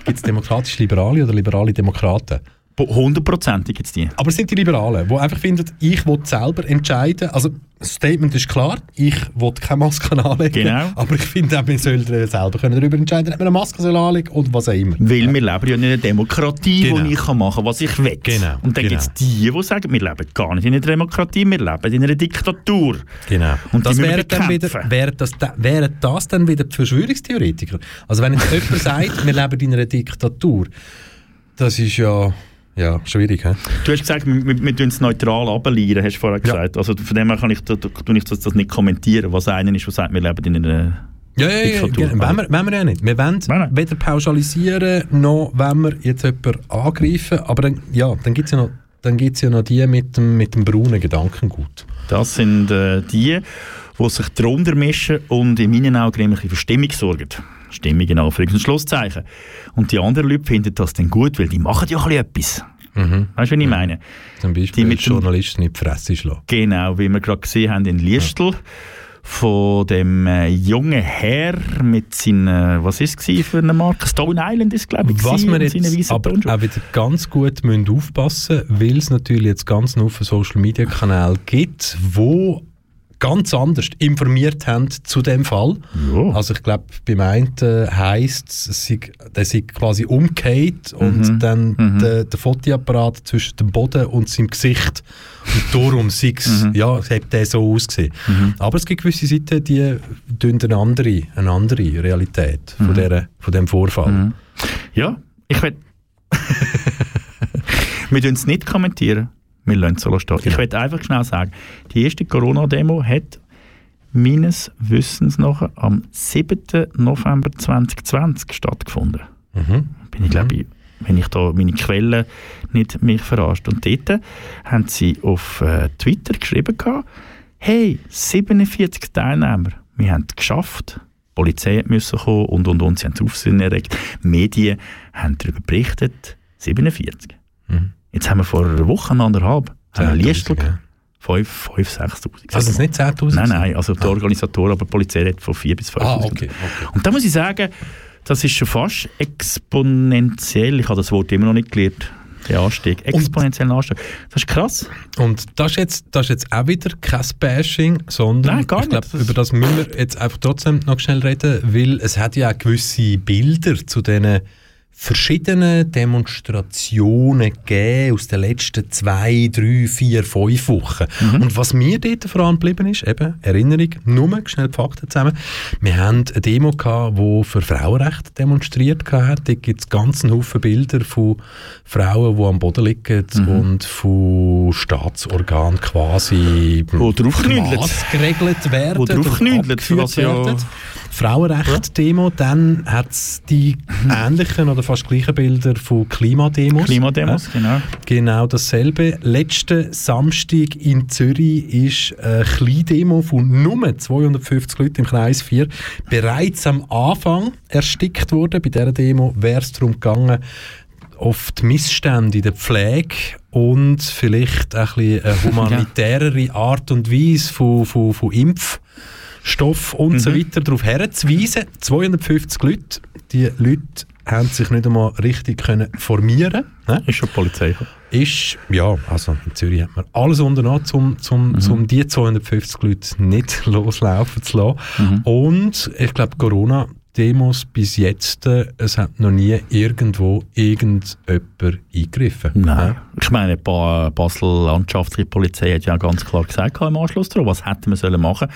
[0.04, 2.38] Gibt es demokratisch Liberale oder liberale Demokraten?
[2.78, 4.08] Hundertprozentig jetzt die.
[4.16, 7.30] Aber es sind die Liberalen, die einfach finden, ich will selber entscheiden.
[7.30, 7.50] Also
[7.80, 10.64] das Statement ist klar, ich will keine Masken anlegen.
[10.64, 10.90] Genau.
[10.96, 13.94] Aber ich finde auch, wir sollen selber können darüber entscheiden, ob man eine Maske soll
[13.96, 14.96] anlegen oder was auch immer.
[14.98, 17.04] Weil wir leben ja in einer Demokratie, Genau.
[17.04, 18.18] wo ich kann machen kann, was ich will.
[18.22, 18.88] Genau, Und dann genau.
[18.88, 22.02] gibt es die, die sagen, wir leben gar nicht in einer Demokratie, wir leben in
[22.04, 22.96] einer Diktatur.
[23.28, 23.54] Genau.
[23.72, 27.78] Und das wäre wir dann wieder, wäre das, da- wären das dann wieder die Verschwörungstheoretiker?
[28.08, 30.66] Also wenn jetzt jemand sagt, wir leben in einer Diktatur,
[31.56, 32.32] das ist ja,
[32.78, 33.42] ja schwierig.
[33.42, 33.50] He?
[33.84, 36.42] Du hast gesagt, wir, wir, wir tun es neutral abelieren, hast du vorher Ja.
[36.44, 36.76] gesagt.
[36.76, 39.74] Also von dem her kann ich, da, da, ich das, das nicht kommentieren, was einer
[39.74, 41.82] ist, der sagt, wir leben in einer Ja, ja, ja, ja.
[41.82, 43.04] Wollen, wir, wollen wir ja nicht.
[43.04, 43.70] Wir wollen Nein, nein.
[43.72, 47.38] weder pauschalisieren, noch wollen wir jetzt jemanden angreifen.
[47.40, 48.70] Aber dann, ja, dann gibt es ja noch,
[49.02, 51.86] dann gibt's ja noch die mit dem, mit dem braunen Gedankengut.
[52.08, 53.38] Das sind äh, die,
[53.98, 57.28] die sich darunter mischen und in meinen Augen immer ein bisschen für Stimmung sorgen.
[57.70, 59.24] Stimmung in Anführungs- Schlusszeichen.
[59.74, 62.64] Und die anderen Leute finden das dann gut, weil die machen ja ein bisschen etwas.
[62.94, 63.28] Mhm.
[63.36, 64.00] Weißt du, was ich meine?
[64.40, 66.42] Zum Die Beispiel mit mit Journalisten in die Fresse schlagen.
[66.46, 68.52] Genau, wie wir gerade gesehen haben in Liestl.
[69.22, 74.06] Von dem äh, jungen Herr mit seinen, was ist es für eine Marke?
[74.08, 75.22] Stone Island ist glaube ich.
[75.22, 79.94] Was wir jetzt aber auch wieder ganz gut müssen aufpassen weil es natürlich jetzt ganz
[79.94, 82.62] viele Social Media Kanäle gibt, wo
[83.20, 85.76] ganz anders informiert haben zu dem Fall.
[86.14, 86.30] Ja.
[86.34, 87.52] Also ich glaube, beim einen
[87.90, 88.92] heisst es,
[89.34, 91.38] der sei quasi umgekehrt und Mhm.
[91.40, 95.02] dann der, der Fotoapparat zwischen dem Boden und seinem Gesicht
[95.52, 96.74] und darum sei es, Mhm.
[96.74, 98.12] ja, hat der so ausgesehen.
[98.58, 99.96] Aber es gibt gewisse Seiten, die
[100.38, 102.84] tun eine andere, eine andere Realität Mhm.
[102.86, 104.32] von, der, von dem Vorfall.
[104.94, 105.16] Ja,
[105.48, 105.76] ich will.
[108.10, 109.28] wir tun es nicht kommentieren.
[109.68, 110.36] Wir lassen es stehen.
[110.38, 110.58] Ich Genau.
[110.58, 111.52] will einfach schnell sagen,
[111.92, 113.40] die erste Corona-Demo hat
[114.12, 116.86] meines Wissens nach am 7.
[116.96, 119.20] November 2020 stattgefunden.
[119.54, 119.88] Mhm.
[120.10, 120.66] Bin ich, glaube ich,
[121.00, 122.24] wenn ich da meine Quellen
[122.72, 123.68] nicht mich verarscht.
[123.68, 124.20] Und dort
[124.64, 127.08] haben sie auf äh, Twitter geschrieben, gehabt,
[127.58, 131.00] hey, 47 Teilnehmer, wir haben es geschafft.
[131.00, 133.96] Die Polizei musste kommen und, und, und, sie haben Aufsehen erregt.
[134.24, 134.78] Die Medien
[135.12, 137.36] haben darüber berichtet, 47.
[137.68, 137.92] Mhm.
[138.12, 140.78] Jetzt haben wir vor einer Woche, anderthalb, haben wir 10.000, Liestl, ja.
[141.20, 142.54] 5, 5 6'000.
[142.54, 143.34] Also es nicht 10'000?
[143.34, 146.00] Nein, nein, also die Organisatoren, aber die Polizei redet von 4 bis 5'000.
[146.02, 146.48] Ah, okay, okay.
[146.94, 147.68] Und da muss ich sagen,
[148.24, 150.80] das ist schon fast exponentiell.
[150.80, 152.10] Ich habe das Wort immer noch nicht gelernt.
[152.48, 153.04] Der Anstieg.
[153.04, 153.98] Exponentiellen Anstieg.
[154.30, 154.88] Das ist krass.
[155.18, 158.88] Und das ist, jetzt, das ist jetzt auch wieder kein Bashing, sondern Nein, gar ich
[158.88, 159.14] glaube, nicht.
[159.14, 162.50] Das- über das müssen wir jetzt einfach trotzdem noch schnell reden, weil es hat ja
[162.50, 164.40] auch gewisse Bilder zu diesen
[165.00, 171.04] verschiedenen Demonstrationen gegeben aus den letzten zwei, drei, vier, fünf Wochen.
[171.20, 171.42] Mhm.
[171.42, 175.34] Und was mir dort vor allem geblieben ist, eben Erinnerung, nur schnell die Fakten zusammen.
[175.80, 179.48] Wir haben eine Demo gehabt, die für Frauenrechte demonstriert hat.
[179.48, 181.36] Dort gibt es ganz einen Haufen Bilder von
[181.84, 183.48] Frauen, die am Boden liegen Mhm.
[183.48, 187.80] und von Staatsorganen quasi Wo draufknüdelt.
[188.10, 188.98] geregelt werden.
[188.98, 190.56] Wo draufknüdelt, was ja- werden.
[191.10, 193.76] Frauenrecht-Demo, dann hat es die
[194.08, 196.84] ähnlichen oder fast gleichen Bilder von Klimademos.
[196.84, 197.52] Klimademos, Ja.
[197.60, 197.82] genau.
[198.06, 199.18] Genau dasselbe.
[199.22, 205.68] Letzten Samstag in Zürich ist eine Kleindemo von nur 250 Leuten im Kreis 4
[206.08, 208.62] bereits am Anfang erstickt worden.
[208.62, 210.38] Bei dieser Demo wäre es darum gegangen,
[211.58, 213.16] die Missstände in der Pflege
[213.50, 218.32] und vielleicht ein bisschen eine humanitärere Art und Weise von, von, von
[219.52, 221.64] Impfstoff und so weiter darauf herzuweisen.
[221.80, 223.00] 250 Leute.
[223.32, 223.80] Die Leute
[224.26, 227.02] haben sich nicht einmal richtig können formieren ne?
[227.06, 227.74] Ist schon Polizei.
[228.10, 233.22] ist, ja, also in Zürich hat man alles unternommen, um zum, zum die 250 Leute
[233.22, 235.22] nicht loslaufen zu lassen.
[235.24, 241.16] Und ich glaube, Corona-Demos bis jetzt, äh, es hat noch nie irgendwo irgendjemand
[241.92, 242.52] eingegriffen.
[242.54, 242.96] Nein.
[243.20, 247.46] Ich meine, die Ba- Basel Landschaftliche Polizei hat ja ganz klar gesagt im Anschluss daran,
[247.46, 248.48] was hätten wir sollen machen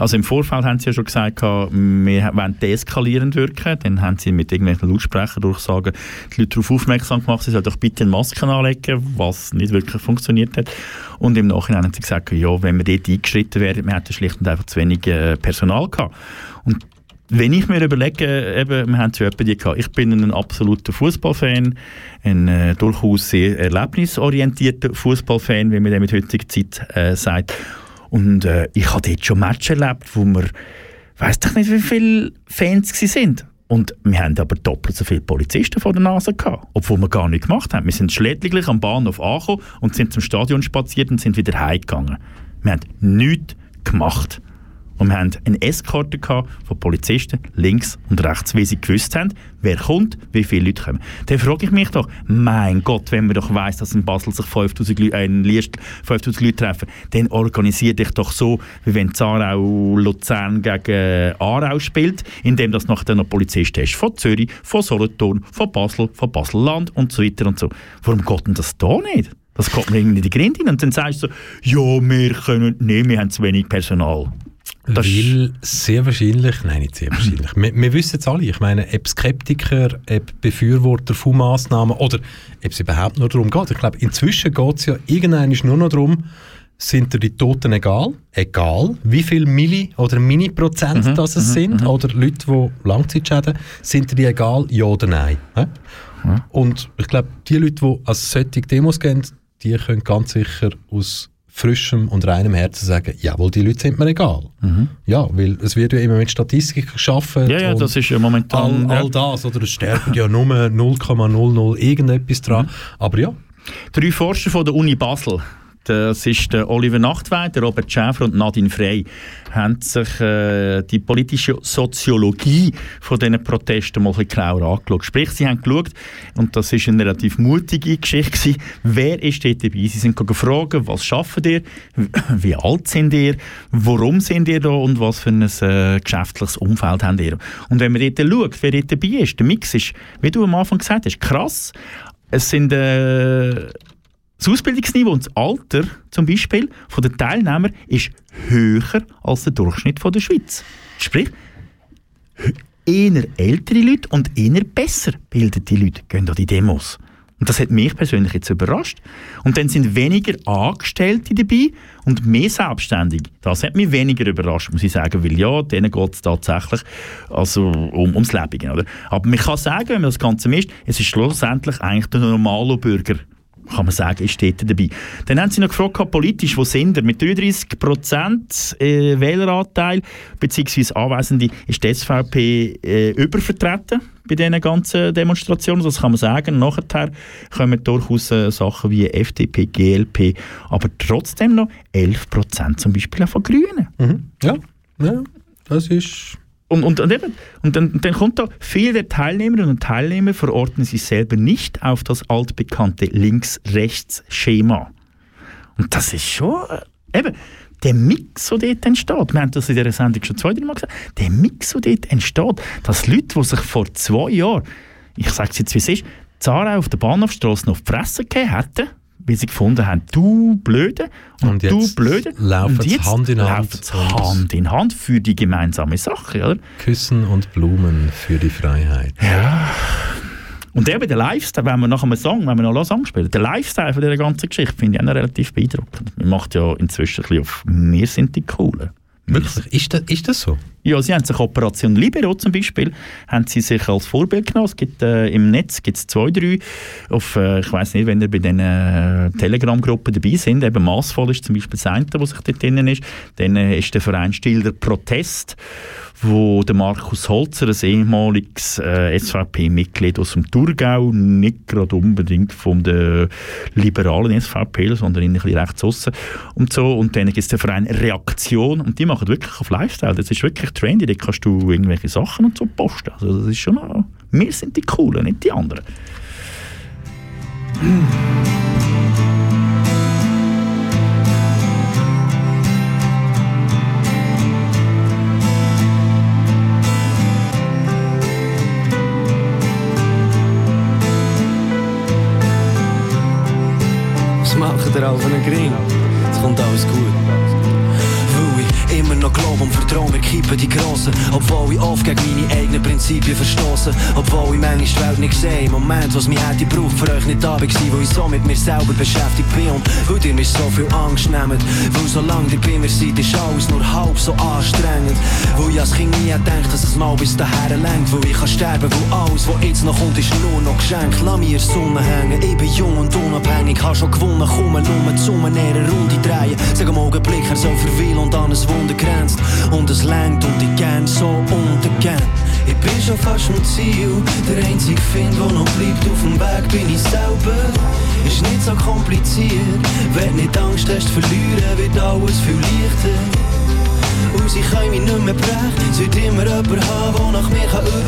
[0.00, 3.78] Also im Vorfeld haben sie ja schon gesagt, wir wollen deeskalierend wirken.
[3.82, 5.92] Dann haben sie mit irgendwelchen Lautsprecherdurchsagen
[6.34, 10.00] die Leute darauf aufmerksam gemacht, sie sollen doch bitte eine Maske anlegen, was nicht wirklich
[10.00, 10.70] funktioniert hat.
[11.18, 14.40] Und im Nachhinein haben sie gesagt, ja, wenn wir dort eingeschritten wären, wir hätten schlicht
[14.40, 16.16] und einfach zu wenig äh, Personal gehabt.
[16.64, 16.86] Und
[17.28, 21.78] wenn ich mir überlege, eben, wir haben etwa die gehabt, ich bin ein absoluter Fußballfan,
[22.24, 27.54] ein äh, durchaus sehr erlebnisorientierter Fußballfan, wie man dem mit heutiger Zeit äh, sagt.
[28.10, 30.44] Und äh, ich habe dort schon Matches erlebt, wo wir,
[31.18, 33.46] weiß doch nicht, wie viele Fans sind.
[33.68, 37.28] Und wir haben aber doppelt so viele Polizisten vor der Nase gehabt, obwohl wir gar
[37.28, 37.86] nichts gemacht haben.
[37.86, 42.18] Wir sind schlechtlich am Bahnhof angekommen und sind zum Stadion spaziert und sind wieder heimgegangen.
[42.62, 43.54] Wir haben nichts
[43.84, 44.42] gemacht.
[45.00, 49.32] Und wir hatten eine Eskorte von Polizisten links und rechts, weil sie gewusst haben,
[49.62, 51.00] wer kommt, wie viele Leute kommen.
[51.24, 54.44] Dann frage ich mich doch, mein Gott, wenn man doch weiss, dass in Basel sich
[54.44, 59.14] 5000 Leute, äh, in Liest 5000 Leute treffen, dann organisiert dich doch so, wie wenn
[59.14, 63.94] Zarau Luzern gegen Aarau spielt, indem das nachher noch Polizisten hast.
[63.94, 67.70] Von Zürich, von Solothurn, von Basel, von Basel-Land und so weiter und so.
[68.02, 69.30] Warum geht denn das da nicht?
[69.54, 71.32] Das kommt mir irgendwie in die Grinde und dann sagst du so,
[71.62, 74.30] ja, wir können nicht, wir haben zu wenig Personal.
[74.86, 78.86] Das Weil sehr wahrscheinlich, nein, nicht sehr wahrscheinlich, wir, wir wissen es alle, ich meine,
[78.94, 82.18] ob Skeptiker, ob Befürworter von Massnahmen oder
[82.64, 83.70] ob es überhaupt nur darum geht.
[83.70, 86.24] Ich glaube, inzwischen geht es ja irgendwann nur noch darum,
[86.78, 88.14] sind dir die Toten egal?
[88.32, 94.10] Egal, wie viel Milli- oder Mini-Prozent Mhm, das es sind, oder Leute, die Langzeitschäden, sind
[94.10, 95.36] dir die egal, ja oder nein?
[96.48, 99.22] Und ich glaube, die Leute, die als solche Demos gehen,
[99.62, 104.06] die können ganz sicher aus frischem und reinem Herzen sagen, jawohl, die Leute sind mir
[104.06, 104.44] egal.
[105.06, 107.44] Ja, weil es wird ja immer mit Statistik geschaffen.
[107.44, 107.50] Mhm.
[107.50, 108.86] Ja, ja, das ist ja momentan...
[108.90, 109.02] all, ja.
[109.02, 112.66] all das, oder es sterben ja nur 0,00 irgendetwas dran.
[112.66, 112.70] Mhm.
[112.98, 113.34] Aber ja,
[113.92, 115.38] Drei Forscher von der Uni Basel,
[115.84, 119.04] das ist der Oliver Nachtwey, Robert Schäfer und Nadine Frey,
[119.50, 125.04] haben sich äh, die politische Soziologie von diesen Protesten mal ein bisschen genauer angeschaut.
[125.04, 125.90] Sprich, sie haben geschaut,
[126.36, 129.86] und das ist eine relativ mutige Geschichte gewesen, wer ist dort dabei?
[129.86, 131.62] Sie sind gefragt, was schaffen ihr,
[132.36, 133.36] wie alt sind ihr,
[133.70, 137.38] warum sind ihr da und was für ein äh, geschäftliches Umfeld habt ihr.
[137.68, 140.54] Und wenn man dort schaut, wer dort dabei ist, der Mix ist, wie du am
[140.54, 141.72] Anfang gesagt hast, krass.
[142.32, 143.70] Es sind äh,
[144.40, 148.10] das Ausbildungsniveau und das Alter zum Beispiel von den Teilnehmern ist
[148.48, 150.64] höher als der Durchschnitt von der Schweiz.
[150.98, 151.30] Sprich,
[152.86, 156.98] eher ältere Leute und eher besser bildete Leute gehen an die Demos.
[157.38, 158.98] Und das hat mich persönlich jetzt überrascht.
[159.44, 161.70] Und dann sind weniger Angestellte dabei
[162.04, 163.30] und mehr Selbstständige.
[163.40, 166.82] Das hat mich weniger überrascht, muss ich sagen, weil ja, denen geht es tatsächlich
[167.30, 168.70] also um, ums Leben.
[168.70, 168.84] Oder?
[169.08, 172.76] Aber man kann sagen, wenn man das Ganze mischt, es ist schlussendlich eigentlich der normale
[172.76, 173.16] Bürger,
[173.74, 174.88] kann man sagen, ist dort dabei.
[175.26, 177.02] Dann haben sie noch gefragt, politisch, wo sind wir?
[177.02, 180.02] Mit 33% äh, Wähleranteil
[180.38, 180.94] bzw.
[180.94, 186.58] Anwesende ist die SVP äh, übervertreten bei diesen ganzen Demonstrationen, das kann man sagen.
[186.58, 187.10] Nachher
[187.50, 190.36] kommen durchaus äh, Sachen wie FDP, GLP,
[190.68, 193.88] aber trotzdem noch 11% zum Beispiel auch von Grünen.
[194.42, 194.56] ja,
[195.00, 195.22] ja
[195.64, 196.39] das ist...
[196.72, 197.34] Und, und, und, eben,
[197.64, 202.04] und dann, dann kommt da, viele der Teilnehmerinnen und Teilnehmer verorten sich selber nicht auf
[202.04, 204.92] das altbekannte Links-Rechts-Schema.
[205.76, 206.62] Und das ist schon,
[207.12, 207.34] äh, eben,
[207.82, 210.74] der Mix, der dort entsteht, wir haben das in dieser Sendung schon zwei, drei Mal
[210.74, 214.62] gesagt, der Mix, der dort entsteht, dass Leute, die sich vor zwei Jahren,
[215.16, 216.04] ich sage es jetzt, wie es ist,
[216.38, 218.90] Zara auf der Bahnhofstrasse noch auf die Fresse gegeben hätten,
[219.26, 221.10] weil sie gefunden haben, du Blöde
[221.42, 222.32] und, Und du Blöde.
[222.38, 226.56] laufen und jetzt Hand in Hand Hand in Hand für die gemeinsame Sache, oder?
[226.78, 229.14] Küssen und Blumen für die Freiheit.
[230.72, 233.28] Und eben der Lifestyle, wenn wir nach einem Song, wenn wir noch einen Song spielen,
[233.30, 236.16] der Lifestyle von dieser ganzen Geschichte finde ich auch noch relativ beeindruckend.
[236.16, 238.90] Man macht ja inzwischen ein bisschen auf «Wir sind die Coolen».
[239.30, 239.66] Wirklich?
[239.72, 240.58] Ist das, ist das so?
[240.82, 242.92] Ja, sie haben sich Operation Libero zum Beispiel,
[243.28, 244.64] haben sie sich als Vorbild genommen.
[244.64, 246.58] Es gibt, äh, Im Netz gibt es zwei, drei.
[247.10, 251.30] Auf, äh, ich weiß nicht, wenn ihr bei diesen äh, Telegram-Gruppen dabei sind, eben massvoll
[251.30, 253.02] ist zum Beispiel das eine, was sich dort drin ist.
[253.36, 255.56] Dann äh, ist der Verein Stilder Protest,
[256.22, 262.82] wo der Markus Holzer, ein ehemaliges äh, SVP-Mitglied aus dem Thurgau, nicht gerade unbedingt von
[262.82, 263.28] der
[263.74, 266.12] liberalen SVP, sondern ein bisschen rechts aussen
[266.54, 266.92] und so.
[266.98, 270.14] Und dann gibt es den Verein Reaktion und die machen wirklich auf Lifestyle.
[270.14, 273.10] Das ist wirklich trendy, da kannst du irgendwelche Sachen und so posten.
[273.12, 275.84] Also das ist schon noch, wir sind die Coolen, nicht die anderen.
[295.52, 295.89] Ihr
[299.90, 301.12] vertraue, wir kippen die Grossen.
[301.32, 303.92] Obwohl ich oft gegen meine eigenen Prinzipien verstoße.
[304.14, 305.60] Obwohl ich manchmal die Welt nicht sehe.
[305.66, 308.46] Im Moment, was mich hätte gebraucht, für euch nicht da war, weil ich so mit
[308.46, 309.70] mir selber beschäftigt bin.
[309.70, 311.62] Und weil ihr mir so viel Angst nehmt.
[311.92, 315.16] Weil solange ihr bei mir seid, ist alles nur halb so anstrengend.
[315.56, 318.12] Weil ich als Kind nie gedacht, dass es mal bis dahin lenkt.
[318.12, 321.14] Weil ich kann sterben, weil alles, was jetzt noch kommt, ist nur noch Geschenk.
[321.24, 323.82] Lass mir Sonne hängen, ich bin jung und unabhängig.
[323.82, 326.56] Hab schon gewonnen, komme nur zu einer Runde drehen.
[326.74, 329.38] Sag am Augenblick, er soll verweilen und an ein Wunder grenzt.
[329.70, 332.20] Und es lenkt und ich gern so und again.
[332.66, 334.10] Ich bin schon fast am Ziel.
[334.48, 337.56] Der einzige Find, der noch bleibt auf dem Weg, bin ich selber.
[338.26, 339.80] Ist nicht so kompliziert.
[340.14, 343.18] Wenn nicht Angst hast, verlieren wird alles viel leichter.
[344.34, 345.90] Und sie können mich nicht mehr brechen.
[345.90, 347.99] Es wird immer jemand haben, der nach mir kann kann.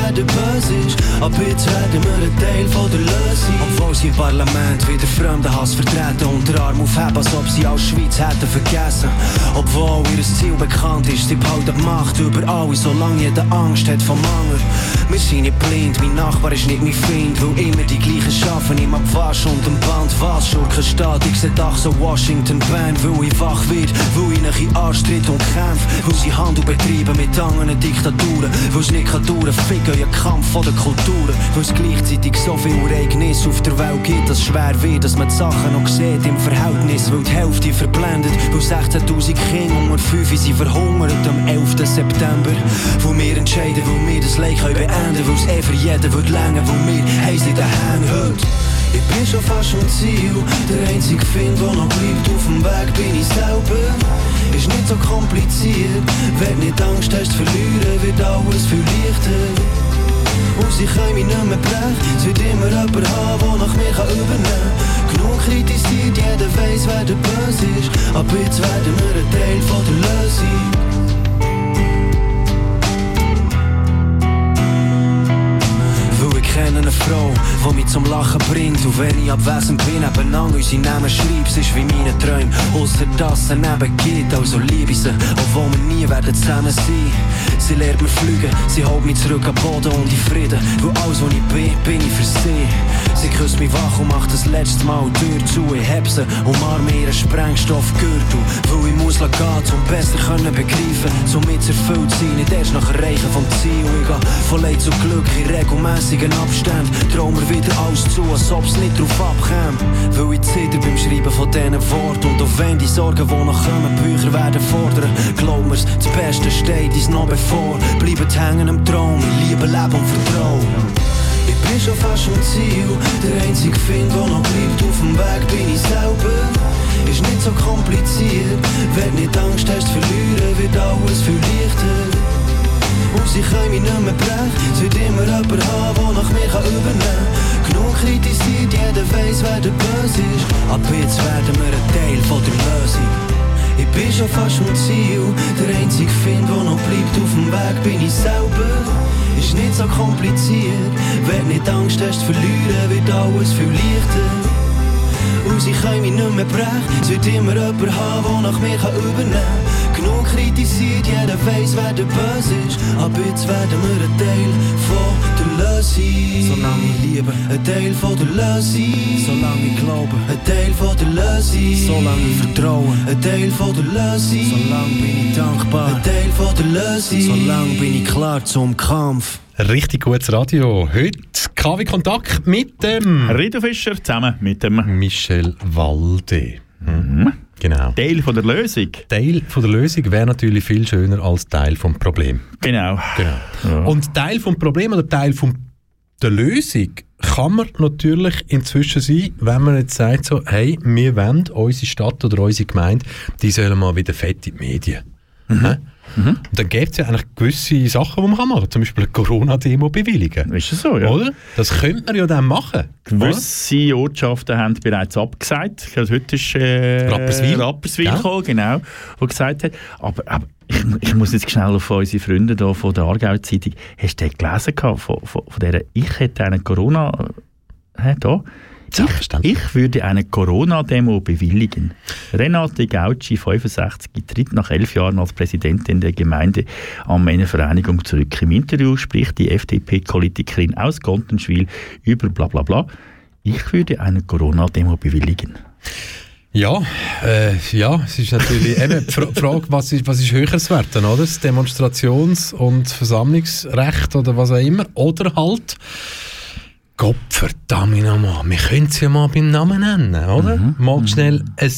[0.00, 0.96] Wer der Böse ist.
[1.20, 3.54] Ab jetzt werden wir ein Teil von der Lösung.
[3.68, 7.82] Obwohl sie im Parlament wieder Fremdenhass vertreten und den Arm aufheben, als ob sie als
[7.82, 9.08] Schweiz hätten vergessen.
[9.54, 14.18] Obwohl ihr Ziel bekannt ist, sie behalten Macht über alle, solange jeder Angst hat vom
[14.18, 14.60] Anger.
[15.10, 18.76] Wir sind nicht blind, mein Nachbar ist nicht mein Feind, weil immer die gleichen schaffen,
[18.76, 20.48] im Abwasch und im Band was.
[20.48, 24.60] Schurken steht, ich seh Dach so Washington Band, weil ich wach wird, weil ich nach
[24.60, 29.10] in Arsch tritt und kämpf, weil sie Handel betreiben mit anderen Diktaturen, weil es nicht
[29.10, 33.62] kann dauern, ficken euer Kampf von der Kulturen, weil es gleichzeitig so viel Ereignisse auf
[33.62, 37.22] der Welt gibt, dass schwer wird, dass man die Sachen noch sieht im Verhältnis, weil
[37.22, 41.78] die Hälfte verblendet, weil 16'000 Kinder unter 5 sind verhungert am 11.
[41.78, 42.50] September,
[43.00, 46.62] wo wir entscheiden, wo wir das Leid können weil es eh für jeden wird länger,
[46.66, 48.46] wo wir heiß in den Händen heute.
[48.92, 50.32] Ich bin schon fast am Ziel,
[50.68, 53.84] der einzige Find, der noch bleibt auf dem Weg, bin ich selber.
[54.56, 56.02] Ist nicht so kompliziert,
[56.38, 59.44] wenn nicht Angst hast zu verlieren, wird alles viel leichter.
[60.58, 63.92] Und sie können mich nicht mehr brechen, es wird immer jemand haben, der nach mir
[63.94, 64.72] kann übernehmen.
[65.12, 69.84] Genug kritisiert, jeder weiss, wer der Böse ist, ab jetzt werden wir ein Teil von
[69.84, 70.97] der Lösung.
[76.58, 77.32] Kenne eine Frau,
[77.68, 78.84] die mich zum Lachen bringt.
[78.84, 82.50] Und wenn ich abwesend bin, nebenan unsere Namen schreibst, ist wie meine Träume.
[82.74, 87.12] Ausser dass es neben geht, also liebe ich sie, obwohl wir nie werden zusammen sein.
[87.68, 90.58] Sie lehrt mir fliegen, sie holt mich zurück am Boden und in Frieden.
[90.80, 92.66] Weil alles, was ich bin, bin ich für sie.
[93.14, 95.74] Sie küsst mich wach und macht das letzte Mal die Tür zu.
[95.74, 98.40] Ich heb sie, umarme ihren Sprengstoffgürtel.
[98.70, 103.28] Weil ich muss gehen, um besser können begreifen, somit erfüllt sein, nicht erst nach Erreichen
[103.34, 103.84] vom Ziel.
[104.00, 106.88] Ich gehe von Leid zu Glück in regelmäßigen Abständen.
[107.14, 109.76] Trau mir wieder alles zu, als ob's nicht drauf abkäme.
[110.16, 112.28] Weil ich zitter beim Schreiben von diesen Worten.
[112.28, 115.10] Und auch wenn die Sorgen, die noch kommen, Bücher werden fordern.
[115.36, 117.57] Glaub mir's, das Beste steht uns noch bevor.
[117.98, 120.66] Bleibt hängen am Traum, ich liebe Leben und Vertrauen.
[121.46, 122.88] Ich bin schon fast am Ziel,
[123.22, 126.38] der einzige Find, der noch bleibt auf dem Weg, bin ich selber.
[127.10, 128.60] Ist nicht so kompliziert,
[128.94, 132.28] wenn nicht Angst hast verlieren, wird alles viel leichter.
[133.16, 136.48] Und sie können mich nicht mehr brechen, es wird immer jemand haben, der nach mir
[136.52, 137.72] kann übernehmen kann.
[137.72, 140.46] Genug kritisiert, jeder weiss, wer der Böse ist.
[140.70, 143.27] Ab jetzt werden wir ein Teil von der Lösung.
[143.78, 145.22] Ich bin schon fast am Ziel,
[145.58, 148.84] der einzige Find, der noch bleibt auf dem Weg, bin ich selber.
[149.38, 150.92] Ist nicht so kompliziert,
[151.26, 154.57] wenn nicht Angst hast verlieren, wird alles viel leichter.
[155.58, 158.76] Und sie können mich nicht mehr brechen, es wird immer jemand haben, der nach mir
[158.76, 159.96] kann übernehmen kann.
[159.96, 162.78] Genug kritisiert, jeder weiss, wer der Böse ist.
[162.96, 164.52] Ab jetzt werden wir ein Teil
[164.86, 166.54] von der Lösung.
[166.54, 168.94] Solange ich liebe, ein Teil von der Lösung.
[169.26, 171.74] Solange ich glaube, ein Teil von der Lösung.
[171.88, 174.44] Solange ich vertraue, ein Teil von der Lösung.
[174.54, 177.20] Solange bin ich dankbar, ein Teil von der Lösung.
[177.20, 179.40] Solange bin ich klar zum Kampf.
[179.58, 180.88] Richtig gutes Radio.
[180.94, 181.18] Heute
[181.56, 186.60] KW Kontakt mit dem Rido Fischer zusammen mit dem Michel Walde.
[186.78, 187.32] Mhm.
[187.58, 187.90] Genau.
[187.90, 188.90] Teil von der Lösung.
[189.08, 192.38] Teil von der Lösung wäre natürlich viel schöner als Teil vom Problem.
[192.60, 193.00] Genau.
[193.16, 193.36] genau.
[193.64, 193.78] Ja.
[193.80, 195.58] Und Teil vom Problem oder Teil von
[196.22, 196.90] der Lösung
[197.20, 202.24] kann man natürlich inzwischen sein, wenn man jetzt sagt so, hey, wir wollen unsere Stadt
[202.24, 203.04] oder unsere Gemeinde,
[203.42, 205.02] die sollen mal wieder fett in die Medien.
[205.48, 205.78] Mhm.
[206.18, 206.28] Mhm.
[206.28, 208.70] Und dann gibt es ja eigentlich gewisse Sachen, die man machen kann.
[208.70, 210.52] Zum Beispiel eine Corona-Demo bewilligen.
[210.52, 211.08] Ist das so, ja?
[211.08, 211.32] Oder?
[211.56, 212.84] Das könnte man ja dann machen.
[213.04, 215.88] Gewisse Ortschaften haben bereits abgesagt.
[215.92, 218.16] Glaube, heute ist äh, Rapperswil, Rapperswil ja.
[218.16, 218.80] gekommen, genau,
[219.18, 219.72] wo gesagt hat.
[220.00, 223.72] Aber, aber ich, ich, muss jetzt schnell auf unsere Freunde da von der Aargau-Zeitung.
[223.96, 227.30] Hast du den gelesen gehabt, von, von, von der Ich hätte einen Corona...
[228.00, 228.42] Hä, da?
[229.42, 231.92] Ich, ich, würde eine Corona-Demo bewilligen.
[232.32, 236.64] Renate Gauci, 65, tritt nach elf Jahren als Präsidentin der Gemeinde
[237.04, 238.40] an eine Vereinigung zurück.
[238.40, 241.66] Im Interview spricht die FDP-Politikerin aus Gontenschwil
[242.02, 242.86] über bla bla bla.
[243.42, 245.54] Ich würde eine Corona-Demo bewilligen.
[246.52, 246.82] Ja,
[247.22, 251.16] äh, ja, es ist natürlich eben die Frage, was ist, was ist höheres Wert, oder?
[251.16, 254.86] Das Demonstrations- und Versammlungsrecht oder was auch immer.
[254.94, 255.76] Oder halt
[256.98, 260.56] Gott verdammt nochmal, wir können es ja mal beim Namen nennen, oder?
[260.56, 260.74] Mhm.
[260.78, 261.72] Mal schnell ein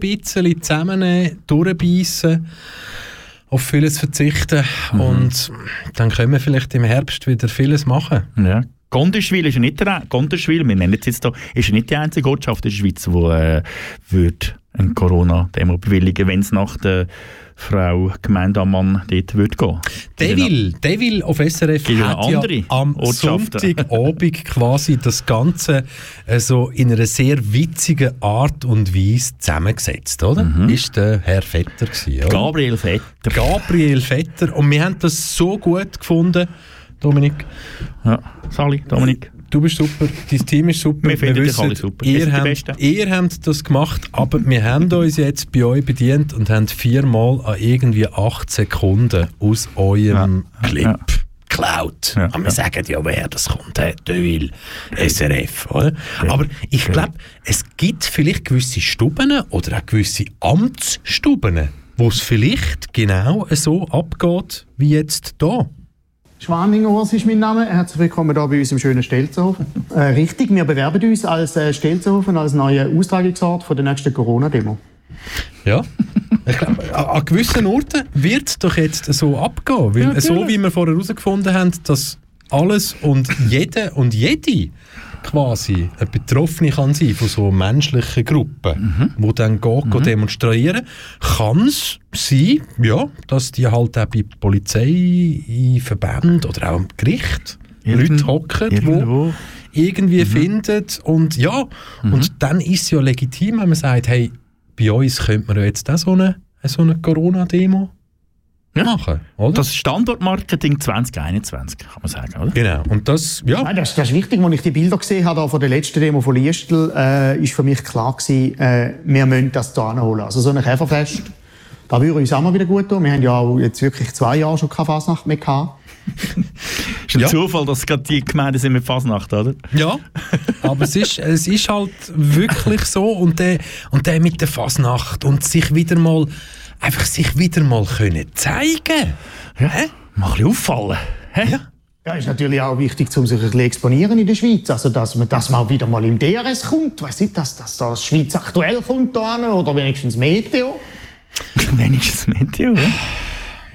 [0.00, 2.46] bisschen zusammennehmen, durchbeissen,
[3.50, 4.64] auf vieles verzichten
[4.94, 5.00] mhm.
[5.00, 5.52] und
[5.96, 8.22] dann können wir vielleicht im Herbst wieder vieles machen.
[8.38, 8.62] Ja.
[8.88, 12.26] Gondeschwil ist ja nicht der, wir nennen es jetzt hier, ist ja nicht die einzige
[12.30, 13.62] Ortschaft in der Schweiz, die äh,
[14.08, 14.46] würde
[14.78, 17.06] eine Corona-Demo bewilligen, wenn es nach der
[17.58, 19.80] Frau Gemeindeammann dort würde gehen.
[20.18, 22.96] Der will, der will auf SRF hat ja am.
[23.00, 25.84] Sonntagabend quasi das Ganze
[26.26, 30.44] äh, so in einer sehr witzigen Art und Weise zusammengesetzt, oder?
[30.44, 30.68] Mhm.
[30.68, 32.28] Ist der Herr Vetter gewesen, oder?
[32.28, 33.02] Gabriel Vetter.
[33.34, 34.54] Gabriel Vetter.
[34.54, 36.46] Und wir haben das so gut gefunden,
[37.00, 37.46] Dominik.
[38.04, 38.20] Ja,
[38.50, 39.32] Sali, Dominik.
[39.50, 41.08] Du bist super, dein Team ist super.
[41.08, 42.04] Wir finden dich wissen, alle super.
[42.04, 46.32] Wir Ihr habt, ihr habt das gemacht, aber wir haben uns jetzt bei euch bedient
[46.32, 50.98] und haben viermal an irgendwie acht Sekunden aus eurem Clip ja.
[51.48, 52.14] geklaut.
[52.16, 52.50] Ja, aber wir ja.
[52.50, 53.78] sagen ja, wer das kommt.
[53.78, 54.50] Hey, Deville,
[54.96, 55.70] SRF.
[55.70, 55.92] Oder?
[56.26, 57.14] Aber ich glaube,
[57.44, 64.66] es gibt vielleicht gewisse Stuben oder auch gewisse Amtsstuben, wo es vielleicht genau so abgeht
[64.76, 65.68] wie jetzt hier.
[66.46, 67.66] Schwaninger Urs ist mein Name.
[67.66, 69.66] Herzlich willkommen hier bei uns im schönen Stelzhofen.
[69.92, 74.78] Äh, richtig, wir bewerben uns als äh, Stelzhofen als neuer Austragungsort für die nächste Corona-Demo.
[75.64, 75.82] Ja.
[76.46, 79.92] Ich glaube, an, an gewissen Orten wird es doch jetzt so abgehen.
[79.92, 82.16] Weil Ja, so wie wir vorher herausgefunden haben, dass
[82.50, 84.70] alles und jede und jede
[85.30, 89.22] quasi eine Betroffene kann sein von so menschlichen Gruppen, Mhm.
[89.26, 90.82] die dann gehen, gehen demonstrieren,
[91.20, 96.88] kann es sein, ja, dass die halt auch bei Polizei, in Verbänden oder auch am
[96.96, 99.32] Gericht Irgend- Leute hocken, die irgendwo.
[99.72, 101.64] irgendwie findet und ja,
[102.02, 104.32] und dann ist es ja legitim, wenn man sagt, hey,
[104.78, 107.90] bei uns könnte man ja jetzt auch so eine, so eine Corona-Demo
[108.84, 109.54] machen, oder?
[109.54, 112.50] Das Standortmarketing 2021, kann man sagen, oder?
[112.50, 114.40] genau, und das, ja, Nein, das, das ist wichtig.
[114.40, 117.62] Als ich die Bilder gesehen habe von der letzten Demo von Liestel, äh, ist für
[117.62, 120.24] mich klar gewesen, äh, wir müssen das hier anholen.
[120.24, 121.22] Also so ein Käferfest,
[121.88, 123.04] da würde uns auch mal wieder gut tun.
[123.04, 125.78] Wir haben ja auch jetzt wirklich zwei Jahre schon keine Fasnacht mehr gehabt.
[127.08, 127.28] Ist ein Ja.
[127.28, 129.54] Zufall, dass gerade die Gemeinden sind mit Fasnacht, oder?
[129.72, 129.96] ja,
[130.62, 133.58] aber es ist, es ist halt wirklich so und der,
[133.90, 136.26] und der mit der Fasnacht und sich wieder mal,
[136.80, 139.14] einfach sich wieder mal können zeigen.
[139.54, 139.88] Hä?
[140.14, 140.98] Mal ein bisschen auffallen.
[141.32, 141.50] Hä?
[141.50, 141.60] Ja.
[142.06, 144.70] Ja, ist natürlich auch wichtig, um sich ein bisschen exponieren in der Schweiz.
[144.70, 147.02] Also, dass man, dass man wieder mal im DRS kommt.
[147.02, 150.78] Weiss nicht, dass, dass da Schweiz aktuell kommt da hin, oder wenigstens Meteo.
[151.72, 152.88] Wenigstens Meteo, ja.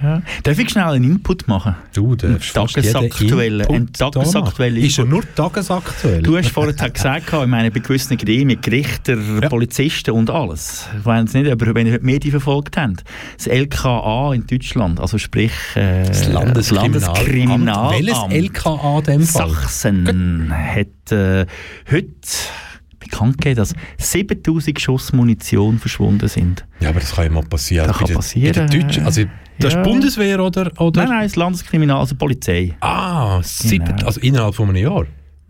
[0.01, 0.21] Ja.
[0.43, 1.75] Darf ich schnell einen Input machen?
[1.93, 5.23] Du, der Tagesaktuelle, ein tagesaktuelle Ist ja Input.
[5.25, 6.21] nur tagesaktuell.
[6.21, 9.17] Du hast vorhin gesagt, ich meine, bei gewissen Gremien, Gerichter,
[9.49, 10.87] Polizisten und alles.
[10.97, 13.03] Ich weiß nicht, aber wenn ihr die Medien verfolgt habt.
[13.37, 16.93] Das LKA in Deutschland, also sprich äh, Das Landeskriminalamt.
[16.93, 19.49] Landeskriminalamt Welches LKA in dem Fall?
[19.49, 21.45] Sachsen hat äh,
[21.89, 22.07] heute
[23.11, 26.65] bekannt gegeben, dass 7000 Schuss Munition verschwunden sind.
[26.79, 27.87] Ja, aber das kann ja mal passieren.
[27.87, 28.67] Das Bei kann passieren.
[28.67, 29.23] Bei Deutschen, also
[29.59, 29.81] das Ja.
[29.81, 30.71] ist Bundeswehr oder?
[30.81, 31.01] oder?
[31.03, 32.73] Nein, nein, das Landeskriminal, also Polizei.
[32.79, 34.05] Ah, sieben, Genau.
[34.07, 35.05] also innerhalb von einem Jahr?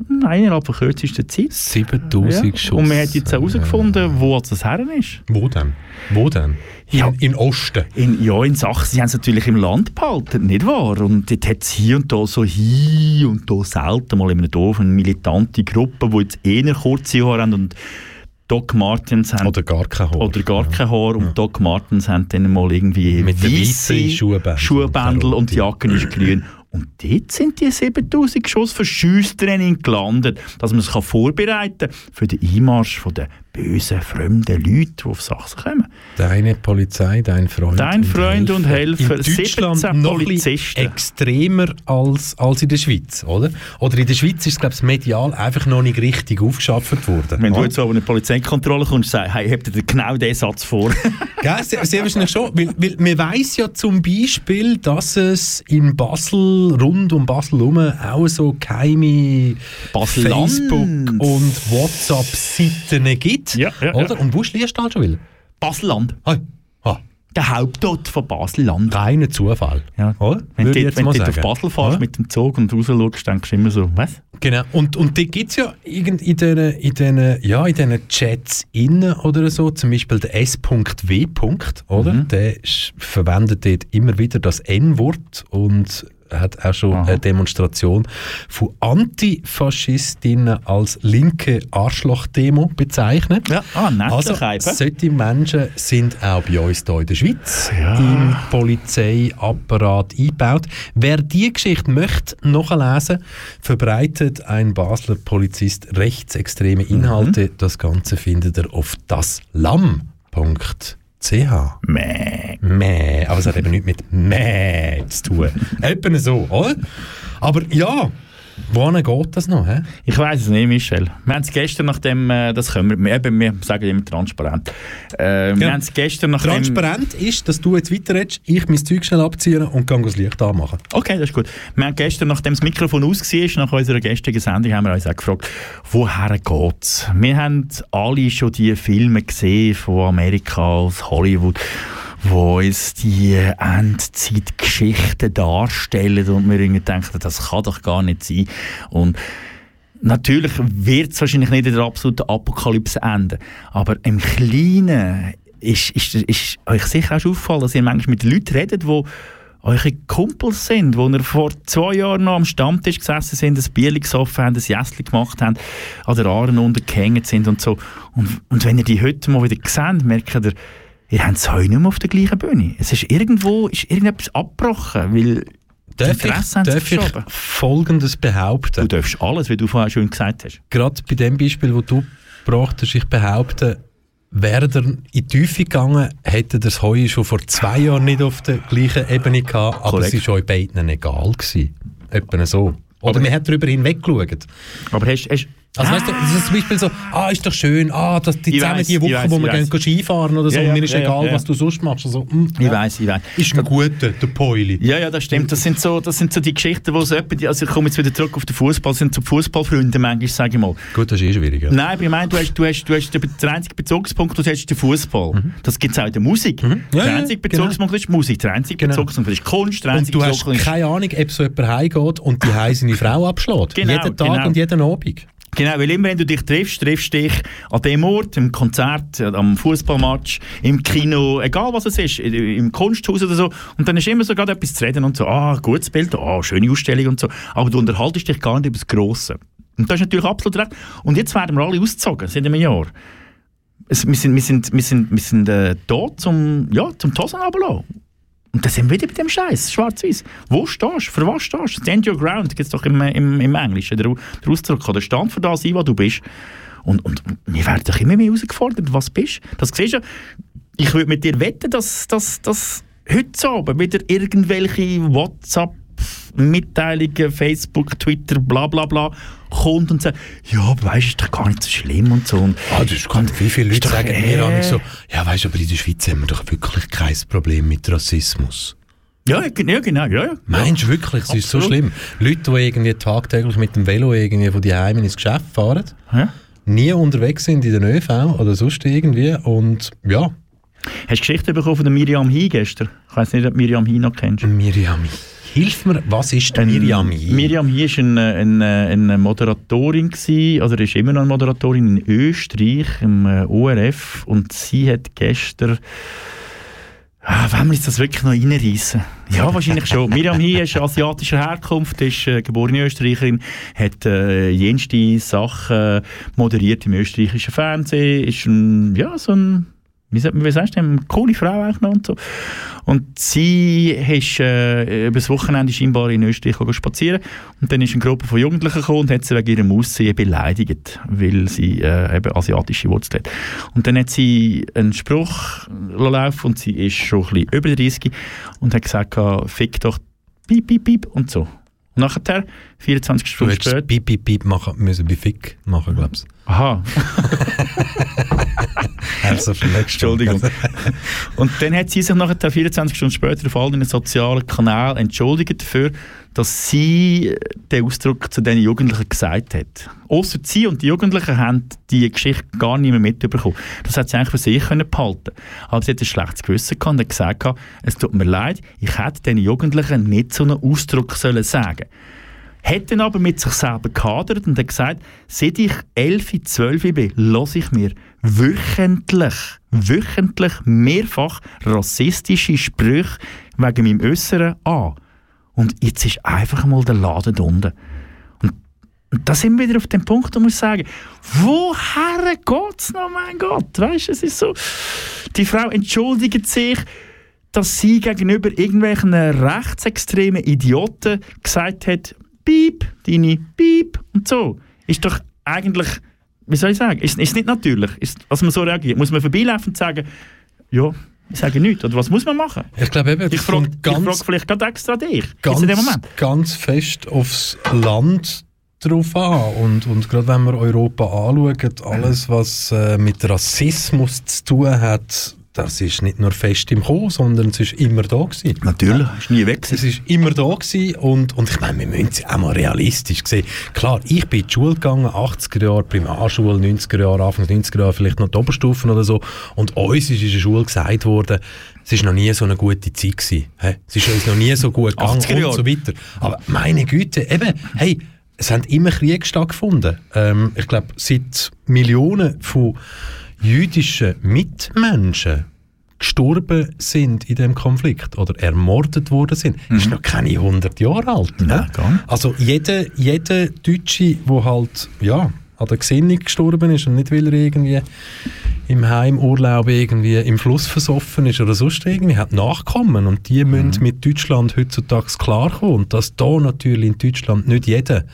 [0.09, 1.53] Nein, innerhalb von kürzester Zeit.
[1.53, 2.57] 7000 Ja.
[2.57, 2.71] Schuss.
[2.71, 5.21] Und wir haben jetzt herausgefunden, wo das her ist.
[5.29, 5.73] Wo denn?
[6.11, 6.55] Wo denn?
[6.89, 7.07] Ja.
[7.07, 7.85] In, in Osten.
[7.95, 10.99] In, ja, in Sachsen, sie haben es natürlich im Land behalten, nicht wahr?
[10.99, 14.51] Und dort hat es hier und da so hier und da selten mal in einem
[14.51, 17.75] Dorf eine militante Gruppe, die jetzt eher kurze Haare haben und
[18.47, 19.47] Doc Martens haben.
[19.47, 20.17] Oder gar kein Haar.
[20.19, 21.15] Oder gar kein Haar.
[21.15, 24.57] Und Doc Martens haben dann mal irgendwie Mit den weisse weissen Schuhbändel.
[24.57, 26.43] Schuhbändel und die Jacken ist grün.
[26.71, 32.27] Und dort sind die 7000 Schuss für Schiesstraining gelandet, dass man es vorbereiten kann für
[32.27, 35.85] den Einmarsch den bösen, fremden Leuten, die auf Sachsen kommen.
[36.17, 37.79] Deine Polizei, dein Freund.
[37.79, 39.17] Dein Freund und Helfer.
[39.17, 40.79] In Deutschland 17 noch Polizisten.
[40.79, 43.49] extremer als, als in der Schweiz, oder?
[43.79, 47.41] Oder in der Schweiz ist es, glaube ich, medial einfach noch nicht richtig aufgeschafft worden.
[47.41, 50.35] Wenn du jetzt aber in eine Polizeikontrolle kommst und sagst, hey, habt ihr genau diesen
[50.35, 50.91] Satz vor?
[51.41, 52.51] Gell, sehr, sehr wahrscheinlich schon.
[52.53, 57.77] Weil, weil man weiss ja zum Beispiel, dass es in Basel, rund um Basel herum,
[57.77, 59.55] auch so geheime
[59.91, 60.51] Basel-Land.
[60.51, 63.40] Facebook- und WhatsApp-Seiten gibt.
[63.55, 64.15] Ja, ja, oder?
[64.15, 64.19] ja.
[64.21, 65.17] Und wo schließt du halt schon wieder?
[65.59, 66.15] Baselland.
[66.23, 66.37] Ah,
[66.83, 66.97] ah,
[67.35, 68.93] Der Hauptort von Baselland.
[68.95, 69.83] reiner Zufall.
[69.97, 70.15] Ja.
[70.55, 71.41] Wenn du jetzt mal wenn du auf.
[71.41, 71.99] Basel fährst Oder?
[71.99, 74.21] mit dem Zug und raus schaust, denkst du immer so, was?
[74.39, 74.63] Genau.
[74.71, 79.13] Und, und da gibt es ja irgend in diesen in den, ja, in Chats innen
[79.13, 81.27] oder so, zum Beispiel der S.W.
[81.87, 82.13] oder?
[82.13, 82.27] Mhm.
[82.29, 82.55] Der
[82.97, 86.05] verwendet dort immer wieder das N-Wort und
[86.39, 87.03] hat auch schon Aha.
[87.03, 88.07] eine Demonstration
[88.49, 93.49] von Antifaschistinnen als linke Arschloch-Demo bezeichnet.
[93.49, 97.95] Ja, ah, nett, Also, solche Menschen sind auch bei uns hier in der Schweiz Ja.
[97.97, 100.65] im Polizeiapparat eingebaut.
[100.95, 103.23] Wer die Geschichte möchte nachlesen,
[103.61, 107.45] verbreitet ein Basler Polizist rechtsextreme Inhalte.
[107.45, 107.57] Mhm.
[107.57, 108.95] Das Ganze findet ihr auf
[111.21, 111.79] daslam.ch.
[111.87, 112.57] Mäh.
[112.61, 115.49] Mäh, aber es hat eben nichts mit Mäh zu tun.
[115.81, 116.75] Etwa so, oder?
[117.39, 118.11] Aber ja,
[118.73, 119.65] Wohin geht das noch?
[119.67, 119.81] Hä?
[120.05, 121.07] Ich weiß es nicht, Michel.
[121.25, 124.69] Wir haben es gestern nach dem, äh, das können wir, eben, wir sagen immer transparent.
[125.17, 125.73] Äh, Wir Ja.
[125.73, 126.51] haben es gestern nach dem...
[126.51, 130.41] Transparent ist, dass du jetzt weiterredest, ich mein Zeug schnell abziehen und gehe das Licht
[130.41, 130.77] anmachen.
[130.93, 131.47] Okay, das ist gut.
[131.75, 135.07] Wir haben gestern, nachdem das Mikrofon aus war, nach unserer gestrigen Sendung, haben wir uns
[135.07, 135.47] auch gefragt,
[135.91, 137.07] woher geht's?
[137.15, 141.59] Wir haben alle schon die Filme gesehen von Amerika aus Hollywood,
[142.23, 148.47] wo uns die Endzeitgeschichten darstellen und wir irgendwie denken, das kann doch gar nicht sein.
[148.89, 149.17] Und
[150.03, 153.37] Natürlich wird es wahrscheinlich nicht in der absoluten Apokalypse enden,
[153.71, 158.23] aber im Kleinen ist, ist, ist euch sicher auch schon aufgefallen, dass ihr manchmal mit
[158.23, 159.03] Leuten redet, die
[159.63, 163.99] eure Kumpels sind, wo ihr vor zwei Jahren noch am Stammtisch gesessen sind, ein Bier
[163.99, 165.55] gesoffen haben, ein Jässli gemacht haben,
[166.05, 167.77] an der Aaren untergehängt sind und so.
[168.13, 170.53] Und, und wenn ihr die heute mal wieder seht, merkt ihr,
[171.11, 172.75] ihr habt es heute nicht mehr auf der gleichen Bühne.
[172.79, 175.45] Es ist irgendwo ist irgendetwas abgebrochen, weil
[175.97, 176.31] Darf ich,
[176.63, 176.99] darf ich.
[177.27, 178.87] Folgendes behaupten?
[178.87, 180.61] Du darfst alles, wie du vorher schon gesagt hast.
[180.69, 182.03] Gerade bei dem Beispiel, das du
[182.45, 183.83] gebracht hast, ich behaupte,
[184.31, 188.41] wäre er in die Tiefe gegangen, hätte das Heu schon vor zwei Jahren nicht auf
[188.41, 190.13] der gleichen Ebene gehabt, aber Korrekt.
[190.13, 191.33] es war euch beiden egal.
[191.37, 191.75] Gewesen.
[192.09, 192.73] Etwa so.
[193.01, 194.45] Oder Aber- man hat darüber hinweggeschaut.
[194.91, 197.91] Aber hast, hast Also weißt du, das ist zum Beispiel so, ah, ist doch schön,
[197.91, 200.63] ah, das, die Ich zusammen die Woche, weiss, wo wir gehen Skifahren oder so, Ja,
[200.63, 201.31] ja, und mir ist ja, egal, ja.
[201.33, 202.05] was du sonst machst.
[202.05, 202.71] Also, mm, Ich ja.
[202.73, 203.21] weiß, ich weiß.
[203.37, 204.77] Ist ein guter, der Poili.
[204.81, 205.49] Ja, ja, das stimmt.
[205.49, 207.97] Das sind so, das sind so die Geschichten, wo so die- also ich komme jetzt
[207.97, 210.75] wieder zurück auf den Fußball, sind so Fußballfreunde manchmal, sage ich mal.
[210.93, 211.63] Gut, das ist eh schwierig.
[211.63, 211.71] Ja.
[211.71, 214.43] Nein, aber ich meine, du hast, du hast, du hast den, der einzige Bezugspunkt, den
[214.43, 215.41] du hast, der Fußball.
[215.63, 216.63] Das gibt es auch in der Musik.
[216.63, 216.83] Mhm.
[216.93, 217.63] Der einzige genau.
[217.63, 218.95] Bezugspunkt ist Musik, der einzige Genau.
[218.97, 220.65] Bezugspunkt ist Kunst, der Und einzige du hast Bezugspunkt ist...
[220.65, 223.75] keine Ahnung, ob so jemand heimgeht und die heim seine Frau abschlägt.
[223.75, 224.47] Genau, jeden Tag genau.
[224.47, 225.27] und jeden Abend.
[225.53, 227.33] Genau, weil immer wenn du dich triffst, triffst du dich
[227.69, 232.71] an dem Ort, im Konzert, äh, am Fußballmatch, im Kino, egal was es ist, im
[232.71, 233.49] Kunsthaus oder so.
[233.77, 236.41] Und dann ist immer so gerade etwas zu reden und so, ah, gutes Bild, ah,
[236.41, 237.27] schöne Ausstellung und so.
[237.53, 239.39] Aber du unterhaltest dich gar nicht über das Grosse.
[239.77, 240.71] Und das ist natürlich absolut recht.
[241.03, 242.87] Und jetzt werden wir alle ausgezogen, seit einem Jahr.
[243.89, 247.41] Es, wir sind, wir sind, wir sind, wir sind äh, da zum, ja, zum Tosen
[247.41, 248.01] runterlassen.
[248.53, 250.23] Und dann sind wir wieder bei dem Scheiß, schwarz-weiß.
[250.49, 251.11] Wo stehst du?
[251.11, 251.81] Für was stehst du?
[251.81, 254.13] Stand your ground, gibt es doch im, im, im Englischen, der,
[254.43, 254.87] der Ausdruck.
[254.89, 256.21] Oder stand für das ein, was du bist.
[256.83, 259.39] Und, und wir werden doch immer mehr herausgefordert, was du bist.
[259.57, 260.03] Das siehst du ja.
[260.77, 264.99] Ich würde mit dir wetten, dass, dass, dass heute Abend wieder irgendwelche
[266.35, 269.11] WhatsApp-Mitteilungen, Facebook, Twitter, bla bla bla,
[269.49, 270.17] kommt und sagt,
[270.51, 272.37] ja, aber weißt du, ist doch gar nicht so schlimm und so.
[272.37, 273.39] Und, Ah, das ist gut.
[273.39, 274.79] Wie viele Leute sagen äh, mir äh, so,
[275.11, 278.75] ja weißt du, aber in der Schweiz haben wir doch wirklich kein Problem mit Rassismus.
[279.27, 279.49] ja, ja,
[279.79, 280.33] genau, ja, ja.
[280.45, 281.91] Meinst du wirklich, es ist so schlimm?
[282.19, 285.83] Leute, die irgendwie tagtäglich mit dem Velo irgendwie von die Heim ins Geschäft fahren,
[286.13, 286.33] Ja.
[286.65, 288.09] nie unterwegs sind in den ÖV
[288.39, 290.31] oder sonst irgendwie und ja,
[291.07, 292.89] Hast du Geschichte bekommen von der Miriam Hi gestern?
[293.11, 294.43] Ich weiß nicht, ob du Miriam Hi noch kennst.
[294.45, 295.01] Miriam,
[295.53, 297.09] hilf mir, was ist die Miriam?
[297.11, 297.33] hier?
[297.33, 302.03] Miriam Hi war eine, eine, eine Moderatorin, gewesen, oder ist immer noch eine Moderatorin in
[302.07, 304.23] Österreich, im äh, ORF.
[304.25, 305.79] Und sie hat gestern.
[307.23, 309.01] Ah, wollen wir uns das wirklich noch reinreissen?
[309.29, 310.09] Ja, wahrscheinlich schon.
[310.13, 313.41] Miriam Hi ist asiatischer Herkunft, ist äh, geborene Österreicherin,
[313.75, 316.01] hat äh, jenste Sachen
[316.35, 319.67] moderiert im österreichischen Fernsehen, ist ein, ja, so ein
[320.11, 322.15] wie, sagst du, eine coole Frau eigentlich noch und so.
[322.85, 327.21] Und sie ist äh, über Wochenende scheinbar in Österreich spazieren
[327.61, 330.99] und dann ist eine Gruppe von Jugendlichen gekommen und hat sie wegen ihrem Aussehen beleidigt,
[331.07, 333.31] weil sie äh, eben asiatische Wurzeln hat.
[333.75, 338.11] Und dann hat sie einen Spruch laufen und sie ist schon ein bisschen über 30
[338.59, 339.17] und hat gesagt,
[339.49, 339.97] fick doch
[340.47, 341.41] piep, piep, piep und so.
[341.41, 341.49] Und
[341.97, 342.45] nachher,
[342.81, 346.83] 24 Du Stunden hättest später, Piep, Piep, Piep machen müssen bei Fick machen, glaubst aha,
[349.23, 349.53] Also.
[349.77, 350.41] Entschuldigung.
[351.35, 355.61] Und dann hat sie sich nachher 24 Stunden später auf all den sozialen Kanälen entschuldigt
[355.61, 355.91] dafür,
[356.33, 357.35] dass sie
[357.71, 359.89] den Ausdruck zu den Jugendlichen gesagt hat.
[360.07, 363.55] Außer sie und die Jugendlichen haben die Geschichte gar nicht mehr mitbekommen.
[363.83, 365.31] Das hat sie eigentlich für sich können behalten.
[365.67, 368.97] Aber sie hat ein schlechtes Gewissen gehabt und hat gesagt, es tut mir leid, ich
[368.97, 371.85] hätte den Jugendlichen nicht so einen Ausdruck sollen sagen
[372.63, 377.15] hat dann aber mit sich selber gehadert und hat gesagt, seit ich 11, 12 bin,
[377.15, 379.35] höre ich mir wöchentlich,
[379.71, 383.17] wöchentlich mehrfach rassistische Sprüche
[383.57, 384.95] wegen meinem Äußeren an.
[385.53, 387.73] Und jetzt ist einfach mal der Laden unten.
[388.41, 388.53] Und,
[389.11, 390.85] und da sind wir wieder auf dem Punkt, wo wir sagen,
[391.41, 393.77] woher geht's noch, mein Gott?
[393.77, 394.53] Weißt es ist so,
[395.35, 396.77] die Frau entschuldigt sich,
[397.51, 404.59] dass sie gegenüber irgendwelchen rechtsextremen Idioten gesagt hat, Piep, deine Piep und so.
[404.87, 405.87] Ist doch eigentlich,
[406.47, 408.97] wie soll ich sagen, ist, ist nicht natürlich, ist, dass man so reagiert.
[408.97, 410.07] Muss man vorbeilaufen und sagen,
[410.69, 410.91] ja,
[411.29, 411.83] ich sage nichts.
[411.85, 412.63] Oder was muss man machen?
[412.77, 415.25] Ich glaube eben, Ich frage frag vielleicht gerade extra dich.
[415.41, 415.61] ganz,
[416.17, 418.43] ganz fest aufs Land
[418.79, 419.55] drauf an.
[419.55, 421.55] Und, und gerade wenn wir Europa anschauen,
[421.85, 427.09] alles, was äh, mit Rassismus zu tun hat, das ist nicht nur fest im Kommen,
[427.09, 428.57] sondern es ist immer da gewesen.
[428.63, 429.67] Natürlich, ist nie weg.
[429.69, 433.21] Es ist immer da gewesen und, und ich meine, wir müssen es auch mal realistisch
[433.25, 433.45] sehen.
[433.73, 437.93] Klar, ich bin in die Schule gegangen, 80er Jahre Primarschule, 90er Jahre, Anfang 90er Jahre
[437.93, 439.19] vielleicht noch die Oberstufen oder so
[439.55, 441.39] und uns ist in der Schule gesagt worden,
[441.83, 443.45] es ist noch nie so eine gute Zeit gewesen.
[443.57, 443.75] Hä?
[443.87, 445.93] Es ist uns noch nie so gut gegangen 80er und so weiter.
[446.21, 447.99] Aber meine Güte, eben, hey,
[448.37, 449.99] es haben immer Kriege stattgefunden.
[450.15, 452.77] Ähm, ich glaube, seit Millionen von
[453.41, 455.45] jüdischen Mitmenschen
[455.99, 461.39] gestorben sind in dem Konflikt oder ermordet worden sind, ist noch keine 100 Jahre alt.
[461.39, 461.47] Mhm.
[461.47, 461.99] Nein, ne?
[462.07, 467.27] Also jeder, jeder Deutsche, der halt ja, an der Gesinnung gestorben ist und nicht, weil
[467.27, 467.81] er irgendwie
[468.67, 473.51] im Heimurlaub irgendwie im Fluss versoffen ist oder sonst irgendwie, hat Nachkommen und die Mhm.
[473.67, 478.05] müssen mit Deutschland heutzutage klarkommen und dass da natürlich in Deutschland nicht jeder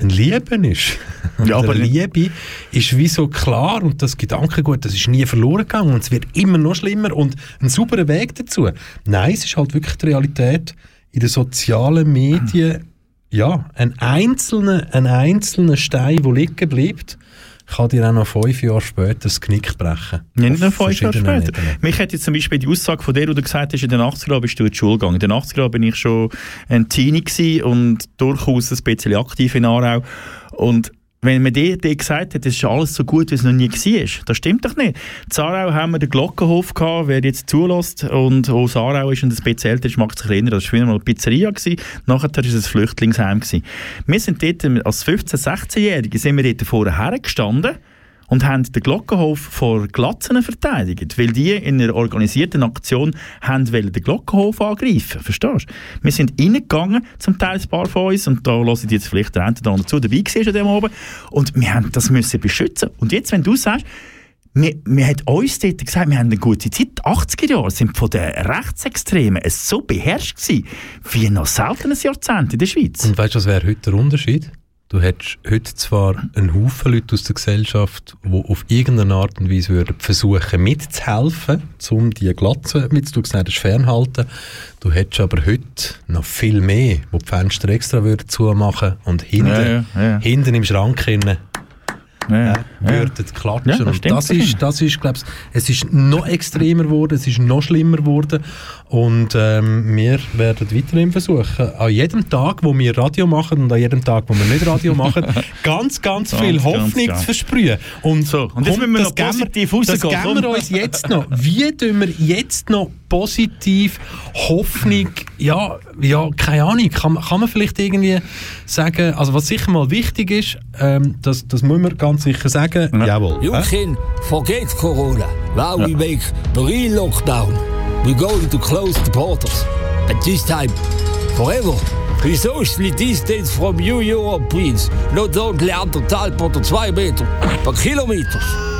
[0.00, 0.98] ein Lieben ist.
[1.46, 2.32] Ja, aber Liebe
[2.72, 6.26] ist wie so klar und das Gedankengut, das ist nie verloren gegangen und es wird
[6.36, 8.68] immer noch schlimmer und ein sauberer Weg dazu.
[9.06, 10.74] Nein, es ist halt wirklich die Realität
[11.12, 12.86] in den sozialen Medien,
[13.30, 17.18] ja, ein einzelner, ein einzelner Stein, der liegen bleibt,
[17.68, 20.20] kann dir auch noch fünf Jahre später das Knick brechen.
[20.36, 21.48] Ja, nicht nur Auf fünf Jahre später.
[21.48, 21.76] Ebenen.
[21.80, 24.00] Mich hat jetzt zum Beispiel die Aussage von der, wo du gesagt hast, in den
[24.00, 25.14] 80er Jahren bist du in die Schule gegangen.
[25.14, 26.30] In den 80er Jahren bin ich schon
[26.68, 30.02] ein Teenie und durchaus ein bisschen aktiv in Aarau.
[30.52, 33.68] Und wenn man dir, gesagt hat, es ist alles so gut, wie es noch nie
[33.68, 34.96] war, das stimmt doch nicht.
[35.36, 39.32] In Aarau haben wir den Glockenhof gehabt, wer jetzt zulässt und aus Aarau ist und
[39.32, 42.30] ein bisschen älter ist, mag sich erinnern, das war früher mal eine Pizzeria, gewesen, nachher
[42.34, 43.40] war es ein Flüchtlingsheim.
[43.40, 43.64] Gewesen.
[44.06, 47.76] Wir sind dort, als 15-, 16-Jährige, sind wir dort vorher hergestanden
[48.28, 53.92] und haben den Glockenhof vor Glatzen verteidigt, weil die in einer organisierten Aktion haben den
[53.92, 55.74] Glockenhof angreifen Verstehst du?
[56.02, 59.34] Wir sind reingegangen, zum Teil ein paar von uns, und da hören die jetzt vielleicht
[59.34, 60.90] der eine oder andere zu, dabei gewesen an dem oben,
[61.30, 62.90] und wir haben das müssen beschützen.
[62.98, 63.84] Und jetzt, wenn du sagst,
[64.54, 66.98] wir, hat uns dort gesagt, wir haben eine gute Zeit.
[66.98, 70.66] Die 80er Jahre sind von den Rechtsextremen so beherrscht gewesen,
[71.12, 73.04] wie noch selten ein Jahrzehnt in der Schweiz.
[73.04, 74.50] Und weißt du, was wäre heute der Unterschied?
[74.90, 79.50] Du hättest heute zwar einen Haufen Leute aus der Gesellschaft, die auf irgendeine Art und
[79.50, 84.24] Weise würden versuchen mitzuhelfen, um die Glatze, wie du gesagt hast, fernhalten.
[84.80, 89.50] Du hättest aber heute noch viel mehr, die die Fenster extra würden zumachen und hinten,
[89.50, 90.18] Ja, ja, ja.
[90.20, 91.36] hinten im Schrank hinein
[92.30, 93.70] Ja, würden klatschen.
[93.70, 97.26] Ja, das und das das ist, das ist, glaub's, es ist noch extremer geworden, es
[97.26, 98.42] ist noch schlimmer geworden.
[98.88, 103.78] Und ähm, wir werden weiterhin versuchen, an jedem Tag, wo wir Radio machen und an
[103.78, 105.24] jedem Tag, wo wir nicht Radio machen,
[105.62, 107.18] ganz, ganz viel Ganz, Hoffnung ganz.
[107.20, 107.78] zu versprühen.
[108.02, 110.42] Und, So, und jetzt müssen wir das noch geben positiv Das rausgehen, geben komm.
[110.42, 111.26] wir uns jetzt noch.
[111.30, 113.98] Wie tun wir jetzt noch positiv
[114.34, 118.18] Hoffnung, ja, ja keine Ahnung, kann, man- kann man vielleicht irgendwie
[118.66, 123.04] sagen, also was sicher mal wichtig ist, ähm, das, das muss man ganz sicher sagen,
[123.04, 123.42] jawohl.
[123.42, 123.96] You can
[124.28, 125.26] forget Corona.
[125.76, 126.20] We make
[126.52, 127.52] the real lockdown.
[128.04, 129.64] We're going to close the borders.
[130.06, 130.70] But this time,
[131.36, 131.74] forever.
[132.24, 134.90] We socially distance from you Europeans.
[135.14, 137.26] Not only anderthalb oder zwei Meter,
[137.64, 138.77] but kilometers.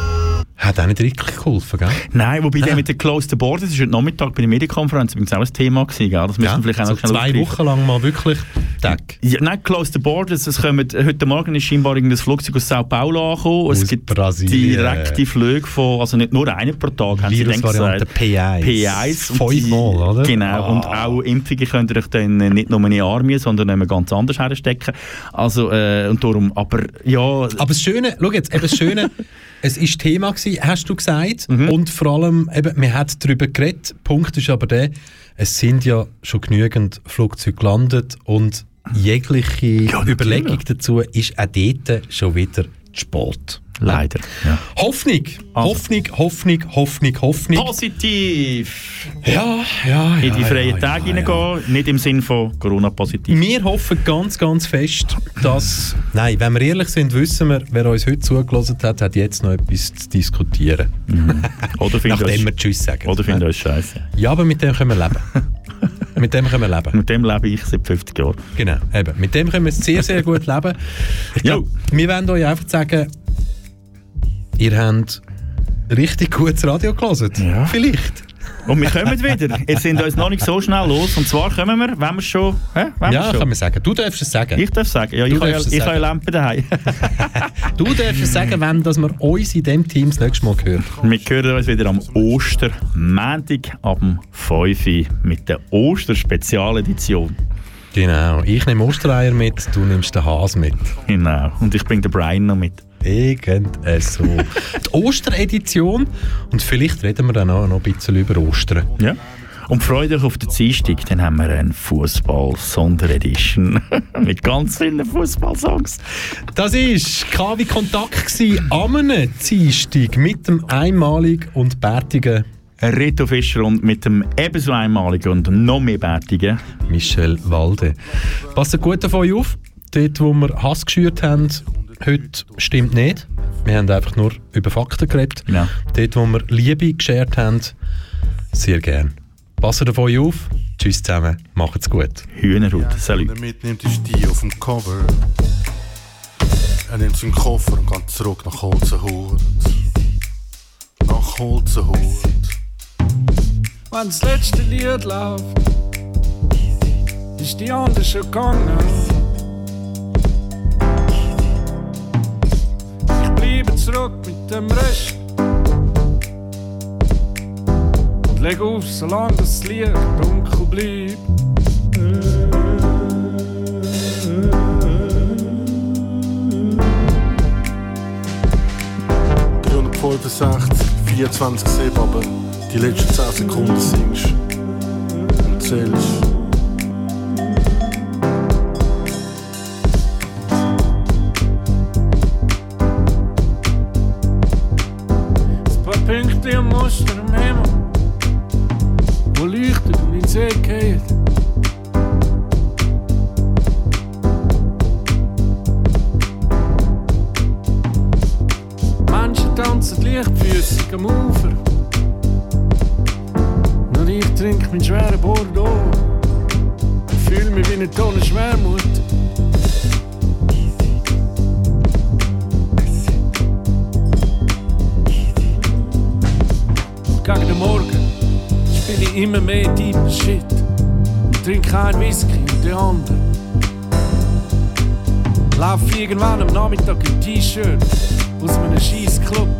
[0.58, 1.88] Hat auch nicht wirklich geholfen, gell?
[2.12, 5.32] Nein, wobei der mit den Closed Borders, das ist heute Nachmittag bei der Medienkonferenz übrigens
[5.32, 6.26] auch ein Thema gewesen, gell?
[6.26, 7.40] Das müssen wir vielleicht auch so noch zwei aufgreifen.
[7.40, 8.38] Wochen lang mal wirklich
[8.82, 8.98] Tag.
[9.22, 13.30] Ja, nein, Closed Borders, es kommen, heute Morgen ist scheinbar irgendein Flugzeug aus Sao Paulo
[13.34, 13.70] angekommen.
[13.70, 14.70] Aus es gibt Brasilien.
[14.78, 18.18] direkte Flüge von, also nicht nur einen pro Tag, haben sie dann Virusvariante gesagt.
[18.20, 18.62] P1.
[18.64, 19.30] P1.
[19.40, 20.22] und die- Fünfmal, oder?
[20.24, 20.68] Genau, Ah.
[20.72, 24.38] und auch Impfungen könnt ihr euch dann nicht nur in die Arme, sondern ganz anders
[24.40, 24.92] herstecken.
[25.32, 27.20] Also, äh, und darum, aber ja...
[27.20, 29.10] Aber das Schöne, schau jetzt, eben das Schöne,
[29.62, 31.68] es ist Thema gewesen, hast du gesagt, Mhm.
[31.68, 34.90] und vor allem, eben, man hat darüber geredet, Punkt ist aber der,
[35.36, 38.64] es sind ja schon genügend Flugzeuge gelandet und
[38.94, 43.60] jegliche Überlegung dazu ist auch dort schon wieder zu spät.
[43.80, 44.58] Leider, ja.
[44.78, 45.22] Hoffnung,
[45.54, 45.70] Also.
[45.70, 47.64] Hoffnung, Hoffnung, Hoffnung, Hoffnung.
[47.66, 49.06] Positiv!
[49.24, 51.20] Ja, ja, In ja, die freien ja, Tage ja, ja.
[51.24, 53.38] hineingehen, nicht im Sinn von Corona-positiv.
[53.38, 55.94] Wir hoffen ganz, ganz fest, dass.
[56.12, 59.52] Nein, wenn wir ehrlich sind, wissen wir, wer uns heute zugelassen hat, hat jetzt noch
[59.52, 60.92] etwas zu diskutieren.
[61.78, 63.08] Oder findet Nachdem uns- wir Tschüss sagen.
[63.08, 64.00] Oder findet uns scheiße.
[64.16, 65.20] Ja, aber mit dem können wir leben.
[66.20, 66.96] mit dem können wir leben.
[66.96, 68.34] Mit dem lebe ich seit 50 Jahren.
[68.56, 69.12] Genau, eben.
[69.18, 70.72] Mit dem können wir sehr, sehr gut leben.
[71.36, 71.54] Ich Ja.
[71.56, 73.08] glaub, wir wollen euch einfach sagen,
[74.58, 75.22] ihr habt
[75.90, 77.30] richtig gutes Radio gelesen.
[77.38, 77.64] Ja.
[77.66, 78.24] Vielleicht.
[78.66, 79.56] Und wir kommen wieder.
[79.66, 81.16] Ihr sind uns noch nicht so schnell los.
[81.16, 82.54] Und zwar kommen wir, wenn wir schon...
[82.74, 82.86] Hä?
[82.98, 83.38] Wenn Ja, wir schon.
[83.38, 83.82] kann man sagen.
[83.82, 84.60] Du darfst es sagen.
[84.60, 85.16] Ich darf sagen.
[85.16, 86.00] Ja, ich es ich habe ja sagen.
[86.00, 86.64] Lampen daheim.
[87.78, 90.84] Du darfst es sagen, wenn dass wir uns in dem Team das nächste Mal hören.
[91.02, 97.34] wir hören uns wieder am Ostermontag ab dem 5 Uhr mit der Osterspezialedition.
[97.94, 98.42] Genau.
[98.42, 100.74] Ich nehme Ostereier mit, du nimmst den Hase mit.
[101.06, 101.50] Genau.
[101.60, 102.72] Und ich bringe den Brian noch mit.
[103.04, 104.24] Irgend so.
[104.24, 106.06] Die Osteredition.
[106.50, 108.86] Und vielleicht reden wir dann auch noch ein bisschen über Ostern.
[109.00, 109.16] Ja.
[109.68, 113.82] Und freut euch auf den Dienstag, dann haben wir eine Fußball-Sonderedition
[114.24, 115.98] mit ganz vielen Fußballsongs.
[116.54, 116.98] Das war
[117.30, 118.96] KW Kontakt gsi am
[119.46, 122.46] Dienstag mit dem einmaligen und bärtigen
[122.80, 126.58] Rito Fischer und mit dem ebenso einmaligen und noch mehr bärtigen
[126.88, 127.92] Michel Walde.
[128.54, 129.58] Passt gut auf euch auf.
[129.90, 131.48] Dort, wo wir Hass geschürt haben,
[132.04, 133.26] heute stimmt nicht.
[133.64, 135.44] Wir haben einfach nur über Fakten geredet.
[135.48, 135.68] Ja.
[135.94, 137.60] Dort, wo wir Liebe geschert haben,
[138.52, 139.14] sehr gern.
[139.56, 140.48] Passt auf euch auf.
[140.78, 141.42] Tschüss zusammen.
[141.54, 142.24] Macht's gut.
[142.34, 142.86] Hühnerhut.
[142.98, 143.28] Salut.
[143.28, 145.04] er mitnimmt, ist die auf dem Cover.
[146.90, 149.40] Er nimmt seinen Koffer und geht zurück nach Holzenhut.
[151.06, 151.98] Nach Holzenhut.
[153.90, 155.44] Wenn das letzte Lied läuft,
[157.40, 159.17] ist die andere schon gegangen.
[163.92, 165.14] Zurück mit dem Rest.
[168.28, 171.16] Und leg auf, solange das Lied dunkel bleibt.
[179.62, 182.20] 365, 24 7, aber
[182.72, 184.34] die letzten 10 Sekunden singst
[185.46, 186.27] und zählst.
[196.88, 197.68] Punkte am Muster im Himmel,
[199.36, 199.46] wo
[235.98, 237.82] irgendwann am Nachmittag im T-Shirt
[238.40, 239.57] aus einem scheiß Club.